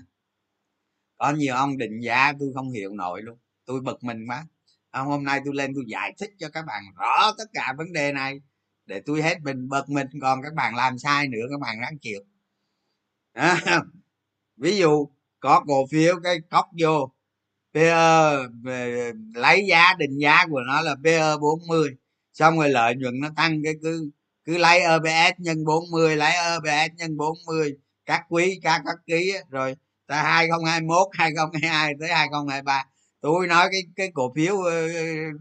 có 1.18 1.32
nhiều 1.32 1.56
ông 1.56 1.78
định 1.78 2.00
giá 2.02 2.34
tôi 2.40 2.52
không 2.54 2.72
hiểu 2.72 2.94
nổi 2.94 3.22
luôn 3.22 3.38
tôi 3.66 3.82
bực 3.82 4.04
mình 4.04 4.26
quá. 4.28 4.48
Ông 4.90 5.08
hôm 5.08 5.24
nay 5.24 5.42
tôi 5.46 5.56
lên 5.56 5.72
tôi 5.76 5.84
giải 5.88 6.14
thích 6.18 6.30
cho 6.40 6.50
các 6.50 6.66
bạn 6.66 6.84
rõ 6.96 7.32
tất 7.38 7.46
cả 7.54 7.74
vấn 7.78 7.94
đề 7.94 8.12
này 8.12 8.42
để 8.86 9.02
tôi 9.06 9.22
hết 9.22 9.38
mình 9.44 9.70
bực 9.70 9.90
mình 9.90 10.08
còn 10.22 10.42
các 10.44 10.54
bạn 10.54 10.76
làm 10.76 10.98
sai 11.00 11.28
nữa 11.28 11.46
các 11.52 11.60
bạn 11.60 11.80
ráng 11.80 11.98
chịu. 12.02 12.20
À, 13.34 13.62
ví 14.58 14.78
dụ 14.78 15.08
có 15.40 15.64
cổ 15.68 15.88
phiếu 15.92 16.16
cái 16.24 16.40
cốc 16.50 16.66
vô 16.82 17.12
PE 17.74 17.94
lấy 19.36 19.66
giá 19.70 19.94
định 20.00 20.18
giá 20.22 20.46
của 20.50 20.62
nó 20.68 20.82
là 20.82 20.96
PE 21.04 21.38
40 21.42 21.96
xong 22.34 22.58
rồi 22.58 22.70
lợi 22.70 22.96
nhuận 22.96 23.20
nó 23.20 23.30
tăng 23.36 23.64
cái 23.64 23.74
cứ 23.82 24.12
cứ 24.46 24.58
lấy 24.58 24.80
EPS 24.80 25.40
nhân 25.40 25.66
40 25.66 26.16
lấy 26.16 26.32
EPS 26.32 26.94
nhân 26.98 27.18
40 27.18 27.78
các 28.06 28.22
quý 28.30 28.60
các 28.64 28.82
các 28.86 28.96
ký 29.08 29.34
rồi 29.50 29.76
từ 30.08 30.16
2021 30.16 31.08
2022 31.14 31.94
tới 32.00 32.10
2023 32.10 32.86
tôi 33.22 33.48
nói 33.48 33.68
cái 33.72 33.82
cái 33.96 34.12
cổ 34.14 34.34
phiếu 34.36 34.58
ờ, 34.62 34.88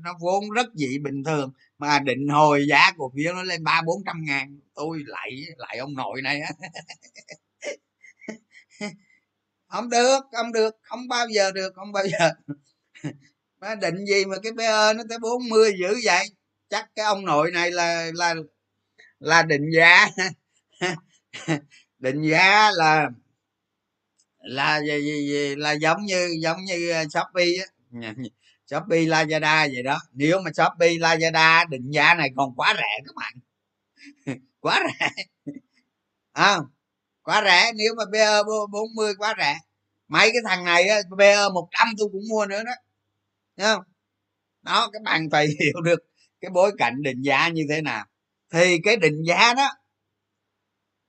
nó 0.04 0.14
vốn 0.20 0.50
rất 0.50 0.66
dị 0.74 0.98
bình 0.98 1.24
thường 1.24 1.52
mà 1.78 1.98
định 1.98 2.28
hồi 2.28 2.66
giá 2.68 2.92
cổ 2.98 3.12
phiếu 3.16 3.34
nó 3.34 3.42
lên 3.42 3.64
ba 3.64 3.82
bốn 3.86 4.02
trăm 4.06 4.22
ngàn 4.24 4.60
tôi 4.74 4.98
lại 5.06 5.30
lại 5.56 5.78
ông 5.78 5.94
nội 5.94 6.22
này 6.22 6.40
á. 6.40 6.50
Không 9.68 9.90
được 9.90 10.20
không 10.32 10.52
được 10.52 10.74
không 10.82 11.08
bao 11.08 11.26
giờ 11.34 11.50
được 11.52 11.72
không 11.76 11.92
bao 11.92 12.04
giờ. 12.06 12.30
Mà 13.60 13.74
định 13.74 14.06
gì 14.06 14.24
mà 14.26 14.36
cái 14.42 14.52
PE 14.58 14.94
nó 14.94 15.02
tới 15.08 15.18
40 15.18 15.72
dữ 15.80 15.94
vậy? 16.04 16.26
Chắc 16.70 16.90
cái 16.96 17.04
ông 17.06 17.24
nội 17.24 17.50
này 17.52 17.70
là 17.70 18.10
là 18.14 18.34
là 19.20 19.42
định 19.42 19.70
giá. 19.76 20.06
Định 21.98 22.22
giá 22.22 22.70
là 22.76 23.10
là 24.42 24.80
gì, 24.80 25.00
gì, 25.02 25.28
gì, 25.28 25.54
là 25.56 25.72
giống 25.72 26.04
như 26.04 26.36
giống 26.42 26.64
như 26.64 26.90
ờ, 26.90 27.04
shopee 27.08 27.46
á 27.60 27.66
shopee 28.74 29.06
lazada 29.06 29.68
vậy 29.74 29.82
đó. 29.82 29.98
Nếu 30.12 30.40
mà 30.40 30.50
shopee 30.54 30.88
lazada 30.88 31.68
định 31.68 31.90
giá 31.90 32.14
này 32.14 32.28
còn 32.36 32.54
quá 32.56 32.74
rẻ 32.76 33.02
các 33.06 33.14
bạn. 33.16 33.34
Quá 34.60 34.82
rẻ. 35.00 35.08
À, 36.32 36.58
quá 37.22 37.42
rẻ. 37.44 37.72
Nếu 37.76 37.94
mà 37.96 38.04
PE 38.12 38.42
40 38.72 39.14
quá 39.18 39.34
rẻ. 39.38 39.58
Mấy 40.08 40.30
cái 40.32 40.42
thằng 40.48 40.64
này 40.64 40.88
á 40.88 40.98
PE 41.18 41.48
100 41.54 41.88
tôi 41.98 42.08
cũng 42.12 42.22
mua 42.30 42.46
nữa 42.46 42.62
đó. 42.64 42.72
Thấy 43.56 43.74
không? 43.74 43.82
Đó 44.62 44.90
các 44.92 45.02
bạn 45.02 45.28
phải 45.32 45.46
hiểu 45.60 45.80
được 45.80 46.00
cái 46.40 46.50
bối 46.50 46.72
cảnh 46.78 47.02
định 47.02 47.22
giá 47.22 47.48
như 47.48 47.62
thế 47.70 47.82
nào. 47.82 48.06
Thì 48.52 48.78
cái 48.84 48.96
định 48.96 49.22
giá 49.26 49.54
đó 49.54 49.68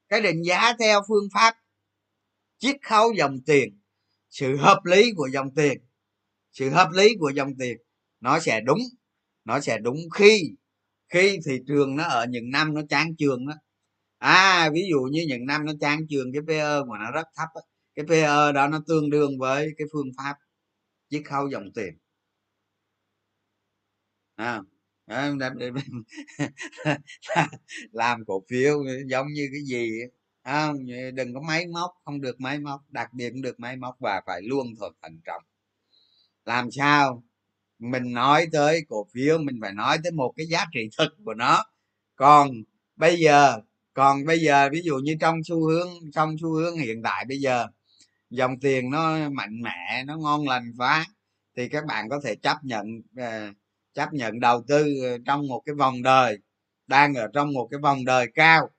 cái 0.09 0.21
định 0.21 0.41
giá 0.45 0.73
theo 0.79 1.01
phương 1.07 1.27
pháp 1.33 1.55
chiết 2.57 2.75
khấu 2.83 3.13
dòng 3.13 3.37
tiền 3.45 3.79
sự 4.29 4.57
hợp 4.57 4.85
lý 4.85 5.11
của 5.15 5.27
dòng 5.33 5.55
tiền 5.55 5.84
sự 6.55 6.69
hợp 6.69 6.89
lý 6.93 7.15
của 7.19 7.29
dòng 7.29 7.51
tiền 7.59 7.77
nó 8.21 8.39
sẽ 8.39 8.61
đúng 8.61 8.79
nó 9.45 9.59
sẽ 9.61 9.79
đúng 9.79 9.97
khi 10.15 10.51
khi 11.09 11.39
thị 11.47 11.59
trường 11.67 11.95
nó 11.95 12.03
ở 12.03 12.25
những 12.29 12.51
năm 12.51 12.73
nó 12.73 12.81
chán 12.89 13.15
trường 13.17 13.47
đó 13.47 13.53
à 14.17 14.69
ví 14.73 14.81
dụ 14.91 15.01
như 15.11 15.25
những 15.29 15.45
năm 15.45 15.65
nó 15.65 15.73
chán 15.81 16.07
trường 16.09 16.33
cái 16.33 16.41
PE 16.47 16.83
mà 16.89 16.97
nó 16.99 17.11
rất 17.11 17.27
thấp 17.35 17.49
cái 17.95 18.05
PE 18.09 18.51
đó 18.53 18.67
nó 18.67 18.81
tương 18.87 19.09
đương 19.09 19.39
với 19.39 19.69
cái 19.77 19.87
phương 19.93 20.07
pháp 20.17 20.35
chiết 21.09 21.23
khấu 21.25 21.49
dòng 21.49 21.71
tiền. 21.75 21.97
À, 24.35 24.61
à 25.05 25.31
làm 27.91 28.25
cổ 28.27 28.43
phiếu 28.49 28.83
giống 29.07 29.27
như 29.27 29.49
cái 29.51 29.61
gì 29.65 29.89
không 30.43 30.77
đừng 31.15 31.33
có 31.33 31.41
máy 31.41 31.67
móc 31.67 31.91
không 32.05 32.21
được 32.21 32.41
máy 32.41 32.59
móc 32.59 32.81
đặc 32.89 33.13
biệt 33.13 33.29
cũng 33.29 33.41
được 33.41 33.59
máy 33.59 33.75
móc 33.77 33.95
và 33.99 34.21
phải 34.27 34.41
luôn 34.41 34.67
thật 34.79 34.91
thận 35.01 35.19
trọng 35.25 35.43
làm 36.45 36.71
sao? 36.71 37.23
Mình 37.79 38.13
nói 38.13 38.47
tới 38.53 38.81
cổ 38.89 39.07
phiếu 39.13 39.37
mình 39.39 39.59
phải 39.61 39.73
nói 39.73 39.97
tới 40.03 40.11
một 40.11 40.33
cái 40.37 40.45
giá 40.47 40.65
trị 40.73 40.89
thực 40.97 41.13
của 41.25 41.33
nó. 41.33 41.63
Còn 42.15 42.51
bây 42.95 43.17
giờ 43.19 43.59
còn 43.93 44.25
bây 44.25 44.39
giờ 44.39 44.69
ví 44.71 44.81
dụ 44.83 44.97
như 44.97 45.17
trong 45.21 45.43
xu 45.45 45.67
hướng 45.69 45.89
trong 46.13 46.35
xu 46.41 46.53
hướng 46.53 46.77
hiện 46.77 47.03
tại 47.03 47.25
bây 47.29 47.37
giờ 47.39 47.67
dòng 48.29 48.59
tiền 48.59 48.91
nó 48.91 49.29
mạnh 49.29 49.61
mẽ 49.61 50.03
nó 50.07 50.17
ngon 50.17 50.47
lành 50.47 50.73
quá 50.77 51.05
thì 51.57 51.69
các 51.69 51.85
bạn 51.85 52.09
có 52.09 52.21
thể 52.23 52.35
chấp 52.35 52.57
nhận 52.63 52.87
ờ, 53.17 53.51
chấp 53.93 54.13
nhận 54.13 54.39
đầu 54.39 54.63
tư 54.67 54.85
ờ, 55.03 55.17
trong 55.25 55.47
một 55.47 55.63
cái 55.65 55.75
vòng 55.75 56.01
đời 56.03 56.37
đang 56.87 57.13
ở 57.15 57.27
trong 57.33 57.53
một 57.53 57.67
cái 57.71 57.79
vòng 57.83 58.05
đời 58.05 58.27
cao. 58.35 58.69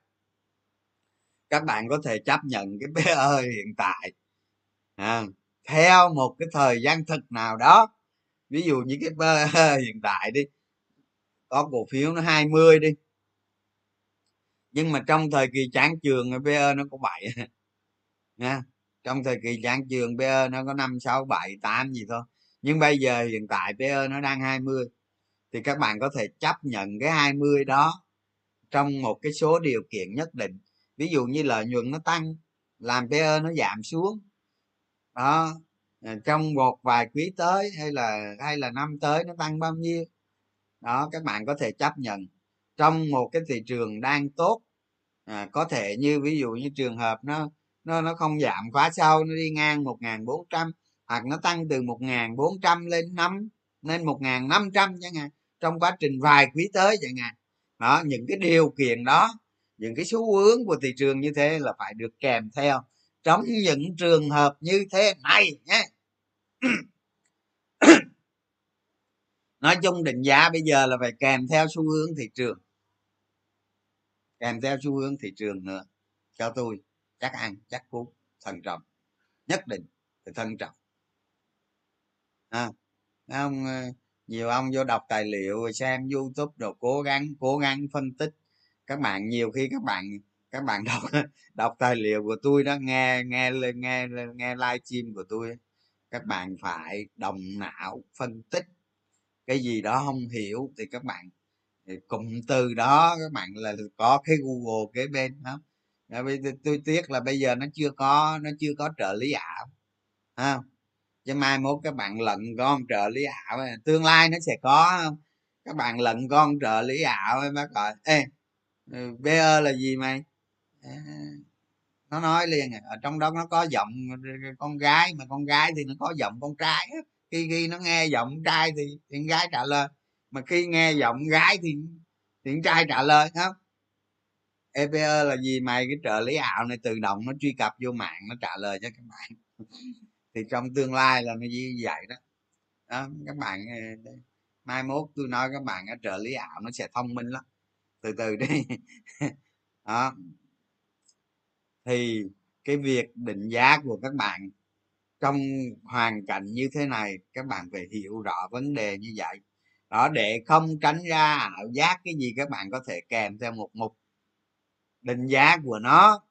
Các 1.49 1.63
bạn 1.63 1.87
có 1.89 1.99
thể 2.05 2.19
chấp 2.25 2.39
nhận 2.43 2.77
cái 2.79 2.89
PE 3.15 3.41
hiện 3.41 3.75
tại. 3.77 4.13
À, 4.95 5.25
theo 5.67 6.13
một 6.13 6.35
cái 6.39 6.47
thời 6.53 6.81
gian 6.81 7.05
thực 7.05 7.21
nào 7.31 7.57
đó. 7.57 7.87
Ví 8.49 8.61
dụ 8.61 8.77
như 8.85 8.97
cái 9.01 9.11
hiện 9.85 10.01
tại 10.03 10.31
đi, 10.33 10.41
có 11.49 11.69
cổ 11.71 11.85
phiếu 11.91 12.13
nó 12.13 12.21
20 12.21 12.79
đi. 12.79 12.89
Nhưng 14.71 14.91
mà 14.91 15.03
trong 15.07 15.31
thời 15.31 15.47
kỳ 15.53 15.69
chán 15.73 15.99
trường 16.03 16.31
PE 16.45 16.73
nó 16.73 16.83
có 16.91 16.97
7 16.97 17.23
nha, 18.37 18.63
trong 19.03 19.23
thời 19.23 19.37
kỳ 19.43 19.59
chán 19.63 19.81
trường 19.89 20.17
PE 20.17 20.49
nó 20.49 20.65
có 20.65 20.73
5 20.73 20.99
6 20.99 21.25
7 21.25 21.55
8 21.61 21.93
gì 21.93 22.05
thôi. 22.09 22.21
Nhưng 22.61 22.79
bây 22.79 22.97
giờ 22.99 23.23
hiện 23.23 23.47
tại 23.49 23.73
PE 23.79 24.07
nó 24.07 24.21
đang 24.21 24.41
20 24.41 24.85
thì 25.53 25.61
các 25.63 25.79
bạn 25.79 25.99
có 25.99 26.09
thể 26.17 26.27
chấp 26.39 26.55
nhận 26.63 26.89
cái 27.01 27.11
20 27.11 27.65
đó 27.65 28.03
trong 28.71 29.01
một 29.01 29.19
cái 29.21 29.33
số 29.33 29.59
điều 29.59 29.81
kiện 29.89 30.15
nhất 30.15 30.29
định. 30.33 30.59
Ví 30.97 31.07
dụ 31.07 31.25
như 31.25 31.43
lợi 31.43 31.65
nhuận 31.65 31.91
nó 31.91 31.99
tăng, 32.05 32.35
làm 32.79 33.09
PE 33.09 33.39
nó 33.39 33.53
giảm 33.53 33.83
xuống 33.83 34.19
đó 35.17 35.53
à, 36.01 36.15
trong 36.25 36.53
một 36.53 36.79
vài 36.83 37.07
quý 37.13 37.31
tới 37.37 37.69
hay 37.77 37.91
là 37.91 38.35
hay 38.39 38.57
là 38.57 38.71
năm 38.71 38.97
tới 39.01 39.23
nó 39.23 39.33
tăng 39.37 39.59
bao 39.59 39.75
nhiêu? 39.75 40.05
Đó 40.81 41.09
các 41.11 41.23
bạn 41.23 41.45
có 41.45 41.55
thể 41.59 41.71
chấp 41.71 41.93
nhận. 41.97 42.19
Trong 42.77 43.11
một 43.11 43.29
cái 43.31 43.41
thị 43.49 43.63
trường 43.67 44.01
đang 44.01 44.29
tốt 44.29 44.61
à, 45.25 45.49
có 45.51 45.65
thể 45.65 45.95
như 45.99 46.19
ví 46.21 46.39
dụ 46.39 46.51
như 46.51 46.69
trường 46.75 46.97
hợp 46.97 47.19
nó 47.23 47.49
nó 47.83 48.01
nó 48.01 48.15
không 48.15 48.39
giảm 48.39 48.71
quá 48.73 48.89
sâu 48.93 49.23
nó 49.23 49.35
đi 49.35 49.49
ngang 49.49 49.83
một 49.83 49.97
bốn 50.25 50.47
trăm 50.49 50.71
hoặc 51.07 51.25
nó 51.25 51.37
tăng 51.37 51.67
từ 51.69 51.81
một 51.81 51.99
bốn 52.37 52.61
trăm 52.61 52.85
lên 52.85 53.15
năm 53.15 53.49
lên 53.81 54.05
một 54.05 54.19
năm 54.21 54.69
trăm 54.73 54.95
chẳng 55.01 55.13
hạn 55.13 55.29
trong 55.59 55.79
quá 55.79 55.97
trình 55.99 56.19
vài 56.21 56.47
quý 56.53 56.69
tới 56.73 56.97
chẳng 57.01 57.15
hạn. 57.23 57.35
Đó 57.79 58.03
những 58.05 58.25
cái 58.27 58.37
điều 58.37 58.73
kiện 58.77 59.03
đó 59.03 59.29
những 59.77 59.95
cái 59.95 60.05
xu 60.05 60.35
hướng 60.35 60.65
của 60.65 60.75
thị 60.81 60.93
trường 60.97 61.21
như 61.21 61.31
thế 61.35 61.59
là 61.59 61.73
phải 61.79 61.93
được 61.93 62.11
kèm 62.19 62.49
theo 62.55 62.81
trong 63.27 63.43
những 63.45 63.95
trường 63.97 64.29
hợp 64.29 64.57
như 64.59 64.85
thế 64.91 65.13
này 65.23 65.59
nhé. 65.65 65.83
Nói 69.59 69.75
chung 69.83 70.03
định 70.03 70.21
giá 70.21 70.49
bây 70.49 70.61
giờ 70.61 70.85
là 70.85 70.97
phải 70.99 71.11
kèm 71.19 71.47
theo 71.47 71.65
xu 71.75 71.83
hướng 71.83 72.15
thị 72.17 72.29
trường. 72.33 72.59
Kèm 74.39 74.61
theo 74.61 74.77
xu 74.83 74.95
hướng 74.95 75.17
thị 75.17 75.33
trường 75.35 75.65
nữa. 75.65 75.85
Cho 76.33 76.53
tôi 76.55 76.79
chắc 77.19 77.33
ăn 77.33 77.55
chắc 77.67 77.89
cú 77.89 78.13
thận 78.45 78.61
trọng. 78.61 78.81
Nhất 79.47 79.67
định 79.67 79.85
phải 80.25 80.33
thận 80.33 80.57
trọng. 80.57 80.73
À, 82.49 82.71
ông 83.27 83.65
ờ, 83.65 83.81
nhiều 84.27 84.49
ông 84.49 84.69
vô 84.73 84.83
đọc 84.83 85.01
tài 85.09 85.25
liệu 85.25 85.71
xem 85.71 86.09
youtube 86.13 86.53
rồi 86.57 86.73
cố 86.79 87.01
gắng 87.01 87.27
cố 87.39 87.57
gắng 87.57 87.87
phân 87.93 88.13
tích. 88.17 88.35
Các 88.85 88.99
bạn 88.99 89.29
nhiều 89.29 89.51
khi 89.51 89.67
các 89.71 89.83
bạn 89.83 90.19
các 90.51 90.63
bạn 90.63 90.83
đọc 90.83 91.03
đọc 91.53 91.75
tài 91.79 91.95
liệu 91.95 92.23
của 92.23 92.35
tôi 92.43 92.63
đó, 92.63 92.77
nghe 92.81 93.23
nghe 93.25 93.51
nghe 93.75 94.07
nghe 94.35 94.55
live 94.55 94.79
stream 94.83 95.13
của 95.15 95.23
tôi 95.29 95.57
các 96.11 96.25
bạn 96.25 96.55
phải 96.61 97.05
đồng 97.15 97.37
não 97.57 98.03
phân 98.17 98.41
tích. 98.43 98.65
Cái 99.47 99.59
gì 99.59 99.81
đó 99.81 100.03
không 100.05 100.19
hiểu 100.33 100.71
thì 100.77 100.85
các 100.91 101.03
bạn 101.03 101.29
cụm 102.07 102.27
từ 102.47 102.73
đó 102.73 103.15
các 103.19 103.31
bạn 103.33 103.49
là 103.55 103.75
có 103.97 104.21
cái 104.23 104.35
google 104.43 104.91
kế 104.93 105.07
bên 105.07 105.41
không? 105.45 105.59
Tôi 106.63 106.81
tiếc 106.85 107.11
là 107.11 107.19
bây 107.19 107.39
giờ 107.39 107.55
nó 107.55 107.65
chưa 107.73 107.91
có, 107.91 108.39
nó 108.41 108.49
chưa 108.59 108.71
có 108.77 108.89
trợ 108.97 109.13
lý 109.13 109.31
ảo 109.31 109.67
không? 110.35 110.65
Chứ 111.25 111.33
mai 111.33 111.59
mốt 111.59 111.79
các 111.83 111.95
bạn 111.95 112.21
lận 112.21 112.39
con 112.57 112.81
trợ 112.89 113.09
lý 113.09 113.23
ảo 113.23 113.59
tương 113.85 114.05
lai 114.05 114.29
nó 114.29 114.37
sẽ 114.45 114.57
có 114.61 114.99
không? 115.03 115.17
Các 115.65 115.75
bạn 115.75 115.99
lận 115.99 116.27
con 116.29 116.53
trợ 116.61 116.81
lý 116.81 117.01
ảo 117.01 117.39
ấy 117.39 117.51
bác 117.51 117.71
gọi, 117.71 117.93
ê 118.03 118.25
ừ, 118.91 119.17
be 119.19 119.61
là 119.61 119.73
gì 119.73 119.95
mày? 119.97 120.23
À, 120.87 121.03
nó 122.09 122.19
nói 122.19 122.47
liền 122.47 122.71
ở 122.71 122.95
trong 123.03 123.19
đó 123.19 123.31
nó 123.31 123.45
có 123.45 123.63
giọng 123.71 123.89
con 124.59 124.77
gái 124.77 125.13
mà 125.17 125.25
con 125.29 125.45
gái 125.45 125.71
thì 125.77 125.83
nó 125.83 125.93
có 125.99 126.13
giọng 126.17 126.39
con 126.41 126.55
trai 126.57 126.87
khi 127.31 127.47
khi 127.49 127.67
nó 127.67 127.79
nghe 127.79 128.05
giọng 128.05 128.43
trai 128.45 128.71
thì, 128.77 128.83
thì 129.11 129.17
con 129.19 129.27
gái 129.27 129.47
trả 129.51 129.65
lời 129.65 129.87
mà 130.31 130.41
khi 130.47 130.67
nghe 130.67 130.91
giọng 130.91 131.27
gái 131.27 131.57
thì 131.63 131.75
thì 132.45 132.51
con 132.51 132.61
trai 132.63 132.85
trả 132.89 133.03
lời 133.03 133.29
không? 133.35 133.53
EPE 134.71 135.23
là 135.23 135.37
gì 135.37 135.59
mày 135.59 135.87
cái 135.87 135.97
trợ 136.03 136.19
lý 136.19 136.35
ảo 136.35 136.65
này 136.65 136.77
tự 136.83 136.99
động 136.99 137.25
nó 137.25 137.33
truy 137.39 137.55
cập 137.57 137.73
vô 137.85 137.91
mạng 137.91 138.21
nó 138.29 138.35
trả 138.41 138.57
lời 138.57 138.79
cho 138.81 138.89
các 138.95 139.03
bạn. 139.09 139.29
Thì 140.35 140.41
trong 140.49 140.73
tương 140.73 140.93
lai 140.93 141.23
là 141.23 141.33
nó 141.33 141.47
như 141.49 141.75
vậy 141.83 142.05
đó, 142.09 142.15
đó 142.87 143.09
các 143.27 143.37
bạn 143.37 143.65
ờ, 144.05 144.11
mai 144.63 144.83
mốt 144.83 145.09
tôi 145.15 145.27
nói 145.27 145.49
các 145.53 145.63
bạn 145.63 145.85
cái 145.87 145.95
trợ 146.03 146.17
lý 146.17 146.33
ảo 146.33 146.61
nó 146.61 146.71
sẽ 146.71 146.87
thông 146.93 147.13
minh 147.15 147.27
lắm. 147.27 147.43
Từ 148.01 148.13
từ 148.17 148.35
đi. 148.35 148.47
Đó 149.85 150.15
thì 151.87 152.23
cái 152.63 152.77
việc 152.77 153.15
định 153.15 153.49
giá 153.49 153.77
của 153.83 153.99
các 154.01 154.13
bạn 154.13 154.49
trong 155.19 155.37
hoàn 155.83 156.25
cảnh 156.25 156.45
như 156.45 156.69
thế 156.73 156.85
này 156.85 157.17
các 157.33 157.45
bạn 157.45 157.69
phải 157.71 157.87
hiểu 157.91 158.21
rõ 158.21 158.47
vấn 158.51 158.73
đề 158.73 158.97
như 158.97 159.13
vậy. 159.17 159.39
Đó 159.89 160.09
để 160.09 160.43
không 160.47 160.79
tránh 160.81 160.99
ra 161.09 161.37
ảo 161.37 161.67
giác 161.73 162.01
cái 162.03 162.13
gì 162.19 162.33
các 162.37 162.49
bạn 162.49 162.71
có 162.71 162.83
thể 162.87 163.01
kèm 163.09 163.37
theo 163.37 163.51
một 163.51 163.69
mục 163.73 163.97
định 165.01 165.27
giá 165.27 165.57
của 165.63 165.79
nó 165.79 166.23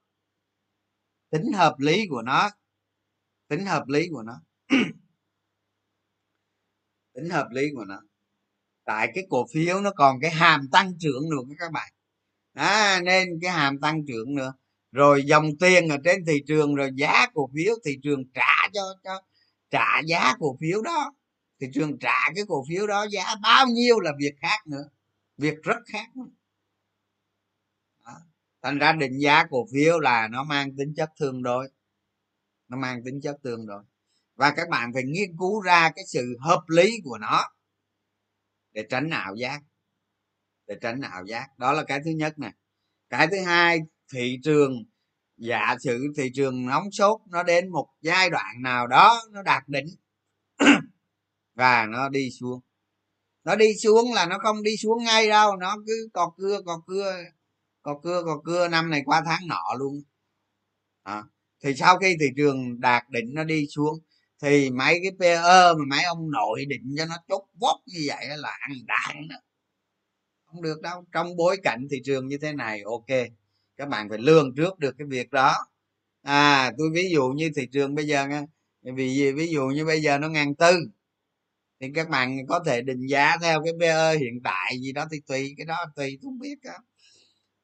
tính 1.31 1.53
hợp 1.53 1.75
lý 1.79 2.07
của 2.11 2.23
nó 2.23 2.51
tính 3.49 3.67
hợp 3.67 3.89
lý 3.89 4.09
của 4.09 4.23
nó 4.23 4.41
tính 7.15 7.31
hợp 7.31 7.49
lý 7.51 7.63
của 7.75 7.85
nó. 7.85 8.01
Tại 8.85 9.11
cái 9.15 9.27
cổ 9.31 9.47
phiếu 9.53 9.81
nó 9.81 9.91
còn 9.97 10.21
cái 10.21 10.31
hàm 10.31 10.69
tăng 10.73 10.93
trưởng 10.99 11.31
nữa 11.31 11.55
các 11.59 11.73
bạn. 11.73 11.93
À, 12.55 13.01
nên 13.05 13.39
cái 13.43 13.51
hàm 13.51 13.81
tăng 13.81 14.07
trưởng 14.07 14.35
nữa 14.35 14.55
rồi 14.97 15.22
dòng 15.26 15.51
tiền 15.61 15.88
ở 15.88 15.97
trên 16.05 16.24
thị 16.26 16.42
trường, 16.47 16.74
rồi 16.74 16.90
giá 16.94 17.26
cổ 17.34 17.51
phiếu, 17.55 17.74
thị 17.84 17.99
trường 18.03 18.22
trả 18.34 18.68
cho 18.72 18.82
cho, 19.05 19.22
trả 19.70 20.01
giá 20.07 20.34
cổ 20.38 20.57
phiếu 20.61 20.82
đó. 20.82 21.14
Thị 21.61 21.66
trường 21.74 21.99
trả 21.99 22.32
cái 22.34 22.44
cổ 22.49 22.64
phiếu 22.68 22.86
đó, 22.86 23.07
giá 23.11 23.34
bao 23.42 23.66
nhiêu 23.66 24.01
là 24.01 24.12
việc 24.18 24.34
khác 24.40 24.66
nữa. 24.66 24.84
Việc 25.38 25.55
rất 25.62 25.76
khác 25.92 26.16
nữa. 26.16 26.30
Đó. 28.05 28.12
thành 28.62 28.78
ra 28.78 28.92
định 28.92 29.18
giá 29.18 29.44
cổ 29.51 29.66
phiếu 29.72 30.01
là 30.01 30.28
nó 30.28 30.44
mang 30.44 30.76
tính 30.76 30.94
chất 30.97 31.11
tương 31.20 31.42
đối. 31.42 31.68
Nó 32.68 32.76
mang 32.76 33.05
tính 33.05 33.20
chất 33.22 33.36
tương 33.42 33.66
đối. 33.66 33.82
Và 34.34 34.53
các 34.57 34.68
bạn 34.68 34.92
phải 34.94 35.03
nghiên 35.03 35.36
cứu 35.38 35.61
ra 35.61 35.90
cái 35.97 36.05
sự 36.07 36.36
hợp 36.40 36.62
lý 36.68 37.01
của 37.05 37.18
nó 37.18 37.44
để 38.72 38.86
tránh 38.90 39.11
ảo 39.11 39.34
giác. 39.34 39.61
Để 40.66 40.76
tránh 40.80 41.01
ảo 41.01 41.24
giác. 41.26 41.49
Đó 41.59 41.72
là 41.72 41.84
cái 41.84 42.01
thứ 42.05 42.11
nhất 42.11 42.38
nè. 42.38 42.53
Cái 43.11 43.28
thứ 43.30 43.40
hai 43.40 43.80
thị 44.13 44.39
trường. 44.45 44.85
Giả 45.37 45.77
sử 45.81 46.13
thị 46.17 46.31
trường 46.35 46.67
nóng 46.67 46.91
sốt 46.93 47.21
nó 47.31 47.43
đến 47.43 47.69
một 47.71 47.89
giai 48.01 48.31
đoạn 48.31 48.63
nào 48.63 48.87
đó 48.87 49.23
nó 49.33 49.43
đạt 49.43 49.69
đỉnh 49.69 49.87
và 51.55 51.87
nó 51.87 52.09
đi 52.09 52.31
xuống. 52.41 52.61
Nó 53.45 53.57
đi 53.57 53.67
xuống 53.83 54.13
là 54.15 54.27
nó 54.27 54.39
không 54.39 54.63
đi 54.63 54.77
xuống 54.77 55.05
ngay 55.05 55.29
đâu 55.29 55.57
nó 55.57 55.77
cứ 55.87 56.09
cọt 56.13 56.33
cưa 56.37 56.61
cọt 56.67 56.81
cưa 56.87 57.17
cọt 57.83 57.97
cưa 58.03 58.23
cọt 58.25 58.41
cưa 58.45 58.69
năm 58.69 58.91
này 58.91 59.03
qua 59.07 59.23
tháng 59.27 59.47
nọ 59.49 59.75
luôn. 59.79 60.03
À, 61.03 61.25
thì 61.65 61.75
sau 61.75 61.99
khi 61.99 62.17
thị 62.21 62.27
trường 62.37 62.81
đạt 62.81 63.05
đỉnh 63.11 63.35
nó 63.35 63.45
đi 63.45 63.67
xuống 63.67 63.99
thì 64.43 64.71
mấy 64.71 65.01
cái 65.03 65.13
PE 65.21 65.43
mà 65.79 65.85
mấy 65.89 66.05
ông 66.05 66.31
nội 66.31 66.65
định 66.69 66.95
cho 66.99 67.07
nó 67.07 67.15
chốt 67.29 67.49
vót 67.61 67.77
như 67.87 68.01
vậy 68.07 68.27
là 68.37 68.59
ăn 68.61 68.73
đạn 68.87 69.29
đó. 69.29 69.37
Không 70.45 70.63
được 70.63 70.81
đâu. 70.83 71.05
Trong 71.13 71.37
bối 71.37 71.57
cảnh 71.63 71.87
thị 71.91 71.97
trường 72.05 72.29
như 72.29 72.39
thế 72.39 72.53
này 72.53 72.83
ok 72.83 73.07
các 73.77 73.89
bạn 73.89 74.09
phải 74.09 74.18
lường 74.18 74.55
trước 74.55 74.79
được 74.79 74.95
cái 74.99 75.07
việc 75.11 75.31
đó. 75.31 75.55
À 76.22 76.72
tôi 76.79 76.91
ví 76.95 77.11
dụ 77.12 77.29
như 77.29 77.51
thị 77.57 77.66
trường 77.72 77.95
bây 77.95 78.07
giờ 78.07 78.27
nha. 78.29 78.43
Vì 78.83 79.33
ví 79.33 79.49
dụ 79.49 79.66
như 79.66 79.85
bây 79.85 80.03
giờ 80.03 80.18
nó 80.18 80.29
ngàn 80.29 80.55
tư. 80.55 80.77
Thì 81.81 81.89
các 81.95 82.09
bạn 82.09 82.47
có 82.49 82.61
thể 82.66 82.83
định 82.83 83.07
giá 83.07 83.37
theo 83.43 83.62
cái 83.64 83.72
PE 83.81 84.16
hiện 84.18 84.41
tại 84.45 84.79
gì 84.81 84.93
đó 84.93 85.07
thì 85.12 85.20
tùy, 85.27 85.55
cái 85.57 85.66
đó 85.66 85.77
tùy, 85.97 86.18
tôi 86.22 86.31
không 86.31 86.39
biết 86.39 86.55
đó. 86.64 86.72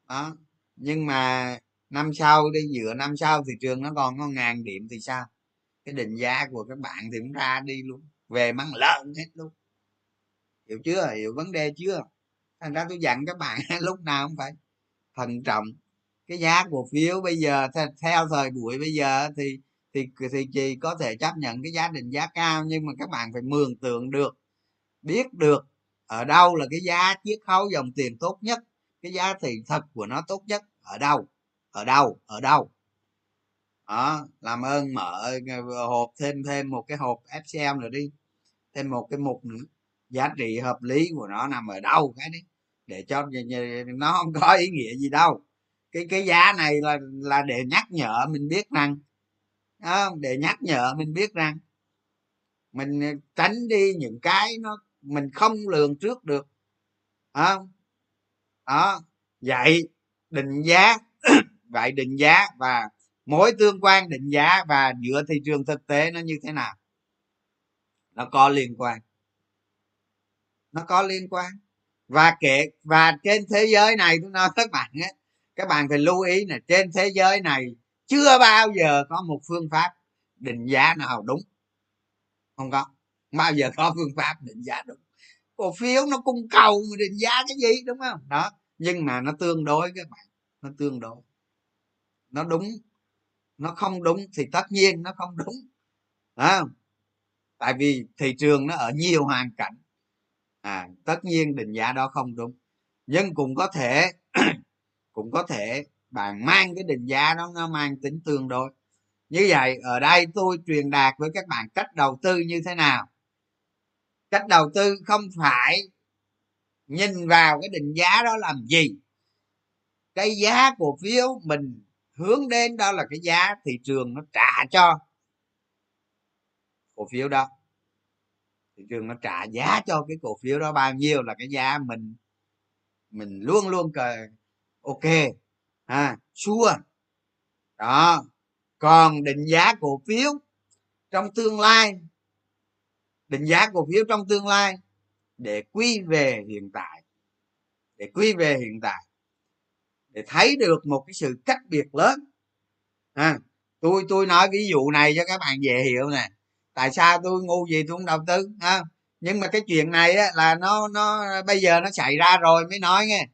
đó. 0.09 0.35
Nhưng 0.75 1.05
mà 1.05 1.57
năm 1.89 2.11
sau 2.13 2.51
đi, 2.51 2.59
giữa 2.71 2.93
năm 2.93 3.17
sau 3.17 3.43
thị 3.43 3.53
trường 3.61 3.81
nó 3.81 3.93
còn 3.95 4.19
có 4.19 4.27
ngàn 4.27 4.63
điểm 4.63 4.87
thì 4.91 4.99
sao? 4.99 5.25
Cái 5.85 5.93
định 5.93 6.15
giá 6.15 6.47
của 6.51 6.63
các 6.69 6.77
bạn 6.79 7.09
thì 7.13 7.19
cũng 7.19 7.31
ra 7.33 7.61
đi 7.65 7.83
luôn. 7.83 8.01
Về 8.29 8.53
mắng 8.53 8.71
lợn 8.75 9.13
hết 9.17 9.25
luôn. 9.33 9.49
Hiểu 10.69 10.79
chưa? 10.85 11.13
Hiểu 11.15 11.33
vấn 11.35 11.51
đề 11.51 11.73
chưa? 11.77 12.01
Thành 12.59 12.73
ra 12.73 12.85
tôi 12.89 12.97
dặn 13.01 13.25
các 13.27 13.37
bạn 13.37 13.59
lúc 13.81 14.01
nào 14.01 14.27
cũng 14.27 14.37
phải 14.37 14.51
thận 15.15 15.43
trọng 15.43 15.65
cái 16.33 16.39
giá 16.39 16.63
cổ 16.71 16.87
phiếu 16.91 17.21
bây 17.21 17.37
giờ 17.37 17.67
theo 18.01 18.27
thời 18.29 18.49
buổi 18.51 18.79
bây 18.79 18.93
giờ 18.93 19.29
thì 19.37 19.59
thì 19.93 20.07
thì 20.31 20.47
chị 20.53 20.75
có 20.75 20.95
thể 20.99 21.15
chấp 21.15 21.33
nhận 21.37 21.63
cái 21.63 21.71
giá 21.71 21.87
định 21.87 22.09
giá 22.09 22.27
cao, 22.33 22.63
nhưng 22.65 22.85
mà 22.85 22.93
các 22.99 23.09
bạn 23.09 23.33
phải 23.33 23.41
mường 23.41 23.75
tượng 23.75 24.11
được, 24.11 24.37
biết 25.01 25.33
được 25.33 25.65
ở 26.07 26.23
đâu 26.23 26.55
là 26.55 26.65
cái 26.71 26.79
giá 26.83 27.15
chiết 27.23 27.39
khấu 27.47 27.69
dòng 27.73 27.91
tiền 27.95 28.17
tốt 28.19 28.37
nhất, 28.41 28.59
cái 29.01 29.13
giá 29.13 29.33
thị 29.41 29.63
thật 29.67 29.81
của 29.93 30.05
nó 30.05 30.21
tốt 30.27 30.43
nhất, 30.47 30.61
ở 30.81 30.97
đâu 30.97 31.27
ở 31.71 31.85
đâu 31.85 32.19
ở 32.25 32.41
đâu. 32.41 32.71
Đó, 33.87 34.27
làm 34.41 34.61
ơn 34.61 34.93
mở 34.93 35.31
ờ, 35.75 35.87
hộp 35.87 36.11
thêm 36.19 36.43
thêm 36.43 36.69
một 36.69 36.85
cái 36.87 36.97
hộp 36.97 37.17
fcm 37.25 37.79
nữa 37.79 37.89
đi, 37.89 38.11
thêm 38.75 38.89
một 38.89 39.07
cái 39.09 39.19
mục 39.19 39.45
nữa. 39.45 39.63
Giá 40.09 40.29
trị 40.37 40.59
hợp 40.59 40.83
lý 40.83 41.09
của 41.15 41.27
nó 41.27 41.47
nằm 41.47 41.67
ở 41.67 41.79
đâu 41.79 42.13
cái 42.17 42.29
đấy, 42.29 42.41
để 42.87 43.05
cho 43.07 43.25
nó 43.97 44.13
không 44.13 44.33
có 44.41 44.57
ý 44.59 44.69
nghĩa 44.69 44.95
gì 44.95 45.09
đâu 45.09 45.41
cái 45.93 46.05
cái 46.09 46.25
giá 46.25 46.53
này 46.57 46.81
là 46.81 46.97
là 47.01 47.41
để 47.41 47.63
nhắc 47.67 47.83
nhở 47.89 48.25
mình 48.29 48.47
biết 48.47 48.69
rằng 48.69 48.97
đó, 49.79 50.15
để 50.19 50.37
nhắc 50.37 50.57
nhở 50.61 50.93
mình 50.97 51.13
biết 51.13 51.33
rằng 51.33 51.59
mình 52.71 53.01
ờ, 53.01 53.07
tránh 53.35 53.67
đi 53.67 53.93
những 53.97 54.19
cái 54.21 54.57
nó 54.61 54.83
mình 55.01 55.29
không 55.33 55.53
lường 55.69 55.95
trước 55.99 56.23
được 56.23 56.47
đó, 57.33 57.67
đó. 58.67 59.01
vậy 59.41 59.89
định 60.29 60.61
giá 60.65 60.97
vậy 61.69 61.91
định 61.91 62.15
giá 62.19 62.47
và 62.59 62.89
mối 63.25 63.51
tương 63.59 63.81
quan 63.81 64.09
định 64.09 64.29
giá 64.29 64.63
và 64.67 64.93
giữa 65.01 65.23
thị 65.29 65.41
trường 65.45 65.65
thực 65.65 65.87
tế 65.87 66.11
nó 66.11 66.19
như 66.19 66.39
thế 66.43 66.51
nào? 66.51 66.75
Nó 68.11 68.29
có 68.31 68.49
liên 68.49 68.75
quan. 68.77 68.99
Nó 70.71 70.83
có 70.87 71.01
liên 71.01 71.29
quan. 71.29 71.51
Và 72.07 72.37
kệ 72.39 72.65
và 72.83 73.17
trên 73.23 73.43
thế 73.53 73.65
giới 73.73 73.95
này 73.95 74.17
tôi 74.21 74.31
nói 74.31 74.49
các 74.55 74.71
bạn 74.71 74.91
ấy 74.93 75.13
các 75.55 75.67
bạn 75.67 75.89
phải 75.89 75.97
lưu 75.97 76.21
ý 76.21 76.45
là 76.45 76.59
trên 76.67 76.91
thế 76.95 77.11
giới 77.15 77.41
này 77.41 77.65
chưa 78.05 78.39
bao 78.39 78.67
giờ 78.79 79.03
có 79.09 79.21
một 79.27 79.39
phương 79.47 79.69
pháp 79.71 79.91
định 80.35 80.65
giá 80.65 80.95
nào 80.95 81.21
đúng. 81.21 81.41
Không 82.55 82.71
có. 82.71 82.85
Bao 83.31 83.53
giờ 83.53 83.69
có 83.75 83.93
phương 83.95 84.15
pháp 84.15 84.35
định 84.41 84.61
giá 84.61 84.81
đúng. 84.85 84.99
Cổ 85.55 85.73
phiếu 85.79 86.05
nó 86.05 86.21
cung 86.21 86.47
cầu 86.49 86.81
mà 86.91 86.97
định 86.97 87.17
giá 87.17 87.43
cái 87.47 87.57
gì, 87.61 87.83
đúng 87.85 87.99
không? 87.99 88.19
Đó. 88.29 88.51
Nhưng 88.77 89.05
mà 89.05 89.21
nó 89.21 89.31
tương 89.39 89.63
đối 89.63 89.91
các 89.95 90.09
bạn. 90.09 90.25
Nó 90.61 90.69
tương 90.77 90.99
đối. 90.99 91.21
Nó 92.29 92.43
đúng. 92.43 92.63
Nó 93.57 93.73
không 93.75 94.03
đúng 94.03 94.25
thì 94.37 94.47
tất 94.51 94.63
nhiên 94.69 95.03
nó 95.03 95.13
không 95.17 95.37
đúng. 95.37 95.55
Đó 96.35 96.67
tại 97.57 97.73
vì 97.79 98.05
thị 98.17 98.35
trường 98.39 98.67
nó 98.67 98.75
ở 98.75 98.91
nhiều 98.95 99.25
hoàn 99.25 99.51
cảnh. 99.57 99.77
À 100.61 100.87
tất 101.05 101.25
nhiên 101.25 101.55
định 101.55 101.71
giá 101.71 101.93
đó 101.93 102.07
không 102.07 102.35
đúng. 102.35 102.57
Nhưng 103.05 103.33
cũng 103.33 103.55
có 103.55 103.67
thể 103.73 104.11
cũng 105.13 105.31
có 105.31 105.43
thể 105.43 105.85
bạn 106.09 106.45
mang 106.45 106.75
cái 106.75 106.83
định 106.83 107.05
giá 107.05 107.33
đó, 107.33 107.51
nó 107.55 107.67
mang 107.67 107.95
tính 108.01 108.21
tương 108.25 108.47
đối. 108.47 108.71
Như 109.29 109.45
vậy, 109.49 109.77
ở 109.83 109.99
đây 109.99 110.25
tôi 110.33 110.57
truyền 110.67 110.89
đạt 110.89 111.13
với 111.17 111.29
các 111.33 111.47
bạn 111.47 111.67
cách 111.75 111.95
đầu 111.95 112.19
tư 112.21 112.37
như 112.37 112.61
thế 112.65 112.75
nào. 112.75 113.07
Cách 114.31 114.47
đầu 114.47 114.71
tư 114.75 114.95
không 115.05 115.21
phải 115.37 115.77
nhìn 116.87 117.27
vào 117.27 117.61
cái 117.61 117.69
định 117.69 117.93
giá 117.93 118.23
đó 118.23 118.37
làm 118.37 118.55
gì. 118.65 118.87
Cái 120.15 120.31
giá 120.43 120.71
cổ 120.77 120.97
phiếu 121.01 121.41
mình 121.45 121.83
hướng 122.11 122.49
đến 122.49 122.77
đó 122.77 122.91
là 122.91 123.03
cái 123.09 123.19
giá 123.23 123.55
thị 123.65 123.71
trường 123.83 124.13
nó 124.13 124.21
trả 124.33 124.65
cho 124.71 124.99
cổ 126.95 127.07
phiếu 127.11 127.29
đó. 127.29 127.49
Thị 128.77 128.83
trường 128.89 129.07
nó 129.07 129.13
trả 129.21 129.43
giá 129.43 129.81
cho 129.85 130.05
cái 130.07 130.17
cổ 130.21 130.37
phiếu 130.41 130.59
đó 130.59 130.71
bao 130.71 130.93
nhiêu 130.93 131.23
là 131.23 131.35
cái 131.37 131.47
giá 131.49 131.77
mình 131.77 132.15
mình 133.09 133.39
luôn 133.41 133.69
luôn 133.69 133.91
cờ 133.91 134.15
ok. 134.83 135.05
À 135.85 136.17
sure. 136.33 136.75
Đó. 137.77 138.23
Còn 138.77 139.23
định 139.23 139.45
giá 139.45 139.73
cổ 139.79 140.01
phiếu 140.07 140.31
trong 141.11 141.33
tương 141.33 141.59
lai. 141.59 142.01
Định 143.27 143.45
giá 143.45 143.69
cổ 143.73 143.87
phiếu 143.91 144.03
trong 144.09 144.27
tương 144.27 144.47
lai 144.47 144.75
để 145.37 145.63
quy 145.71 146.01
về 146.07 146.43
hiện 146.49 146.69
tại. 146.73 147.03
Để 147.97 148.09
quy 148.13 148.33
về 148.33 148.57
hiện 148.57 148.79
tại. 148.81 149.05
Để 150.09 150.23
thấy 150.27 150.55
được 150.55 150.85
một 150.85 151.03
cái 151.07 151.13
sự 151.13 151.35
cách 151.45 151.59
biệt 151.67 151.95
lớn. 151.95 152.19
À, 153.13 153.39
tôi 153.79 154.05
tôi 154.09 154.25
nói 154.25 154.47
ví 154.51 154.67
dụ 154.69 154.91
này 154.91 155.13
cho 155.17 155.23
các 155.27 155.39
bạn 155.39 155.57
dễ 155.61 155.83
hiểu 155.83 156.09
nè. 156.09 156.29
Tại 156.73 156.91
sao 156.91 157.19
tôi 157.23 157.43
ngu 157.43 157.67
gì 157.67 157.83
tôi 157.87 157.97
không 157.97 158.05
đầu 158.05 158.19
tư 158.27 158.49
ha? 158.59 158.83
Nhưng 159.19 159.39
mà 159.39 159.47
cái 159.47 159.61
chuyện 159.67 159.91
này 159.91 160.13
á, 160.13 160.31
là 160.35 160.55
nó 160.55 160.87
nó 160.87 161.25
bây 161.47 161.59
giờ 161.59 161.79
nó 161.79 161.91
xảy 161.91 162.17
ra 162.17 162.37
rồi 162.37 162.67
mới 162.69 162.79
nói 162.79 163.05
nghe 163.05 163.27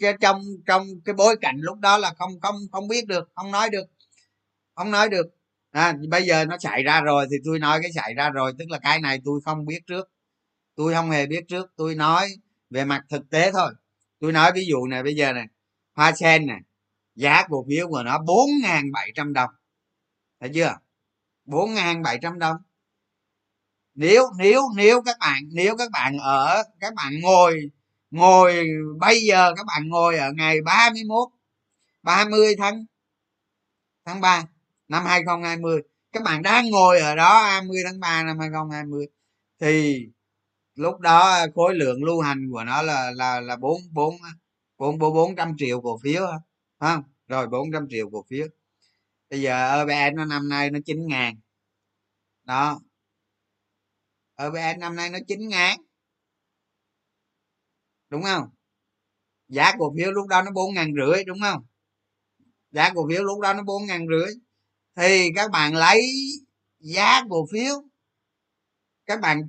chứ 0.00 0.12
trong 0.20 0.42
trong 0.66 0.86
cái 1.04 1.14
bối 1.14 1.36
cảnh 1.40 1.56
lúc 1.58 1.78
đó 1.78 1.98
là 1.98 2.14
không 2.18 2.40
không 2.40 2.56
không 2.72 2.88
biết 2.88 3.06
được 3.06 3.30
không 3.34 3.50
nói 3.50 3.70
được 3.70 3.84
không 4.74 4.90
nói 4.90 5.08
được. 5.08 5.26
À, 5.70 5.94
bây 6.10 6.22
giờ 6.22 6.44
nó 6.44 6.58
xảy 6.58 6.82
ra 6.82 7.00
rồi 7.00 7.26
thì 7.30 7.36
tôi 7.44 7.58
nói 7.58 7.78
cái 7.82 7.92
xảy 7.92 8.14
ra 8.14 8.30
rồi 8.30 8.52
tức 8.58 8.64
là 8.70 8.78
cái 8.78 9.00
này 9.00 9.20
tôi 9.24 9.40
không 9.44 9.66
biết 9.66 9.80
trước. 9.86 10.10
Tôi 10.76 10.94
không 10.94 11.10
hề 11.10 11.26
biết 11.26 11.44
trước 11.48 11.72
tôi 11.76 11.94
nói 11.94 12.28
về 12.70 12.84
mặt 12.84 13.04
thực 13.10 13.30
tế 13.30 13.52
thôi. 13.52 13.72
Tôi 14.20 14.32
nói 14.32 14.52
ví 14.54 14.66
dụ 14.66 14.86
này 14.86 15.02
bây 15.02 15.14
giờ 15.16 15.32
này 15.32 15.46
hoa 15.94 16.12
sen 16.12 16.46
này 16.46 16.60
giá 17.14 17.46
cổ 17.48 17.64
phiếu 17.68 17.88
của 17.88 18.02
nó 18.02 18.18
bốn 18.18 18.50
n 18.62 18.92
bảy 18.92 19.10
trăm 19.14 19.32
đồng. 19.32 19.50
Thấy 20.40 20.50
chưa? 20.54 20.76
bốn 21.44 21.74
n 21.74 22.02
bảy 22.02 22.18
trăm 22.22 22.38
đồng. 22.38 22.56
Nếu 23.94 24.26
nếu 24.38 24.62
nếu 24.76 25.02
các 25.02 25.16
bạn 25.20 25.42
nếu 25.52 25.76
các 25.76 25.90
bạn 25.90 26.18
ở 26.18 26.62
các 26.80 26.94
bạn 26.94 27.12
ngồi 27.22 27.70
ngồi, 28.14 28.68
bây 29.00 29.20
giờ 29.28 29.52
các 29.56 29.66
bạn 29.66 29.88
ngồi 29.88 30.16
ở 30.18 30.32
ngày 30.32 30.60
31 30.64 31.28
30 32.02 32.54
tháng 32.58 32.84
tháng 34.04 34.20
3 34.20 34.44
năm 34.88 35.04
2020 35.06 35.82
các 36.12 36.22
bạn 36.22 36.42
đang 36.42 36.70
ngồi 36.70 37.00
ở 37.00 37.16
đó 37.16 37.42
20 37.42 37.76
tháng 37.84 38.00
3 38.00 38.22
năm 38.22 38.38
2020 38.38 39.06
thì 39.60 40.00
lúc 40.74 41.00
đó 41.00 41.46
khối 41.54 41.74
lượng 41.74 42.04
lưu 42.04 42.20
hành 42.20 42.48
của 42.52 42.64
nó 42.64 42.82
là 42.82 43.10
là 43.10 43.40
là 43.40 43.56
bốn 43.56 43.80
bốn 43.92 44.16
bốn 44.78 44.98
bốn 44.98 45.36
trăm 45.36 45.54
triệu 45.58 45.80
cổ 45.80 45.98
phiếu 46.02 46.26
không? 46.80 47.02
Rồi 47.28 47.48
400 47.48 47.86
triệu 47.90 48.10
cổ 48.10 48.24
phiếu. 48.28 48.46
Bây 49.30 49.40
giờ 49.42 49.84
EVN 49.86 50.16
nó 50.16 50.24
năm 50.24 50.48
nay 50.48 50.70
nó 50.70 50.78
9 50.86 51.06
ngàn. 51.06 51.36
Đó. 52.44 52.80
EVN 54.36 54.80
năm 54.80 54.96
nay 54.96 55.10
nó 55.10 55.18
9 55.28 55.48
ngàn 55.48 55.78
đúng 58.10 58.22
không? 58.22 58.44
Giá 59.48 59.72
cổ 59.78 59.92
phiếu 59.96 60.12
lúc 60.12 60.26
đó 60.28 60.42
nó 60.42 60.50
bốn 60.50 60.74
ngàn 60.74 60.92
rưỡi, 60.96 61.24
đúng 61.24 61.38
không? 61.42 61.62
Giá 62.70 62.92
cổ 62.94 63.08
phiếu 63.08 63.24
lúc 63.24 63.40
đó 63.40 63.52
nó 63.54 63.62
bốn 63.62 63.86
ngàn 63.86 64.06
rưỡi. 64.08 64.34
Thì 64.96 65.30
các 65.36 65.50
bạn 65.50 65.74
lấy 65.74 66.12
giá 66.78 67.22
cổ 67.30 67.46
phiếu, 67.52 67.82
các 69.06 69.20
bạn 69.20 69.42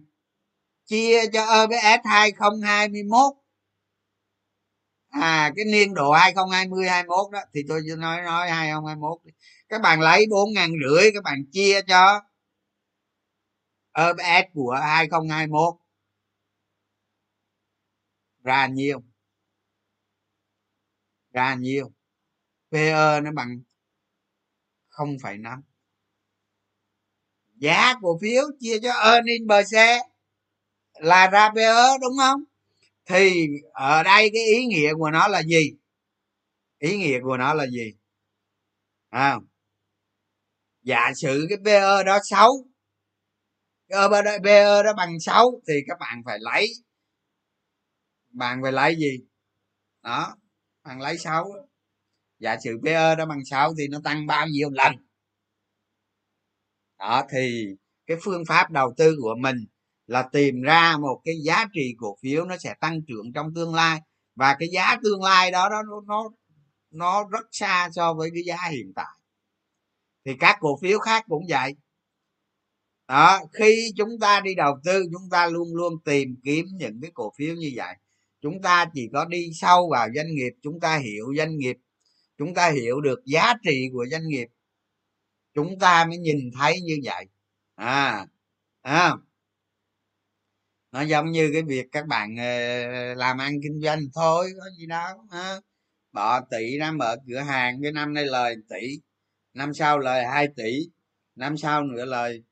chia 0.85 1.27
cho 1.33 1.45
EPS 1.45 2.05
2021 2.05 3.33
à 5.09 5.51
cái 5.55 5.65
niên 5.65 5.93
độ 5.93 6.11
2020 6.11 6.89
21 6.89 7.31
đó, 7.31 7.39
thì 7.53 7.61
tôi 7.67 7.81
nói 7.97 8.21
nói 8.21 8.51
2021 8.51 9.17
các 9.69 9.81
bạn 9.81 10.01
lấy 10.01 10.25
bốn 10.31 10.53
ngàn 10.53 10.71
rưỡi, 10.83 11.11
các 11.13 11.23
bạn 11.23 11.43
chia 11.51 11.81
cho 11.87 12.21
EPS 13.93 14.53
của 14.53 14.79
2021 14.83 15.75
ra 18.45 18.67
nhiêu 18.67 19.03
ra 21.33 21.55
nhiêu 21.55 21.91
PE 22.71 23.21
nó 23.21 23.31
bằng 23.31 23.61
0,5 24.89 25.61
giá 27.55 27.93
cổ 28.01 28.19
phiếu 28.21 28.43
chia 28.59 28.79
cho 28.79 28.91
earning 28.91 29.47
per 29.49 29.71
share 29.71 29.99
là 30.93 31.27
ra 31.27 31.49
PE 31.55 31.97
đúng 32.01 32.17
không? 32.17 32.43
Thì 33.05 33.47
ở 33.73 34.03
đây 34.03 34.29
cái 34.33 34.43
ý 34.43 34.65
nghĩa 34.65 34.93
của 34.93 35.09
nó 35.11 35.27
là 35.27 35.43
gì? 35.43 35.71
Ý 36.79 36.97
nghĩa 36.97 37.19
của 37.23 37.37
nó 37.37 37.53
là 37.53 37.67
gì? 37.67 37.93
À, 39.09 39.37
giả 40.83 41.11
sử 41.15 41.45
cái 41.49 41.57
PE 41.65 42.03
đó 42.03 42.19
6 42.23 42.51
cái 43.89 44.39
PE 44.43 44.83
đó 44.83 44.93
bằng 44.97 45.19
6 45.19 45.61
thì 45.67 45.73
các 45.87 45.97
bạn 45.99 46.21
phải 46.25 46.37
lấy 46.41 46.67
bạn 48.35 48.61
về 48.61 48.71
lấy 48.71 48.95
gì? 48.95 49.19
Đó 50.03 50.35
bạn 50.83 51.01
lấy 51.01 51.17
6 51.17 51.45
giả 52.39 52.57
sử 52.63 52.79
PE 52.83 53.15
đó 53.15 53.25
bằng 53.25 53.45
6 53.45 53.73
thì 53.77 53.87
nó 53.87 53.99
tăng 54.03 54.27
bao 54.27 54.47
nhiêu 54.47 54.69
lần? 54.69 54.93
Đó 56.99 57.23
thì 57.31 57.65
cái 58.07 58.17
phương 58.23 58.43
pháp 58.47 58.71
đầu 58.71 58.93
tư 58.97 59.15
của 59.21 59.35
mình 59.39 59.57
là 60.07 60.29
tìm 60.31 60.61
ra 60.61 60.97
một 60.97 61.21
cái 61.25 61.35
giá 61.45 61.65
trị 61.73 61.95
cổ 61.97 62.17
phiếu 62.21 62.45
nó 62.45 62.57
sẽ 62.57 62.75
tăng 62.79 62.99
trưởng 63.07 63.33
trong 63.33 63.53
tương 63.55 63.75
lai. 63.75 63.99
Và 64.35 64.55
cái 64.59 64.69
giá 64.73 64.95
tương 65.03 65.23
lai 65.23 65.51
đó 65.51 65.69
đó 65.69 65.81
nó 65.89 66.01
nó, 66.07 66.29
nó 66.91 67.27
rất 67.29 67.45
xa 67.51 67.89
so 67.93 68.13
với 68.13 68.29
cái 68.33 68.43
giá 68.45 68.57
hiện 68.71 68.93
tại. 68.95 69.19
Thì 70.25 70.31
các 70.39 70.57
cổ 70.59 70.79
phiếu 70.81 70.99
khác 70.99 71.23
cũng 71.27 71.43
vậy. 71.49 71.75
Đó 73.07 73.39
khi 73.53 73.91
chúng 73.97 74.19
ta 74.21 74.41
đi 74.41 74.55
đầu 74.55 74.73
tư 74.83 75.03
chúng 75.03 75.29
ta 75.31 75.47
luôn 75.47 75.75
luôn 75.75 75.93
tìm 76.05 76.35
kiếm 76.43 76.65
những 76.73 76.99
cái 77.01 77.11
cổ 77.13 77.33
phiếu 77.37 77.55
như 77.55 77.71
vậy 77.75 77.95
chúng 78.45 78.61
ta 78.61 78.85
chỉ 78.93 79.09
có 79.13 79.25
đi 79.25 79.49
sâu 79.53 79.89
vào 79.91 80.07
doanh 80.15 80.35
nghiệp 80.35 80.53
chúng 80.63 80.79
ta 80.79 80.97
hiểu 80.97 81.25
doanh 81.37 81.57
nghiệp 81.57 81.77
chúng 82.37 82.53
ta 82.53 82.71
hiểu 82.71 83.01
được 83.01 83.19
giá 83.25 83.53
trị 83.63 83.89
của 83.93 84.05
doanh 84.11 84.27
nghiệp. 84.27 84.47
Chúng 85.53 85.79
ta 85.79 86.05
mới 86.05 86.17
nhìn 86.17 86.37
thấy 86.59 86.81
như 86.81 86.99
vậy. 87.03 87.25
À 87.75 88.25
à 88.81 89.13
nó 90.91 91.01
giống 91.01 91.31
như 91.31 91.49
cái 91.53 91.61
việc 91.63 91.85
các 91.91 92.07
bạn 92.07 92.35
ờ, 92.37 93.13
làm 93.15 93.37
ăn 93.37 93.53
kinh 93.63 93.81
doanh 93.81 93.99
thôi 94.15 94.51
có 94.59 94.65
gì 94.79 94.85
đâu 94.85 95.17
à. 95.31 95.55
bỏ 96.11 96.41
tỷ 96.51 96.77
ra 96.79 96.91
mở 96.91 97.17
cửa 97.27 97.39
hàng 97.39 97.79
cái 97.83 97.91
năm 97.91 98.13
nay 98.13 98.25
lời 98.25 98.55
tỷ 98.69 99.01
năm 99.53 99.73
sau 99.73 99.99
lời 99.99 100.25
2 100.25 100.47
tỷ 100.57 100.89
năm 101.35 101.57
sau 101.57 101.83
nữa 101.83 102.05
lời 102.05 102.43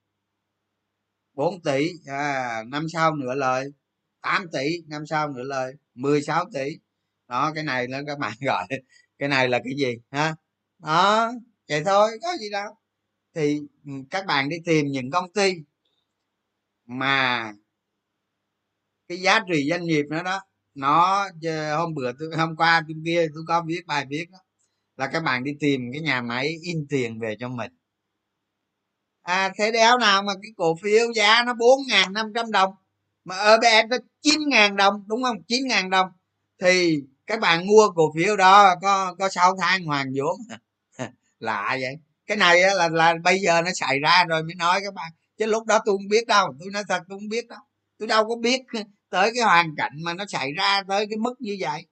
4 1.34 1.62
tỷ 1.64 1.90
à, 2.08 2.64
năm 2.68 2.86
sau 2.94 3.16
nữa 3.16 3.36
lời 3.36 3.74
8 4.22 4.48
tỷ 4.54 4.82
năm 4.88 5.06
sau 5.08 5.30
nữa 5.30 5.44
lời 5.44 5.74
16 5.96 6.46
tỷ 6.54 6.80
đó, 7.28 7.52
cái 7.56 7.64
này 7.64 7.88
nó 7.88 7.98
các 8.08 8.20
bạn 8.20 8.34
gọi, 8.42 8.68
cái 9.20 9.30
này 9.30 9.50
là 9.50 9.60
cái 9.64 9.74
gì, 9.78 9.96
ha? 10.12 10.36
Đó, 10.80 11.32
vậy 11.70 11.84
thôi, 11.86 12.12
có 12.22 12.38
gì 12.40 12.50
đâu. 12.52 12.74
Thì 13.36 13.60
ừ, 13.86 13.92
các 14.12 14.26
bạn 14.26 14.50
đi 14.50 14.58
tìm 14.66 14.88
những 14.88 15.12
công 15.12 15.34
ty 15.34 15.54
mà 16.86 17.54
cái 19.08 19.22
giá 19.22 19.40
trị 19.48 19.70
doanh 19.70 19.86
nghiệp 19.86 20.06
nữa 20.10 20.24
đó, 20.26 20.40
nó 20.76 21.26
ờ, 21.44 21.78
hôm 21.78 21.94
bữa 21.94 22.12
tôi, 22.20 22.30
hôm 22.38 22.56
qua 22.56 22.82
tôi 22.88 22.96
kia 23.06 23.28
tôi 23.36 23.44
có 23.48 23.64
viết 23.68 23.82
bài 23.88 24.06
viết 24.10 24.26
đó, 24.32 24.40
là 24.98 25.08
các 25.14 25.24
bạn 25.24 25.44
đi 25.44 25.52
tìm 25.60 25.82
cái 25.94 26.02
nhà 26.02 26.22
máy 26.22 26.56
in 26.64 26.86
tiền 26.90 27.20
về 27.20 27.36
cho 27.40 27.50
mình. 27.50 27.72
À 29.22 29.52
thế 29.58 29.72
đéo 29.72 29.98
nào 29.98 30.24
mà 30.24 30.34
cái 30.42 30.52
cổ 30.58 30.76
phiếu 30.84 31.12
giá 31.16 31.44
nó 31.46 31.54
bốn 31.54 31.80
ngàn 31.88 32.14
năm 32.14 32.32
trăm 32.36 32.52
đồng 32.52 32.74
mà 33.26 33.36
EBS 33.36 33.90
nó 33.90 33.98
chín 34.22 34.40
ngàn 34.48 34.76
đồng, 34.76 35.04
đúng 35.08 35.24
không? 35.24 35.44
chín 35.48 35.68
ngàn 35.68 35.90
đồng. 35.90 36.08
Thì 36.62 37.02
các 37.28 37.40
bạn 37.40 37.68
mua 37.68 37.90
cổ 37.96 38.14
phiếu 38.16 38.36
đó 38.38 38.76
có 38.82 39.16
có 39.20 39.30
sáu 39.30 39.58
tháng 39.60 39.86
hoàn 39.86 40.14
vốn. 40.16 40.38
Lạ 41.40 41.78
vậy. 41.82 41.96
Cái 42.26 42.38
này 42.38 42.62
là 42.76 42.90
là 42.90 43.14
bây 43.24 43.40
giờ 43.40 43.62
nó 43.62 43.72
xảy 43.74 44.00
ra 44.00 44.26
rồi 44.30 44.44
mới 44.44 44.56
nói 44.56 44.80
các 44.84 44.94
bạn. 44.94 45.12
Chứ 45.38 45.46
lúc 45.46 45.66
đó 45.66 45.80
tôi 45.86 45.98
không 45.98 46.08
biết 46.08 46.28
đâu. 46.28 46.54
Tôi 46.60 46.70
nói 46.72 46.84
thật 46.90 47.04
tôi 47.10 47.20
không 47.20 47.30
biết 47.30 47.48
đâu. 47.48 47.60
Tôi 47.98 48.08
đâu 48.08 48.28
có 48.30 48.36
biết 48.36 48.62
tới 49.10 49.32
cái 49.36 49.44
hoàn 49.44 49.76
cảnh 49.78 49.92
mà 50.04 50.14
nó 50.14 50.26
xảy 50.28 50.52
ra 50.52 50.84
tới 50.88 51.06
cái 51.10 51.18
mức 51.18 51.42
như 51.42 51.58
vậy. 51.60 51.86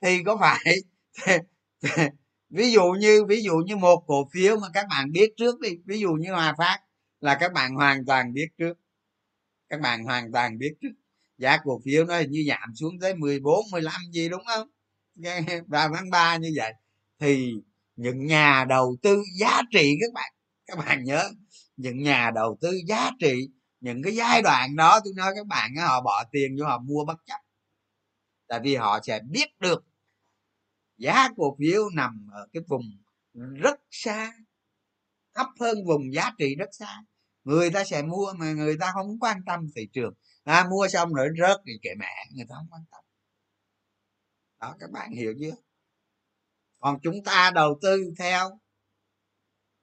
Thì 0.00 0.22
có 0.26 0.36
phải 0.40 0.76
ví 2.50 2.72
dụ 2.72 2.82
như, 2.92 3.24
ví 3.24 3.42
dụ 3.42 3.56
như 3.66 3.76
một 3.76 4.04
cổ 4.06 4.28
phiếu 4.32 4.56
mà 4.60 4.68
các 4.74 4.86
bạn 4.90 5.12
biết 5.12 5.32
trước 5.36 5.60
đi. 5.60 5.70
Ví 5.86 6.00
dụ 6.00 6.12
như 6.12 6.32
hòa 6.32 6.54
phát 6.58 6.78
là 7.20 7.36
các 7.40 7.52
bạn 7.52 7.74
hoàn 7.74 8.06
toàn 8.06 8.32
biết 8.32 8.46
trước 8.58 8.78
các 9.72 9.80
bạn 9.80 10.04
hoàn 10.04 10.32
toàn 10.32 10.58
biết 10.58 10.74
trước 10.80 10.88
giá 11.38 11.58
cổ 11.64 11.80
phiếu 11.84 12.04
nó 12.04 12.18
như 12.28 12.44
giảm 12.48 12.74
xuống 12.74 13.00
tới 13.00 13.14
14, 13.14 13.60
15 13.72 14.02
gì 14.12 14.28
đúng 14.28 14.42
không? 14.46 14.68
Vào 15.66 15.90
tháng 15.94 16.10
3 16.10 16.36
như 16.36 16.52
vậy. 16.56 16.72
Thì 17.18 17.52
những 17.96 18.26
nhà 18.26 18.64
đầu 18.68 18.96
tư 19.02 19.22
giá 19.40 19.60
trị 19.70 19.94
các 20.00 20.12
bạn 20.14 20.32
các 20.66 20.78
bạn 20.78 21.04
nhớ 21.04 21.30
những 21.76 22.02
nhà 22.02 22.30
đầu 22.34 22.58
tư 22.60 22.80
giá 22.86 23.10
trị 23.20 23.48
những 23.80 24.02
cái 24.02 24.14
giai 24.16 24.42
đoạn 24.42 24.76
đó 24.76 25.00
tôi 25.04 25.12
nói 25.16 25.32
các 25.36 25.46
bạn 25.46 25.76
họ 25.76 26.00
bỏ 26.00 26.24
tiền 26.32 26.56
vô 26.58 26.66
họ 26.66 26.78
mua 26.78 27.04
bất 27.04 27.18
chấp. 27.26 27.40
Tại 28.48 28.60
vì 28.62 28.76
họ 28.76 29.00
sẽ 29.02 29.20
biết 29.30 29.48
được 29.60 29.84
giá 30.96 31.28
cổ 31.36 31.56
phiếu 31.58 31.90
nằm 31.94 32.28
ở 32.32 32.48
cái 32.52 32.62
vùng 32.68 32.84
rất 33.34 33.80
xa 33.90 34.32
thấp 35.34 35.46
hơn 35.60 35.84
vùng 35.86 36.14
giá 36.14 36.30
trị 36.38 36.54
rất 36.54 36.68
xa 36.72 37.02
người 37.44 37.70
ta 37.70 37.84
sẽ 37.84 38.02
mua 38.02 38.32
mà 38.38 38.52
người 38.52 38.76
ta 38.80 38.90
không 38.94 39.18
quan 39.20 39.44
tâm 39.46 39.60
thị 39.76 39.88
trường. 39.92 40.14
À, 40.44 40.66
mua 40.70 40.88
xong 40.88 41.14
rồi 41.14 41.28
rớt 41.38 41.60
thì 41.66 41.72
kệ 41.82 41.90
mẹ 41.98 42.26
người 42.34 42.46
ta 42.48 42.54
không 42.58 42.66
quan 42.70 42.82
tâm. 42.90 43.04
Đó 44.60 44.76
các 44.80 44.90
bạn 44.90 45.12
hiểu 45.12 45.34
chưa? 45.40 45.54
Còn 46.78 46.98
chúng 47.02 47.24
ta 47.24 47.50
đầu 47.54 47.78
tư 47.82 48.12
theo 48.18 48.60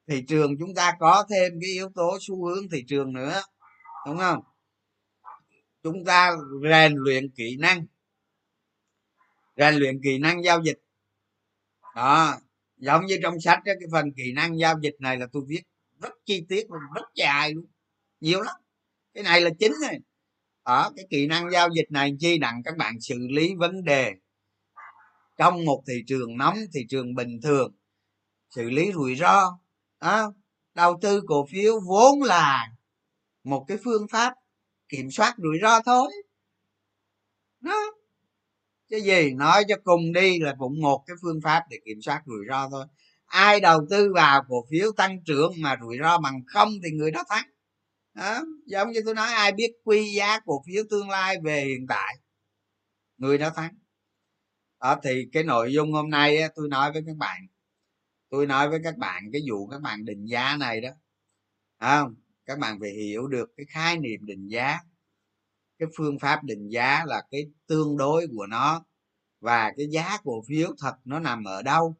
thị 0.07 0.23
trường 0.27 0.57
chúng 0.59 0.75
ta 0.75 0.95
có 0.99 1.25
thêm 1.29 1.53
cái 1.61 1.69
yếu 1.69 1.89
tố 1.95 2.17
xu 2.21 2.45
hướng 2.45 2.69
thị 2.71 2.83
trường 2.87 3.13
nữa 3.13 3.41
đúng 4.05 4.17
không? 4.17 4.43
Chúng 5.83 6.05
ta 6.05 6.31
rèn 6.69 6.93
luyện 6.95 7.31
kỹ 7.35 7.57
năng. 7.59 7.85
Rèn 9.57 9.75
luyện 9.75 9.99
kỹ 10.03 10.17
năng 10.17 10.43
giao 10.43 10.61
dịch. 10.63 10.77
Đó 11.95 12.39
giống 12.77 13.05
như 13.05 13.19
trong 13.23 13.39
sách 13.39 13.59
đó, 13.65 13.73
cái 13.79 13.89
phần 13.91 14.11
kỹ 14.17 14.33
năng 14.35 14.59
giao 14.59 14.75
dịch 14.81 14.95
này 14.99 15.17
là 15.17 15.27
tôi 15.31 15.43
viết 15.47 15.61
rất 16.01 16.13
chi 16.25 16.45
tiết 16.49 16.65
luôn 16.69 16.81
rất 16.95 17.05
dài 17.15 17.53
luôn 17.53 17.65
nhiều 18.19 18.41
lắm. 18.41 18.55
Cái 19.13 19.23
này 19.23 19.41
là 19.41 19.49
chính 19.59 19.73
này. 19.81 19.99
Ở 20.63 20.91
cái 20.95 21.05
kỹ 21.09 21.27
năng 21.27 21.51
giao 21.51 21.69
dịch 21.69 21.91
này 21.91 22.11
chi 22.19 22.37
đặng 22.37 22.61
các 22.65 22.77
bạn 22.77 22.99
xử 23.01 23.15
lý 23.29 23.55
vấn 23.55 23.83
đề. 23.83 24.11
Trong 25.37 25.65
một 25.65 25.83
thị 25.87 26.03
trường 26.07 26.37
nóng 26.37 26.57
thị 26.73 26.85
trường 26.89 27.15
bình 27.15 27.41
thường 27.43 27.75
xử 28.49 28.69
lý 28.69 28.91
rủi 28.93 29.15
ro 29.15 29.59
à, 29.99 30.23
đầu 30.73 30.99
tư 31.01 31.21
cổ 31.27 31.45
phiếu 31.51 31.79
vốn 31.79 32.21
là 32.23 32.67
một 33.43 33.65
cái 33.67 33.77
phương 33.83 34.07
pháp 34.07 34.33
kiểm 34.89 35.11
soát 35.11 35.35
rủi 35.37 35.57
ro 35.61 35.81
thôi. 35.81 36.11
Đó. 37.59 37.79
Cái 38.89 39.01
gì 39.01 39.33
nói 39.33 39.63
cho 39.67 39.75
cùng 39.83 40.13
đi 40.13 40.39
là 40.39 40.55
cũng 40.59 40.81
một 40.81 41.03
cái 41.07 41.15
phương 41.21 41.39
pháp 41.43 41.63
để 41.69 41.77
kiểm 41.85 42.01
soát 42.01 42.21
rủi 42.25 42.45
ro 42.49 42.69
thôi 42.69 42.85
ai 43.29 43.59
đầu 43.59 43.85
tư 43.89 44.13
vào 44.15 44.43
cổ 44.49 44.65
phiếu 44.71 44.91
tăng 44.91 45.23
trưởng 45.25 45.51
mà 45.61 45.77
rủi 45.81 45.97
ro 46.01 46.17
bằng 46.17 46.41
không 46.47 46.69
thì 46.83 46.91
người 46.91 47.11
đó 47.11 47.23
thắng. 47.29 47.49
Đó. 48.13 48.41
giống 48.65 48.91
như 48.91 49.01
tôi 49.05 49.15
nói, 49.15 49.33
ai 49.33 49.51
biết 49.51 49.71
quy 49.83 50.13
giá 50.13 50.39
cổ 50.39 50.63
phiếu 50.67 50.83
tương 50.89 51.09
lai 51.09 51.37
về 51.43 51.65
hiện 51.65 51.87
tại, 51.87 52.15
người 53.17 53.37
đó 53.37 53.49
thắng. 53.55 53.75
Đó, 54.81 54.99
thì 55.03 55.25
cái 55.33 55.43
nội 55.43 55.73
dung 55.73 55.93
hôm 55.93 56.09
nay 56.09 56.39
tôi 56.55 56.67
nói 56.69 56.91
với 56.91 57.03
các 57.07 57.15
bạn, 57.17 57.47
tôi 58.29 58.47
nói 58.47 58.69
với 58.69 58.79
các 58.83 58.97
bạn 58.97 59.23
cái 59.33 59.41
vụ 59.51 59.67
các 59.67 59.81
bạn 59.81 60.05
định 60.05 60.25
giá 60.25 60.57
này 60.57 60.81
đó. 60.81 60.89
Không? 61.79 62.15
Các 62.45 62.59
bạn 62.59 62.79
phải 62.79 62.89
hiểu 62.89 63.27
được 63.27 63.49
cái 63.57 63.65
khái 63.69 63.97
niệm 63.97 64.25
định 64.25 64.47
giá. 64.47 64.79
Cái 65.79 65.87
phương 65.97 66.19
pháp 66.19 66.43
định 66.43 66.69
giá 66.69 67.05
là 67.05 67.23
cái 67.31 67.45
tương 67.67 67.97
đối 67.97 68.27
của 68.35 68.47
nó 68.47 68.85
và 69.39 69.73
cái 69.77 69.87
giá 69.91 70.17
cổ 70.23 70.43
phiếu 70.47 70.73
thật 70.79 70.95
nó 71.05 71.19
nằm 71.19 71.43
ở 71.43 71.61
đâu 71.61 71.95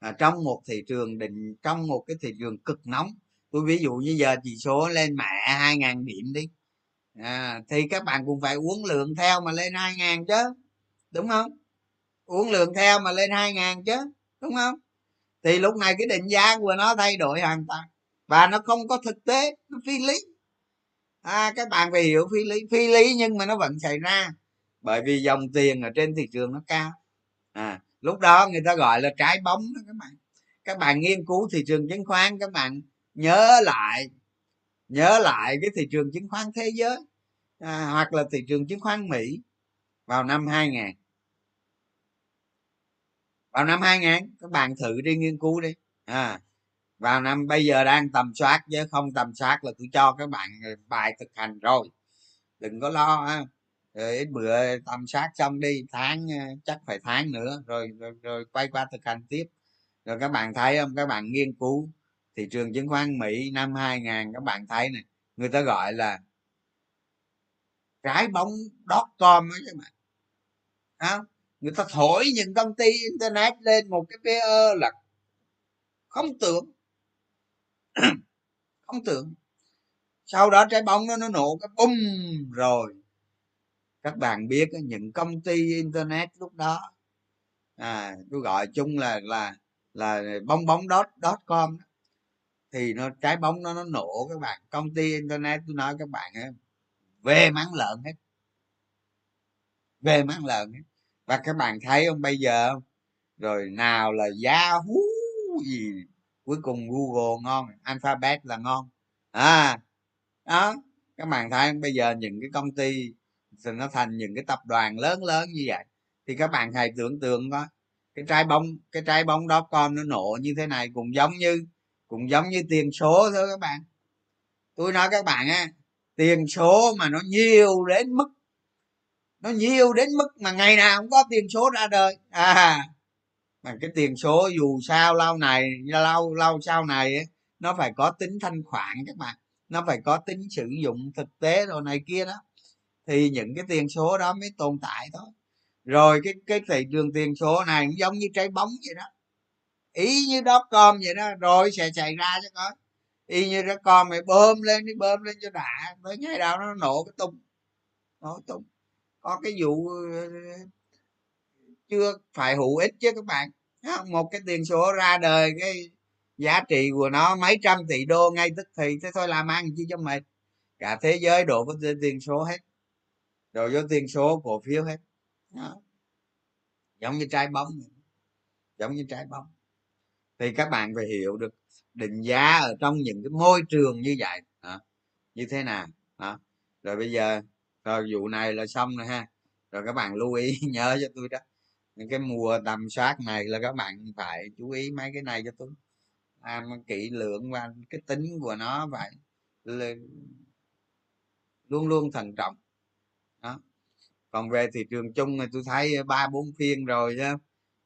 à, 0.00 0.12
trong 0.18 0.44
một 0.44 0.62
thị 0.68 0.82
trường 0.88 1.18
định 1.18 1.54
trong 1.62 1.86
một 1.86 2.04
cái 2.06 2.16
thị 2.22 2.34
trường 2.38 2.58
cực 2.58 2.80
nóng 2.84 3.08
tôi 3.52 3.62
ví 3.66 3.78
dụ 3.78 3.94
như 3.94 4.10
giờ 4.10 4.36
chỉ 4.42 4.56
số 4.56 4.88
lên 4.88 5.16
mẹ 5.16 5.24
2.000 5.46 6.04
điểm 6.04 6.32
đi. 6.34 6.48
À, 7.18 7.62
thì 7.68 7.82
các 7.90 8.04
bạn 8.04 8.22
cũng 8.26 8.40
phải 8.40 8.54
uống 8.54 8.84
lượng 8.84 9.14
theo 9.16 9.40
mà 9.40 9.52
lên 9.52 9.72
2.000 9.72 10.24
chứ 10.28 10.60
đúng 11.10 11.28
không? 11.28 11.52
Uống 12.24 12.50
lượng 12.50 12.72
theo 12.76 13.00
mà 13.00 13.12
lên 13.12 13.30
2.000 13.30 13.84
chứ 13.86 13.96
đúng 14.40 14.54
không? 14.54 14.74
Thì 15.44 15.58
lúc 15.58 15.76
này 15.76 15.94
cái 15.98 16.06
định 16.06 16.28
giá 16.28 16.58
của 16.58 16.74
nó 16.78 16.96
thay 16.96 17.16
đổi 17.16 17.40
hoàn 17.40 17.66
toàn 17.68 17.88
và 18.26 18.46
nó 18.46 18.58
không 18.64 18.88
có 18.88 18.98
thực 19.04 19.24
tế 19.24 19.54
nó 19.68 19.78
phi 19.86 19.98
lý. 19.98 20.18
À, 21.22 21.52
các 21.56 21.68
bạn 21.68 21.92
phải 21.92 22.02
hiểu 22.02 22.28
phi 22.32 22.44
lý 22.50 22.60
phi 22.70 22.88
lý 22.88 23.14
nhưng 23.14 23.38
mà 23.38 23.46
nó 23.46 23.56
vẫn 23.56 23.78
xảy 23.78 23.98
ra 23.98 24.30
bởi 24.80 25.02
vì 25.06 25.22
dòng 25.22 25.40
tiền 25.54 25.82
ở 25.82 25.90
trên 25.94 26.14
thị 26.16 26.26
trường 26.32 26.52
nó 26.52 26.62
cao. 26.66 26.90
À 27.52 27.80
lúc 28.00 28.18
đó 28.18 28.48
người 28.52 28.62
ta 28.64 28.76
gọi 28.76 29.00
là 29.00 29.10
trái 29.16 29.40
bóng 29.44 29.62
đó 29.74 29.80
các 29.86 29.96
bạn. 30.00 30.16
Các 30.64 30.78
bạn 30.78 31.00
nghiên 31.00 31.26
cứu 31.26 31.48
thị 31.52 31.64
trường 31.66 31.88
chứng 31.88 32.04
khoán 32.04 32.38
các 32.38 32.52
bạn 32.52 32.80
nhớ 33.14 33.60
lại 33.64 34.10
nhớ 34.88 35.18
lại 35.22 35.56
cái 35.60 35.70
thị 35.76 35.88
trường 35.90 36.10
chứng 36.12 36.28
khoán 36.28 36.46
thế 36.56 36.70
giới 36.74 36.96
à, 37.58 37.90
hoặc 37.90 38.12
là 38.12 38.24
thị 38.32 38.44
trường 38.48 38.66
chứng 38.66 38.80
khoán 38.80 39.08
mỹ 39.08 39.40
vào 40.06 40.24
năm 40.24 40.46
2000 40.46 40.84
vào 43.52 43.64
năm 43.64 43.82
2000 43.82 44.34
các 44.40 44.50
bạn 44.50 44.74
thử 44.76 45.00
đi 45.00 45.16
nghiên 45.16 45.38
cứu 45.38 45.60
đi. 45.60 45.74
À 46.04 46.40
vào 47.00 47.20
năm 47.20 47.46
bây 47.46 47.64
giờ 47.64 47.84
đang 47.84 48.12
tầm 48.12 48.32
soát 48.34 48.60
chứ 48.70 48.86
không 48.90 49.12
tầm 49.14 49.34
soát 49.34 49.64
là 49.64 49.72
tôi 49.78 49.88
cho 49.92 50.12
các 50.18 50.28
bạn 50.30 50.50
bài 50.86 51.16
thực 51.20 51.28
hành 51.34 51.58
rồi. 51.58 51.90
Đừng 52.58 52.80
có 52.80 52.88
lo 52.88 53.26
ha 53.26 53.44
rồi 53.94 54.18
ít 54.18 54.28
bữa 54.30 54.78
tầm 54.78 55.06
soát 55.06 55.30
xong 55.34 55.60
đi 55.60 55.82
tháng 55.92 56.26
ờ, 56.28 56.46
chắc 56.64 56.80
phải 56.86 56.98
tháng 57.04 57.32
nữa 57.32 57.62
rồi 57.66 57.88
rồi, 57.98 58.12
rồi 58.22 58.44
quay 58.52 58.68
qua 58.68 58.86
thực 58.92 59.04
hành 59.04 59.22
tiếp. 59.28 59.44
Rồi 60.04 60.18
các 60.20 60.28
bạn 60.28 60.54
thấy 60.54 60.78
không? 60.78 60.94
Các 60.96 61.06
bạn 61.08 61.32
nghiên 61.32 61.54
cứu 61.60 61.88
thị 62.36 62.48
trường 62.50 62.72
chứng 62.74 62.88
khoán 62.88 63.18
Mỹ 63.18 63.50
năm 63.54 63.74
2000 63.74 64.32
các 64.34 64.42
bạn 64.42 64.66
thấy 64.68 64.90
này 64.90 65.02
người 65.36 65.48
ta 65.48 65.60
gọi 65.60 65.92
là 65.92 66.18
trái 68.02 68.28
bóng 68.28 68.52
dot 68.90 69.08
com 69.18 69.48
ấy 69.52 69.60
các 69.66 69.76
bạn. 69.76 69.92
Không 70.98 71.26
người 71.60 71.72
ta 71.76 71.84
thổi 71.90 72.24
những 72.34 72.54
công 72.54 72.74
ty 72.74 72.84
internet 72.84 73.54
lên 73.60 73.90
một 73.90 74.04
cái 74.08 74.18
PE 74.24 74.74
là 74.76 74.90
không 76.08 76.38
tưởng. 76.40 76.64
Không 78.86 79.04
tưởng. 79.04 79.34
Sau 80.26 80.50
đó 80.50 80.66
trái 80.70 80.82
bóng 80.82 81.06
nó 81.06 81.16
nó 81.16 81.28
nổ 81.28 81.58
cái 81.60 81.68
bum 81.76 81.90
rồi 82.52 82.99
các 84.02 84.16
bạn 84.16 84.48
biết 84.48 84.68
những 84.84 85.12
công 85.12 85.40
ty 85.40 85.74
internet 85.74 86.30
lúc 86.38 86.54
đó 86.54 86.92
à 87.76 88.16
tôi 88.30 88.40
gọi 88.40 88.66
chung 88.74 88.98
là 88.98 89.20
là 89.22 89.56
là 89.94 90.22
bong 90.46 90.66
bóng 90.66 90.88
dot 90.88 91.06
dot 91.22 91.38
com 91.46 91.76
thì 92.72 92.94
nó 92.94 93.10
trái 93.20 93.36
bóng 93.36 93.62
nó 93.62 93.74
nó 93.74 93.84
nổ 93.84 94.26
các 94.30 94.38
bạn. 94.40 94.62
Công 94.70 94.94
ty 94.94 95.12
internet 95.12 95.60
tôi 95.66 95.76
nói 95.76 95.94
các 95.98 96.08
bạn 96.08 96.32
ấy, 96.34 96.50
về 97.22 97.50
mắng 97.50 97.74
lợn 97.74 98.02
hết. 98.04 98.12
Về 100.00 100.24
mắng 100.24 100.44
lợn 100.44 100.72
hết. 100.72 100.82
Và 101.26 101.40
các 101.44 101.56
bạn 101.56 101.78
thấy 101.82 102.06
không 102.08 102.20
bây 102.20 102.38
giờ 102.38 102.74
rồi 103.38 103.70
nào 103.70 104.12
là 104.12 104.24
yahoo 104.44 105.00
gì 105.66 105.92
cuối 106.44 106.58
cùng 106.62 106.88
google 106.90 107.42
ngon 107.44 107.66
alphabet 107.82 108.46
là 108.46 108.56
ngon. 108.56 108.88
À 109.30 109.78
đó 110.44 110.74
các 111.16 111.26
bạn 111.28 111.50
thấy 111.50 111.70
không? 111.70 111.80
bây 111.80 111.94
giờ 111.94 112.14
những 112.18 112.38
cái 112.40 112.50
công 112.54 112.74
ty 112.74 113.14
thì 113.64 113.70
nó 113.72 113.88
thành 113.88 114.16
những 114.16 114.34
cái 114.34 114.44
tập 114.46 114.58
đoàn 114.64 114.98
lớn 114.98 115.24
lớn 115.24 115.48
như 115.52 115.64
vậy? 115.66 115.84
Thì 116.26 116.36
các 116.36 116.50
bạn 116.50 116.72
hãy 116.74 116.92
tưởng 116.96 117.20
tượng 117.20 117.50
coi 117.50 117.66
cái 118.14 118.24
trái 118.28 118.44
bóng 118.44 118.64
cái 118.92 119.02
trái 119.06 119.24
bóng 119.24 119.48
đó 119.48 119.68
con 119.70 119.94
nó 119.94 120.02
nổ 120.04 120.38
như 120.40 120.54
thế 120.56 120.66
này 120.66 120.88
cũng 120.94 121.14
giống 121.14 121.32
như 121.38 121.66
cũng 122.08 122.30
giống 122.30 122.48
như 122.48 122.62
tiền 122.70 122.92
số 122.92 123.30
thôi 123.34 123.46
các 123.50 123.60
bạn. 123.60 123.80
Tôi 124.76 124.92
nói 124.92 125.08
các 125.10 125.24
bạn 125.24 125.48
á 125.48 125.68
tiền 126.16 126.46
số 126.46 126.94
mà 126.98 127.08
nó 127.08 127.20
nhiều 127.26 127.84
đến 127.84 128.12
mức 128.12 128.28
nó 129.40 129.50
nhiều 129.50 129.92
đến 129.92 130.08
mức 130.18 130.28
mà 130.40 130.52
ngày 130.52 130.76
nào 130.76 131.00
cũng 131.00 131.10
có 131.10 131.24
tiền 131.30 131.48
số 131.48 131.70
ra 131.70 131.86
đời. 131.86 132.18
À 132.30 132.88
mà 133.62 133.76
cái 133.80 133.90
tiền 133.94 134.16
số 134.16 134.50
dù 134.58 134.78
sao 134.88 135.14
lâu 135.14 135.36
này 135.36 135.70
lâu 135.84 136.34
lâu 136.34 136.60
sau 136.60 136.84
này 136.84 137.16
ấy, 137.16 137.24
nó 137.58 137.74
phải 137.78 137.92
có 137.96 138.10
tính 138.10 138.38
thanh 138.40 138.62
khoản 138.64 138.96
các 139.06 139.16
bạn. 139.16 139.36
Nó 139.68 139.84
phải 139.86 139.98
có 140.04 140.18
tính 140.26 140.40
sử 140.50 140.68
dụng 140.82 141.12
thực 141.16 141.38
tế 141.38 141.66
rồi 141.66 141.82
này 141.82 142.00
kia 142.06 142.24
đó 142.24 142.42
thì 143.10 143.30
những 143.30 143.54
cái 143.54 143.64
tiền 143.68 143.88
số 143.88 144.18
đó 144.18 144.34
mới 144.34 144.50
tồn 144.58 144.78
tại 144.82 145.08
thôi. 145.12 145.28
Rồi 145.84 146.20
cái 146.24 146.34
cái 146.46 146.60
thị 146.68 146.86
trường 146.92 147.12
tiền 147.12 147.34
số 147.36 147.64
này 147.64 147.86
cũng 147.86 147.98
giống 147.98 148.14
như 148.14 148.26
trái 148.34 148.48
bóng 148.48 148.68
vậy 148.86 148.94
đó. 148.94 149.04
Ý 149.92 150.26
như 150.28 150.40
đó 150.40 150.68
com 150.70 150.98
vậy 151.04 151.14
đó, 151.14 151.30
rồi 151.40 151.70
sẽ 151.72 151.90
xảy 151.96 152.16
ra 152.16 152.38
cho 152.42 152.48
coi 152.54 152.70
y 153.26 153.50
như 153.50 153.62
đó 153.62 153.74
con 153.84 154.08
mày 154.08 154.22
bơm 154.22 154.62
lên 154.62 154.84
đi, 154.86 154.92
bơm 154.98 155.22
lên 155.22 155.36
cho 155.40 155.50
đã. 155.50 155.96
Tới 156.04 156.18
ngày 156.18 156.38
nào 156.38 156.58
nó 156.58 156.74
nổ 156.74 157.04
cái 157.04 157.12
tung. 157.16 157.38
Nổ 158.20 158.40
tung. 158.46 158.62
Có 159.20 159.40
cái 159.42 159.52
vụ 159.62 159.88
ờ, 159.88 160.30
chưa 161.88 162.18
phải 162.34 162.56
hữu 162.56 162.76
ích 162.76 162.94
chứ 163.00 163.12
các 163.14 163.24
bạn. 163.24 163.50
Một 164.06 164.28
cái 164.32 164.40
tiền 164.46 164.64
số 164.64 164.92
ra 164.92 165.18
đời 165.18 165.52
cái 165.60 165.90
giá 166.38 166.60
trị 166.68 166.90
của 166.94 167.10
nó 167.10 167.36
mấy 167.36 167.56
trăm 167.62 167.78
tỷ 167.88 168.04
đô 168.04 168.30
ngay 168.30 168.50
tức 168.56 168.68
thì, 168.76 168.98
thế 169.02 169.10
thôi 169.14 169.28
làm 169.28 169.48
ăn 169.48 169.64
chi 169.76 169.84
cho 169.88 169.96
mệt. 169.96 170.22
Cả 170.78 170.98
thế 171.02 171.18
giới 171.20 171.44
đổ 171.44 171.64
vào 171.64 171.76
tiền 172.02 172.20
số 172.20 172.44
hết 172.44 172.58
rồi 173.52 173.70
vô 173.74 173.80
tiền 173.90 174.08
số 174.08 174.40
cổ 174.44 174.60
phiếu 174.60 174.84
hết. 174.84 174.96
Đó. 175.50 175.80
giống 177.00 177.18
như 177.18 177.26
trái 177.30 177.48
bóng 177.48 177.68
giống 178.78 178.94
như 178.94 179.06
trái 179.08 179.26
bóng. 179.26 179.46
Thì 180.38 180.52
các 180.54 180.68
bạn 180.70 180.92
phải 180.96 181.06
hiểu 181.06 181.36
được 181.36 181.54
định 181.94 182.22
giá 182.22 182.58
ở 182.58 182.76
trong 182.80 182.98
những 182.98 183.22
cái 183.22 183.30
môi 183.30 183.62
trường 183.68 184.02
như 184.02 184.16
vậy. 184.18 184.40
Đó. 184.62 184.80
như 185.34 185.46
thế 185.50 185.64
nào? 185.64 185.86
Đó. 186.18 186.40
rồi 186.82 186.96
bây 186.96 187.12
giờ, 187.12 187.42
rồi 187.84 188.06
vụ 188.14 188.28
này 188.28 188.52
là 188.54 188.66
xong 188.66 188.96
rồi 188.96 189.06
ha. 189.06 189.26
Rồi 189.72 189.82
các 189.86 189.92
bạn 189.92 190.14
lưu 190.14 190.32
ý, 190.34 190.58
nhớ 190.72 190.98
cho 191.00 191.06
tôi 191.14 191.28
đó. 191.28 191.38
Những 191.96 192.08
cái 192.08 192.18
mùa 192.18 192.58
tầm 192.64 192.90
soát 192.90 193.16
này 193.26 193.44
là 193.44 193.58
các 193.62 193.74
bạn 193.76 194.12
phải 194.16 194.48
chú 194.58 194.70
ý 194.70 194.90
mấy 194.90 195.10
cái 195.14 195.22
này 195.22 195.42
cho 195.44 195.50
tôi. 195.58 195.70
Làm 196.42 196.84
kỹ 196.86 197.10
lưỡng 197.10 197.50
và 197.52 197.68
cái 197.90 198.00
tính 198.06 198.38
của 198.40 198.56
nó 198.56 198.88
phải 198.92 199.10
luôn 201.68 201.88
luôn 201.88 202.12
thận 202.12 202.34
trọng 202.36 202.56
đó. 203.42 203.60
Còn 204.30 204.50
về 204.50 204.66
thị 204.74 204.84
trường 204.90 205.12
chung 205.12 205.38
thì 205.38 205.46
tôi 205.52 205.62
thấy 205.66 206.02
ba 206.02 206.28
bốn 206.28 206.52
phiên 206.58 206.84
rồi 206.84 207.16
chứ 207.18 207.36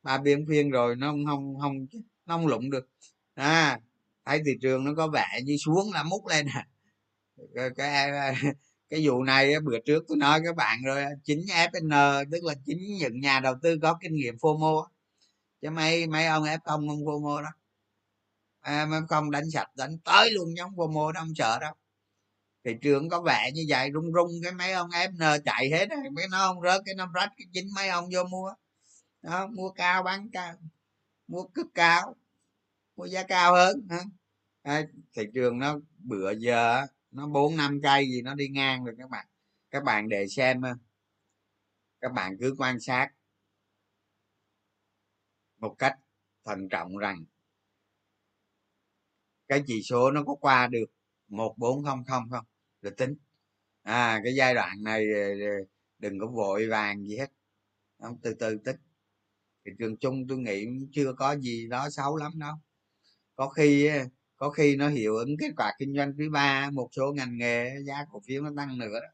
ba 0.02 0.18
bốn 0.18 0.46
phiên 0.48 0.70
rồi 0.70 0.96
nó 0.96 1.10
không 1.10 1.26
không 1.26 1.60
không 1.60 1.86
nó 2.26 2.36
không 2.36 2.46
lụng 2.46 2.70
được. 2.70 2.88
À 3.34 3.80
thấy 4.24 4.42
thị 4.46 4.52
trường 4.62 4.84
nó 4.84 4.92
có 4.96 5.08
vẻ 5.08 5.40
như 5.44 5.56
xuống 5.64 5.92
là 5.92 6.02
mút 6.02 6.26
lên 6.26 6.46
à. 6.54 6.68
Cái, 7.54 7.70
cái 7.76 8.10
cái 8.90 9.08
vụ 9.08 9.22
này 9.22 9.60
bữa 9.60 9.78
trước 9.86 10.04
tôi 10.08 10.16
nói 10.16 10.40
các 10.44 10.56
bạn 10.56 10.82
rồi 10.84 11.04
chính 11.24 11.40
fn 11.40 12.24
tức 12.32 12.44
là 12.44 12.54
chính 12.66 12.78
những 12.98 13.20
nhà 13.20 13.40
đầu 13.40 13.54
tư 13.62 13.78
có 13.82 13.98
kinh 14.00 14.14
nghiệm 14.14 14.36
fomo 14.36 14.86
chứ 15.62 15.70
mấy 15.70 16.06
mấy 16.06 16.26
ông 16.26 16.44
f 16.44 16.58
không 16.64 16.88
không 16.88 17.04
fomo 17.04 17.42
đó. 17.42 17.50
À, 18.60 18.88
không 19.08 19.30
đánh 19.30 19.50
sạch 19.50 19.76
đánh 19.76 19.98
tới 20.04 20.30
luôn 20.32 20.56
giống 20.56 20.70
fomo 20.76 21.12
đó 21.12 21.20
không 21.20 21.34
sợ 21.34 21.58
đâu 21.60 21.72
thị 22.64 22.72
trường 22.82 23.08
có 23.08 23.20
vẻ 23.20 23.50
như 23.54 23.64
vậy 23.68 23.90
rung 23.94 24.12
rung 24.12 24.30
cái 24.42 24.52
mấy 24.52 24.72
ông 24.72 24.90
fn 24.90 25.40
chạy 25.44 25.70
hết 25.70 25.86
rồi 25.90 25.98
cái 26.16 26.28
nó 26.30 26.38
không 26.38 26.62
rớt 26.62 26.82
cái 26.84 26.94
nó 26.94 27.10
rách 27.14 27.32
cái 27.36 27.46
chín 27.52 27.64
mấy 27.74 27.88
ông 27.88 28.08
vô 28.12 28.24
mua. 28.24 28.54
Đó 29.22 29.46
mua 29.46 29.70
cao 29.70 30.02
bán 30.02 30.30
cao 30.30 30.54
mua 31.26 31.44
cực 31.44 31.66
cao 31.74 32.16
mua 32.96 33.04
giá 33.04 33.22
cao 33.22 33.54
hơn 33.54 33.88
à, 34.62 34.82
thị 35.12 35.22
trường 35.34 35.58
nó 35.58 35.78
bữa 35.98 36.32
giờ 36.32 36.86
nó 37.10 37.26
bốn 37.26 37.56
năm 37.56 37.80
cây 37.82 38.06
gì 38.06 38.22
nó 38.22 38.34
đi 38.34 38.48
ngang 38.48 38.84
rồi 38.84 38.94
các 38.98 39.10
bạn. 39.10 39.26
Các 39.70 39.84
bạn 39.84 40.08
để 40.08 40.26
xem 40.28 40.62
các 42.00 42.12
bạn 42.12 42.36
cứ 42.40 42.54
quan 42.58 42.80
sát 42.80 43.10
một 45.58 45.74
cách 45.78 45.98
thận 46.44 46.68
trọng 46.68 46.96
rằng 46.96 47.24
cái 49.48 49.62
chỉ 49.66 49.82
số 49.82 50.10
nó 50.10 50.24
có 50.24 50.34
qua 50.34 50.66
được 50.66 50.86
một 51.28 51.54
bốn 51.58 51.84
không 51.84 52.04
không 52.04 52.30
không 52.30 52.44
rồi 52.84 52.92
tính. 52.96 53.14
À 53.82 54.20
cái 54.24 54.34
giai 54.34 54.54
đoạn 54.54 54.82
này 54.82 55.04
đừng 55.98 56.18
có 56.18 56.26
vội 56.26 56.66
vàng 56.66 57.06
gì 57.06 57.16
hết. 57.16 57.30
Không 57.98 58.18
từ 58.22 58.34
từ 58.34 58.58
tính. 58.64 58.76
Thị 59.64 59.72
trường 59.78 59.96
chung 59.96 60.28
tôi 60.28 60.38
nghĩ 60.38 60.66
chưa 60.92 61.12
có 61.12 61.36
gì 61.36 61.68
đó 61.68 61.90
xấu 61.90 62.16
lắm 62.16 62.32
đâu. 62.38 62.54
Có 63.36 63.48
khi 63.48 63.90
có 64.36 64.50
khi 64.50 64.76
nó 64.76 64.88
hiệu 64.88 65.16
ứng 65.16 65.36
kết 65.40 65.50
quả 65.56 65.72
kinh 65.78 65.94
doanh 65.96 66.12
quý 66.18 66.28
ba, 66.28 66.70
một 66.70 66.88
số 66.96 67.12
ngành 67.12 67.38
nghề 67.38 67.70
giá 67.86 68.04
cổ 68.12 68.22
phiếu 68.26 68.42
nó 68.42 68.50
tăng 68.56 68.78
nữa 68.78 69.00
đó. 69.00 69.08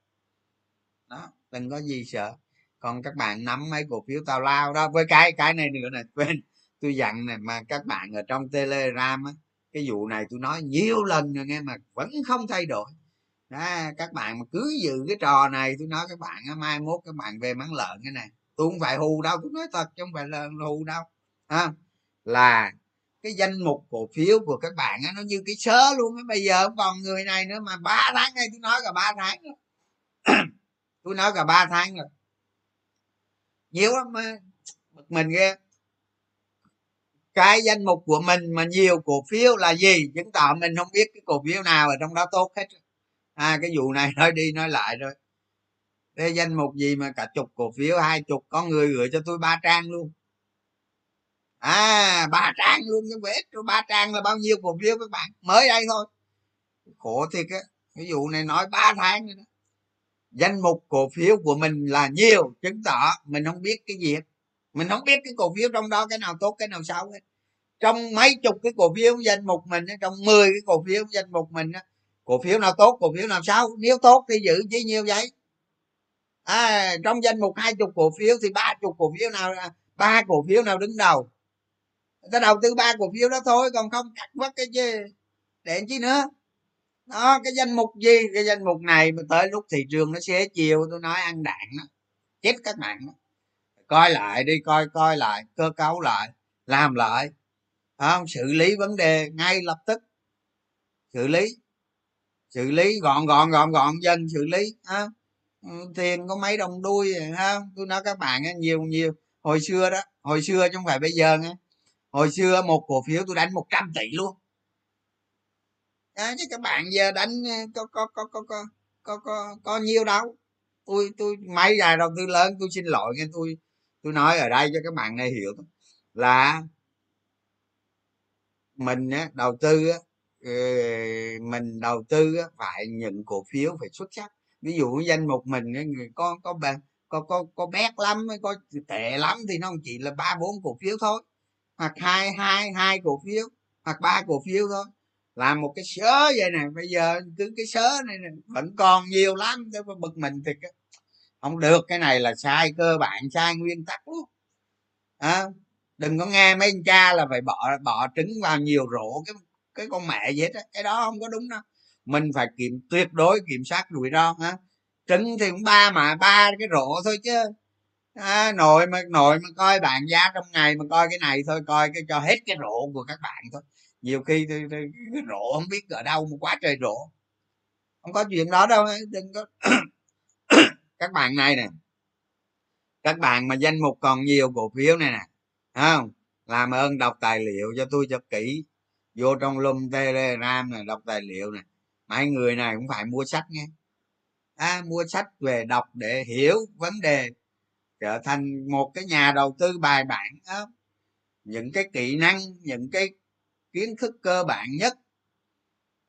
Đó, 1.08 1.32
đừng 1.50 1.70
có 1.70 1.80
gì 1.80 2.04
sợ. 2.04 2.36
Còn 2.78 3.02
các 3.02 3.14
bạn 3.16 3.44
nắm 3.44 3.70
mấy 3.70 3.84
cổ 3.90 4.04
phiếu 4.08 4.20
tào 4.26 4.40
lao 4.40 4.72
đó, 4.72 4.88
với 4.88 5.04
cái 5.08 5.32
cái 5.32 5.54
này 5.54 5.70
nữa 5.70 5.90
này 5.92 6.04
quên. 6.14 6.42
Tôi 6.80 6.96
dặn 6.96 7.26
này 7.26 7.38
mà 7.38 7.62
các 7.68 7.86
bạn 7.86 8.12
ở 8.12 8.22
trong 8.28 8.48
telegram 8.48 9.24
á, 9.24 9.32
cái 9.72 9.86
vụ 9.90 10.08
này 10.08 10.24
tôi 10.30 10.40
nói 10.40 10.62
nhiều 10.62 11.04
lần 11.04 11.32
rồi 11.32 11.46
nghe 11.46 11.60
mà 11.60 11.76
vẫn 11.92 12.10
không 12.26 12.46
thay 12.48 12.66
đổi 12.66 12.90
đó, 13.50 13.90
các 13.98 14.12
bạn 14.12 14.38
mà 14.38 14.44
cứ 14.52 14.74
giữ 14.82 15.04
cái 15.08 15.16
trò 15.20 15.48
này 15.48 15.74
tôi 15.78 15.88
nói 15.88 16.06
các 16.08 16.18
bạn 16.18 16.42
mai 16.56 16.80
mốt 16.80 17.00
các 17.04 17.14
bạn 17.14 17.38
về 17.40 17.54
mắng 17.54 17.72
lợn 17.72 18.00
cái 18.04 18.12
này. 18.12 18.28
Tôi 18.56 18.70
không 18.70 18.80
phải 18.80 18.96
hù 18.96 19.22
đâu 19.22 19.36
tôi 19.42 19.50
nói 19.54 19.66
thật 19.72 19.86
chứ 19.96 20.02
không 20.02 20.12
phải 20.14 20.28
là 20.28 20.48
hù 20.68 20.84
đâu 20.84 21.02
à, 21.46 21.72
là 22.24 22.72
cái 23.22 23.32
danh 23.32 23.64
mục 23.64 23.86
cổ 23.90 24.08
phiếu 24.14 24.38
của 24.46 24.56
các 24.56 24.72
bạn 24.76 25.00
á 25.06 25.12
nó 25.16 25.22
như 25.22 25.42
cái 25.46 25.54
sớ 25.58 25.94
luôn 25.98 26.16
á. 26.16 26.22
Bây 26.28 26.44
giờ 26.44 26.64
không 26.64 26.76
còn 26.76 27.02
người 27.02 27.24
này 27.24 27.46
nữa 27.46 27.60
mà 27.62 27.76
ba 27.76 28.10
tháng 28.14 28.34
nay 28.34 28.46
tôi 28.52 28.60
nói 28.60 28.80
cả 28.84 28.92
ba 28.92 29.12
tháng 29.16 29.38
rồi. 29.42 29.54
Tôi 31.04 31.14
nói 31.14 31.32
cả 31.34 31.44
ba 31.44 31.66
tháng 31.70 31.96
rồi. 31.96 32.06
Nhiều 33.70 33.92
lắm 33.96 34.12
mà 34.12 34.22
bực 34.92 35.10
mình 35.10 35.28
ghê. 35.28 35.56
Cái 37.34 37.62
danh 37.62 37.84
mục 37.84 38.02
của 38.06 38.20
mình 38.20 38.40
mà 38.54 38.64
nhiều 38.64 39.02
cổ 39.02 39.24
phiếu 39.30 39.56
là 39.56 39.74
gì? 39.74 40.10
Chứng 40.14 40.32
tỏ 40.32 40.54
mình 40.60 40.76
không 40.76 40.88
biết 40.92 41.10
cái 41.14 41.22
cổ 41.26 41.42
phiếu 41.46 41.62
nào 41.62 41.88
ở 41.88 41.94
trong 42.00 42.14
đó 42.14 42.26
tốt 42.32 42.52
hết 42.56 42.66
hai 43.40 43.58
cái 43.62 43.70
vụ 43.76 43.92
này 43.92 44.10
nói 44.16 44.32
đi 44.32 44.52
nói 44.52 44.68
lại 44.68 44.96
rồi 44.96 45.14
thế 46.16 46.28
danh 46.28 46.54
mục 46.54 46.74
gì 46.74 46.96
mà 46.96 47.12
cả 47.16 47.26
chục 47.34 47.52
cổ 47.54 47.72
phiếu, 47.76 47.98
hai 47.98 48.22
chục, 48.22 48.44
có 48.48 48.64
người 48.64 48.88
gửi 48.88 49.08
cho 49.12 49.20
tôi 49.26 49.38
ba 49.38 49.60
trang 49.62 49.90
luôn. 49.90 50.12
À 51.58 52.26
ba 52.32 52.52
trang 52.56 52.80
luôn 52.86 53.04
chứ 53.10 53.20
biết 53.22 53.46
cho 53.52 53.62
ba 53.62 53.82
trang 53.88 54.14
là 54.14 54.20
bao 54.22 54.36
nhiêu 54.36 54.56
cổ 54.62 54.78
phiếu 54.82 54.98
các 54.98 55.10
bạn? 55.10 55.30
Mới 55.42 55.68
đây 55.68 55.84
thôi. 55.88 56.06
Khổ 56.98 57.26
thiệt 57.32 57.46
á, 57.50 57.58
cái 57.94 58.06
vụ 58.12 58.28
này 58.28 58.44
nói 58.44 58.66
ba 58.70 58.94
tháng 58.96 59.26
rồi 59.26 59.34
đó. 59.36 59.42
Danh 60.30 60.62
mục 60.62 60.84
cổ 60.88 61.08
phiếu 61.14 61.36
của 61.44 61.56
mình 61.56 61.86
là 61.86 62.08
nhiều, 62.08 62.54
chứng 62.62 62.82
tỏ 62.84 63.14
mình 63.24 63.44
không 63.44 63.62
biết 63.62 63.82
cái 63.86 63.96
gì 64.00 64.14
hết. 64.14 64.22
Mình 64.72 64.88
không 64.88 65.04
biết 65.04 65.20
cái 65.24 65.32
cổ 65.36 65.54
phiếu 65.56 65.68
trong 65.72 65.88
đó 65.88 66.06
cái 66.06 66.18
nào 66.18 66.36
tốt, 66.40 66.56
cái 66.58 66.68
nào 66.68 66.82
xấu 66.82 67.10
hết. 67.10 67.20
Trong 67.80 68.14
mấy 68.14 68.34
chục 68.42 68.56
cái 68.62 68.72
cổ 68.76 68.94
phiếu 68.94 69.20
danh 69.20 69.46
mục 69.46 69.66
mình 69.66 69.84
trong 70.00 70.14
10 70.24 70.46
cái 70.46 70.60
cổ 70.66 70.84
phiếu 70.86 71.04
danh 71.12 71.32
mục 71.32 71.52
mình 71.52 71.72
cổ 72.30 72.40
phiếu 72.42 72.58
nào 72.58 72.72
tốt 72.78 72.98
cổ 73.00 73.12
phiếu 73.16 73.26
nào 73.26 73.40
xấu? 73.42 73.76
Nếu 73.78 73.98
tốt 73.98 74.24
thì 74.28 74.40
giữ 74.44 74.62
chỉ 74.70 74.84
nhiêu 74.84 75.04
vậy? 75.06 75.32
À, 76.42 76.96
trong 77.04 77.22
danh 77.22 77.40
mục 77.40 77.54
hai 77.56 77.74
chục 77.74 77.90
cổ 77.94 78.10
phiếu 78.18 78.36
thì 78.42 78.50
ba 78.50 78.74
chục 78.80 78.94
cổ 78.98 79.12
phiếu 79.18 79.30
nào 79.30 79.54
ba 79.96 80.22
cổ 80.28 80.44
phiếu 80.48 80.62
nào 80.62 80.78
đứng 80.78 80.96
đầu? 80.96 81.30
Ta 82.32 82.38
đầu 82.38 82.58
tư 82.62 82.74
ba 82.74 82.92
cổ 82.98 83.10
phiếu 83.14 83.28
đó 83.28 83.40
thôi 83.44 83.70
còn 83.74 83.90
không 83.90 84.12
cắt 84.14 84.30
mất 84.34 84.52
cái 84.56 84.66
gì, 84.72 84.92
để 85.62 85.84
chi 85.88 85.98
nữa? 85.98 86.24
Đó 87.06 87.40
cái 87.44 87.52
danh 87.56 87.76
mục 87.76 87.90
gì? 88.02 88.18
Cái 88.34 88.44
danh 88.44 88.64
mục 88.64 88.80
này 88.80 89.12
mà 89.12 89.22
tới 89.28 89.48
lúc 89.50 89.66
thị 89.72 89.86
trường 89.90 90.12
nó 90.12 90.20
xế 90.20 90.48
chiều 90.48 90.86
tôi 90.90 91.00
nói 91.00 91.20
ăn 91.20 91.42
đạn 91.42 91.68
đó 91.78 91.84
chết 92.42 92.54
các 92.64 92.78
bạn 92.78 93.06
đó. 93.06 93.12
coi 93.86 94.10
lại 94.10 94.44
đi 94.44 94.52
coi 94.64 94.88
coi 94.88 95.16
lại 95.16 95.44
cơ 95.56 95.70
cấu 95.76 96.00
lại 96.00 96.30
làm 96.66 96.94
lại. 96.94 97.28
Không? 97.98 98.28
Xử 98.28 98.44
lý 98.44 98.76
vấn 98.76 98.96
đề 98.96 99.30
ngay 99.30 99.62
lập 99.62 99.78
tức. 99.86 100.02
Xử 101.12 101.28
lý 101.28 101.56
xử 102.50 102.70
lý 102.70 103.00
gọn 103.00 103.26
gọn 103.26 103.50
gọn 103.50 103.70
gọn 103.70 103.94
dân 104.02 104.26
xử 104.34 104.44
lý 104.44 104.74
ha 104.84 105.06
ừ, 105.62 105.68
thiền 105.70 105.94
tiền 105.94 106.28
có 106.28 106.36
mấy 106.36 106.56
đồng 106.56 106.82
đuôi 106.82 107.14
ha. 107.36 107.60
Tôi 107.76 107.86
nói 107.86 108.02
các 108.04 108.18
bạn 108.18 108.42
nhiều 108.58 108.82
nhiều. 108.82 109.12
Hồi 109.42 109.60
xưa 109.60 109.90
đó 109.90 110.00
hồi 110.22 110.42
xưa 110.42 110.68
chứ 110.68 110.72
không 110.76 110.86
phải 110.86 110.98
bây 110.98 111.10
giờ 111.12 111.38
nghe 111.38 111.56
hồi 112.10 112.30
xưa 112.32 112.62
một 112.62 112.84
cổ 112.86 113.02
phiếu 113.06 113.22
tôi 113.26 113.36
đánh 113.36 113.52
100 113.54 113.92
tỷ 113.94 114.10
luôn. 114.12 114.36
À, 116.14 116.34
chứ 116.38 116.44
các 116.50 116.60
bạn 116.60 116.84
giờ 116.92 117.12
đánh 117.12 117.30
có 117.74 117.86
có 117.92 118.06
có 118.14 118.24
có 118.32 118.42
có 118.48 118.64
có 119.02 119.18
có, 119.24 119.56
có 119.64 119.78
nhiều 119.78 120.04
đâu. 120.04 120.36
Tôi 120.86 121.10
tôi 121.18 121.36
mấy 121.54 121.76
dài 121.78 121.96
đầu 121.96 122.10
tư 122.16 122.26
lớn 122.26 122.54
tôi 122.60 122.68
xin 122.74 122.84
lỗi 122.84 123.14
nghe 123.16 123.24
tôi 123.32 123.56
tôi 124.02 124.12
nói 124.12 124.38
ở 124.38 124.48
đây 124.48 124.70
cho 124.74 124.80
các 124.84 124.94
bạn 124.94 125.16
này 125.16 125.30
hiểu. 125.30 125.52
Là 126.14 126.62
mình 128.76 129.10
á, 129.10 129.30
đầu 129.34 129.56
tư 129.60 129.88
á, 129.88 129.98
mình 131.40 131.80
đầu 131.80 132.02
tư 132.08 132.36
phải 132.58 132.86
những 132.88 133.24
cổ 133.26 133.44
phiếu 133.52 133.76
phải 133.80 133.88
xuất 133.92 134.08
sắc. 134.10 134.32
Ví 134.62 134.72
dụ 134.72 135.00
danh 135.00 135.28
mục 135.28 135.46
mình 135.46 135.72
người 135.72 136.10
có 136.14 136.38
có 136.42 136.54
có 137.08 137.20
có 137.20 137.44
có 137.54 137.66
bét 137.66 137.90
lắm 137.96 138.26
có 138.42 138.54
tệ 138.88 139.18
lắm 139.18 139.38
thì 139.48 139.58
nó 139.58 139.72
chỉ 139.84 139.98
là 139.98 140.10
ba 140.10 140.36
bốn 140.40 140.62
cổ 140.62 140.76
phiếu 140.80 140.96
thôi 141.00 141.22
hoặc 141.78 141.92
hai 141.96 142.32
hai 142.32 142.72
hai 142.72 143.00
cổ 143.04 143.22
phiếu 143.26 143.48
hoặc 143.84 144.00
ba 144.00 144.22
cổ 144.26 144.42
phiếu 144.46 144.68
thôi. 144.68 144.84
Làm 145.34 145.60
một 145.60 145.72
cái 145.76 145.84
sớ 145.86 146.24
vậy 146.24 146.50
nè 146.52 146.60
bây 146.74 146.88
giờ 146.88 147.20
cứ 147.38 147.52
cái 147.56 147.66
sớ 147.66 148.00
này 148.06 148.16
này 148.18 148.30
vẫn 148.46 148.76
còn 148.76 149.04
nhiều 149.08 149.34
lắm 149.34 149.70
cho 149.72 149.82
bực 149.82 150.18
mình 150.18 150.42
thì 150.46 150.52
không 151.40 151.60
được 151.60 151.84
cái 151.88 151.98
này 151.98 152.20
là 152.20 152.34
sai 152.34 152.72
cơ 152.78 152.96
bản 153.00 153.22
sai 153.34 153.54
nguyên 153.56 153.84
tắc 153.84 154.08
luôn. 154.08 154.24
À, 155.18 155.46
đừng 155.98 156.18
có 156.18 156.26
nghe 156.26 156.56
mấy 156.56 156.68
anh 156.68 156.84
cha 156.84 157.12
là 157.12 157.26
phải 157.30 157.40
bỏ 157.40 157.78
bỏ 157.84 158.06
trứng 158.16 158.28
vào 158.42 158.60
nhiều 158.60 158.86
rổ 158.92 159.22
cái 159.26 159.34
cái 159.80 159.88
con 159.90 160.06
mẹ 160.06 160.30
gì 160.30 160.42
hết 160.42 160.52
cái 160.72 160.82
đó 160.82 161.04
không 161.04 161.20
có 161.20 161.28
đúng 161.28 161.48
đâu. 161.48 161.60
Mình 162.04 162.30
phải 162.34 162.46
kiểm 162.58 162.80
tuyệt 162.90 163.12
đối 163.12 163.40
kiểm 163.48 163.64
soát 163.64 163.84
rủi 163.90 164.10
ro 164.12 164.34
ha 164.40 164.56
trứng 165.08 165.36
thì 165.40 165.50
cũng 165.50 165.62
ba 165.62 165.90
mà 165.90 166.14
ba 166.16 166.50
cái 166.58 166.68
rổ 166.72 167.02
thôi 167.04 167.18
chứ. 167.24 167.38
À, 168.14 168.52
nội 168.52 168.86
mà 168.86 169.02
nội 169.10 169.38
mà 169.38 169.48
coi 169.56 169.80
bạn 169.80 170.02
giá 170.10 170.30
trong 170.34 170.44
ngày 170.52 170.76
mà 170.76 170.84
coi 170.90 171.08
cái 171.10 171.18
này 171.20 171.40
thôi 171.46 171.60
coi 171.66 171.90
cái 171.94 172.02
cho 172.08 172.18
hết 172.20 172.36
cái 172.46 172.56
rổ 172.60 172.92
của 172.94 173.04
các 173.08 173.18
bạn 173.22 173.44
thôi. 173.52 173.62
Nhiều 174.02 174.22
khi 174.22 174.46
thì, 174.48 174.54
thì, 174.70 174.76
cái 175.14 175.22
rổ 175.28 175.54
không 175.54 175.68
biết 175.70 175.82
ở 175.90 176.02
đâu 176.02 176.28
mà 176.32 176.36
quá 176.40 176.56
trời 176.62 176.76
rổ. 176.80 176.94
Không 178.02 178.12
có 178.12 178.24
chuyện 178.30 178.50
đó 178.50 178.66
đâu 178.66 178.86
đừng 179.10 179.32
có 179.34 179.46
các 180.98 181.12
bạn 181.12 181.34
này 181.36 181.56
nè. 181.56 181.68
Các 183.02 183.18
bạn 183.18 183.48
mà 183.48 183.54
danh 183.54 183.80
mục 183.80 183.98
còn 184.00 184.24
nhiều 184.24 184.52
cổ 184.54 184.72
phiếu 184.76 184.96
này 184.96 185.10
nè 185.12 185.26
không? 185.74 186.10
Làm 186.46 186.70
ơn 186.70 186.98
đọc 186.98 187.16
tài 187.20 187.40
liệu 187.40 187.66
cho 187.76 187.86
tôi 187.90 188.06
cho 188.10 188.18
kỹ 188.30 188.64
vô 189.20 189.34
trong 189.34 189.58
lum 189.58 189.90
telegram 189.90 190.70
này 190.70 190.84
đọc 190.84 191.00
tài 191.06 191.20
liệu 191.22 191.50
này. 191.50 191.62
Mấy 192.08 192.30
người 192.30 192.56
này 192.56 192.74
cũng 192.76 192.88
phải 192.88 193.04
mua 193.04 193.24
sách 193.24 193.44
nghe 193.50 193.66
à, 194.60 194.82
mua 194.86 195.04
sách 195.08 195.26
về 195.40 195.64
đọc 195.64 195.84
để 195.94 196.24
hiểu 196.24 196.56
vấn 196.76 197.00
đề. 197.02 197.28
Trở 198.00 198.18
thành 198.24 198.70
một 198.70 198.90
cái 198.94 199.04
nhà 199.04 199.32
đầu 199.32 199.56
tư 199.58 199.78
bài 199.78 200.04
bản 200.04 200.34
đó. 200.46 200.72
những 201.44 201.72
cái 201.72 201.84
kỹ 201.92 202.16
năng 202.16 202.40
những 202.62 202.90
cái 202.90 203.08
kiến 203.72 203.96
thức 203.96 204.16
cơ 204.22 204.44
bản 204.44 204.66
nhất. 204.78 204.92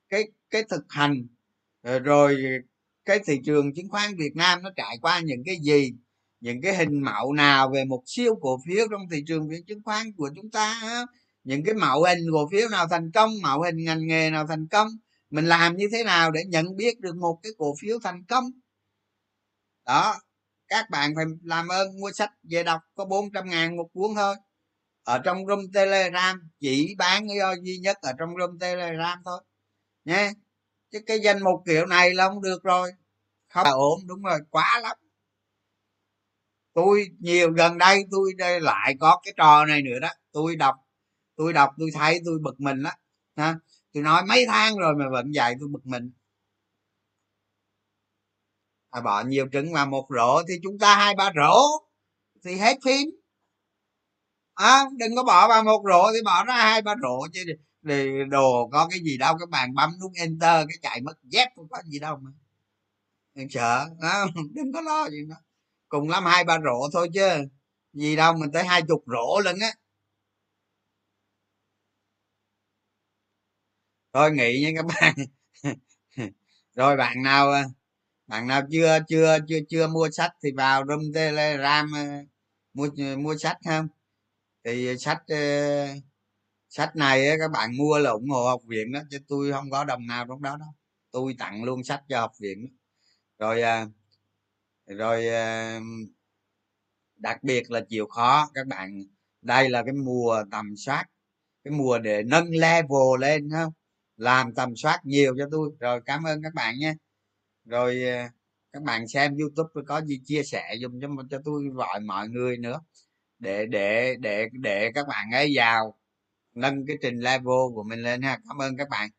Cái 0.09 0.24
cái 0.49 0.64
thực 0.70 0.86
hành. 0.89 1.28
Ờ, 1.82 1.99
rồi 1.99 2.38
cái 3.05 3.20
thị 3.28 3.39
trường 3.45 3.74
chứng 3.74 3.89
khoán 3.89 4.16
Việt 4.18 4.36
Nam 4.36 4.64
nó 4.64 4.70
trải 4.76 4.97
qua 5.01 5.20
những 5.20 5.43
cái 5.45 5.55
gì? 5.62 5.93
Những 6.39 6.62
cái 6.62 6.76
hình 6.76 7.01
mẫu 7.03 7.34
nào 7.34 7.70
về 7.74 7.86
một 7.86 8.03
siêu 8.05 8.36
cổ 8.41 8.59
phiếu 8.68 8.88
trong 8.91 9.01
thị 9.12 9.24
trường 9.28 9.49
chứng 9.68 9.84
khoán 9.84 10.14
của 10.14 10.30
chúng 10.36 10.51
ta 10.51 10.82
những 11.44 11.64
cái 11.66 11.76
mẫu 11.76 12.04
hình 12.04 12.20
cổ 12.34 12.50
phiếu 12.52 12.70
nào 12.70 12.88
thành 12.88 13.12
công 13.12 13.32
mẫu 13.42 13.62
hình 13.62 13.78
ngành 13.84 14.08
nghề 14.08 14.30
nào 14.30 14.48
thành 14.48 14.68
công, 14.68 14.88
mình 15.30 15.46
làm 15.46 15.78
như 15.78 15.88
thế 15.92 16.04
nào 16.04 16.32
để 16.32 16.42
nhận 16.48 16.76
biết 16.76 17.00
được 17.00 17.16
một 17.16 17.39
cái 17.44 17.52
cổ 17.58 17.74
phiếu 17.82 18.00
thành 18.04 18.24
công? 18.26 18.44
Đó, 19.86 20.16
các 20.68 20.89
bạn 20.89 21.14
phải 21.16 21.26
làm 21.44 21.68
ơn 21.68 22.00
mua 22.00 22.12
sách 22.12 22.32
về 22.44 22.64
đọc, 22.64 22.82
có 22.96 23.06
400 23.06 23.50
ngàn 23.50 23.78
một 23.78 23.88
cuốn 23.94 24.12
thôi. 24.16 24.36
Ở 25.04 25.20
trong 25.20 25.48
room 25.48 25.60
telegram, 25.74 26.52
chỉ 26.60 26.96
bán 26.98 27.28
do 27.39 27.54
duy 27.64 27.78
nhất 27.78 27.98
ở 28.02 28.14
trong 28.20 28.30
room 28.39 28.60
telegram 28.60 29.20
thôi, 29.26 29.44
nhé. 30.06 30.32
Chứ 30.92 31.00
cái 31.06 31.20
danh 31.20 31.44
mục 31.44 31.62
kiểu 31.66 31.86
này 31.86 32.14
là 32.14 32.28
không 32.30 32.42
được 32.42 32.64
rồi. 32.64 32.92
Không 33.50 33.64
là 33.64 33.72
ổn, 33.72 34.00
đúng 34.08 34.24
rồi, 34.24 34.39
quá 34.50 34.80
lắm. 34.84 34.98
Tôi 36.74 37.08
nhiều, 37.20 37.52
gần 37.52 37.78
đây 37.78 38.04
tôi 38.12 38.34
đây 38.38 38.60
lại 38.62 38.96
có 39.00 39.22
cái 39.24 39.34
trò 39.38 39.66
này 39.66 39.82
nữa 39.82 40.00
đó. 40.02 40.10
Tôi 40.32 40.56
đọc 40.56 40.76
tôi 41.42 41.54
đọc 41.54 41.70
tôi 41.78 41.89
thấy 41.94 42.22
tôi 42.26 42.39
bực 42.42 42.60
mình 42.62 42.84
đó 42.84 42.92
ha. 43.36 43.56
Tôi 43.94 44.04
nói 44.04 44.26
mấy 44.26 44.46
tháng 44.48 44.78
rồi 44.78 44.96
mà 44.96 45.10
vẫn 45.10 45.32
dạy 45.32 45.56
tôi 45.60 45.70
bực 45.72 45.86
mình. 45.86 46.12
À, 48.89 49.02
bỏ 49.02 49.24
nhiều 49.24 49.48
trứng 49.52 49.74
vào 49.74 49.86
một 49.86 50.08
rổ 50.10 50.42
thì 50.48 50.54
chúng 50.64 50.80
ta 50.80 50.96
hai 50.96 51.16
ba 51.16 51.32
rổ 51.36 51.56
thì 52.44 52.56
hết 52.56 52.78
phim 52.86 53.10
à, 54.54 54.86
đừng 54.98 55.16
có 55.16 55.24
bỏ 55.24 55.48
vào 55.48 55.64
một 55.64 55.84
rổ 55.86 56.12
thì 56.14 56.22
bỏ 56.26 56.46
ra 56.46 56.54
hai 56.54 56.82
ba 56.82 56.96
rổ 57.02 57.28
chứ 57.34 57.42
thì 57.88 58.10
đồ 58.30 58.70
có 58.72 58.88
cái 58.92 59.00
gì 59.00 59.18
đâu 59.18 59.38
các 59.39 59.50
bạn 59.50 59.74
bấm 59.76 59.89
nút 60.02 60.12
enter 60.16 60.68
cái 60.70 60.78
chạy 60.82 61.02
mất 61.02 61.14
dép 61.24 61.48
không 61.56 61.68
có 61.70 61.78
gì 61.86 62.00
đâu 62.00 62.18
mà. 62.22 62.32
Đừng 63.36 63.50
sợ 63.50 63.89
à, 64.02 64.26
đừng 64.54 64.74
có 64.74 64.82
lo 64.82 65.10
gì 65.10 65.18
đó. 65.30 65.36
Cùng 65.89 66.10
lắm 66.10 66.26
hai 66.26 66.44
ba 66.44 66.58
rổ 66.64 66.89
thôi 66.94 67.10
chứ 67.14 67.28
gì 67.94 68.16
đâu 68.16 68.34
mình 68.34 68.52
tới 68.52 68.64
hai 68.64 68.82
chục 68.88 69.04
rổ 69.08 69.39
lần 69.39 69.60
á. 69.60 69.74
Thôi 74.14 74.32
nghỉ 74.32 74.62
nha 74.62 74.70
các 74.76 74.86
bạn. 74.86 75.16
Rồi 76.76 76.97
bạn 76.97 77.24
nào 77.24 77.51
à, 77.51 77.64
bạn 78.28 78.47
nào 78.47 78.62
chưa 78.72 78.99
chưa 79.09 79.39
chưa 79.49 79.59
chưa 79.70 79.88
mua 79.88 80.09
sách 80.12 80.32
thì 80.43 80.51
vào 80.57 80.86
room 80.88 81.01
telegram 81.14 81.91
à, 81.95 82.22
mua 82.74 82.89
mua 83.18 83.38
sách 83.38 83.57
không 83.66 83.88
thì 84.66 84.97
sách 84.99 85.24
à, 85.28 85.95
sách 86.70 86.95
này 86.95 87.26
các 87.39 87.51
bạn 87.51 87.78
mua 87.78 87.99
là 87.99 88.12
ủng 88.12 88.30
hộ 88.30 88.45
học 88.49 88.62
viện 88.68 88.91
đó, 88.91 89.01
chứ 89.12 89.20
tôi 89.28 89.51
không 89.51 89.72
có 89.72 89.84
đồng 89.84 90.07
nào 90.07 90.26
trong 90.28 90.41
đó 90.41 90.57
đâu. 90.57 90.70
Tôi 91.12 91.36
tặng 91.39 91.64
luôn 91.64 91.84
sách 91.84 92.03
cho 92.09 92.20
học 92.22 92.32
viện 92.41 92.78
rồi 93.39 93.64
rồi 94.88 95.26
đặc 97.16 97.43
biệt 97.43 97.72
là 97.72 97.82
chịu 97.89 98.07
khó, 98.07 98.49
các 98.53 98.68
bạn, 98.68 99.03
đây 99.41 99.70
là 99.70 99.84
cái 99.84 99.93
mùa 99.93 100.43
tầm 100.51 100.76
soát, 100.78 101.05
cái 101.64 101.74
mùa 101.74 101.99
để 101.99 102.24
nâng 102.24 102.49
level 102.49 103.22
lên 103.22 103.49
không 103.51 103.74
làm 104.22 104.53
tầm 104.55 104.76
soát 104.76 104.99
nhiều 105.05 105.36
cho 105.38 105.45
tôi. 105.51 105.69
Rồi, 105.80 106.01
cảm 106.05 106.24
ơn 106.24 106.43
các 106.43 106.53
bạn 106.55 106.76
nhé. 106.80 106.93
rồi 107.65 108.03
ờ, 108.03 108.24
các 108.74 108.84
bạn 108.84 109.07
xem 109.07 109.38
youtube 109.38 109.69
có 109.88 110.01
gì 110.01 110.22
chia 110.26 110.43
sẻ 110.43 110.76
dùng 110.82 111.01
cho 111.01 111.07
cho 111.32 111.39
tôi 111.45 111.63
gọi 111.74 111.99
mọi 112.01 112.30
người 112.30 112.57
nữa. 112.57 112.80
Để 113.39 113.65
để 113.67 114.15
để 114.22 114.49
để 114.53 114.91
các 114.95 115.07
bạn 115.09 115.32
ấy 115.34 115.53
vào, 115.57 115.97
nâng 116.55 116.88
cái 116.88 116.97
trình 117.03 117.19
level 117.19 117.74
của 117.76 117.84
mình 117.89 117.99
lên 118.03 118.22
ha. 118.22 118.39
Cảm 118.49 118.57
ơn 118.61 118.78
các 118.78 118.89
bạn. 118.89 119.09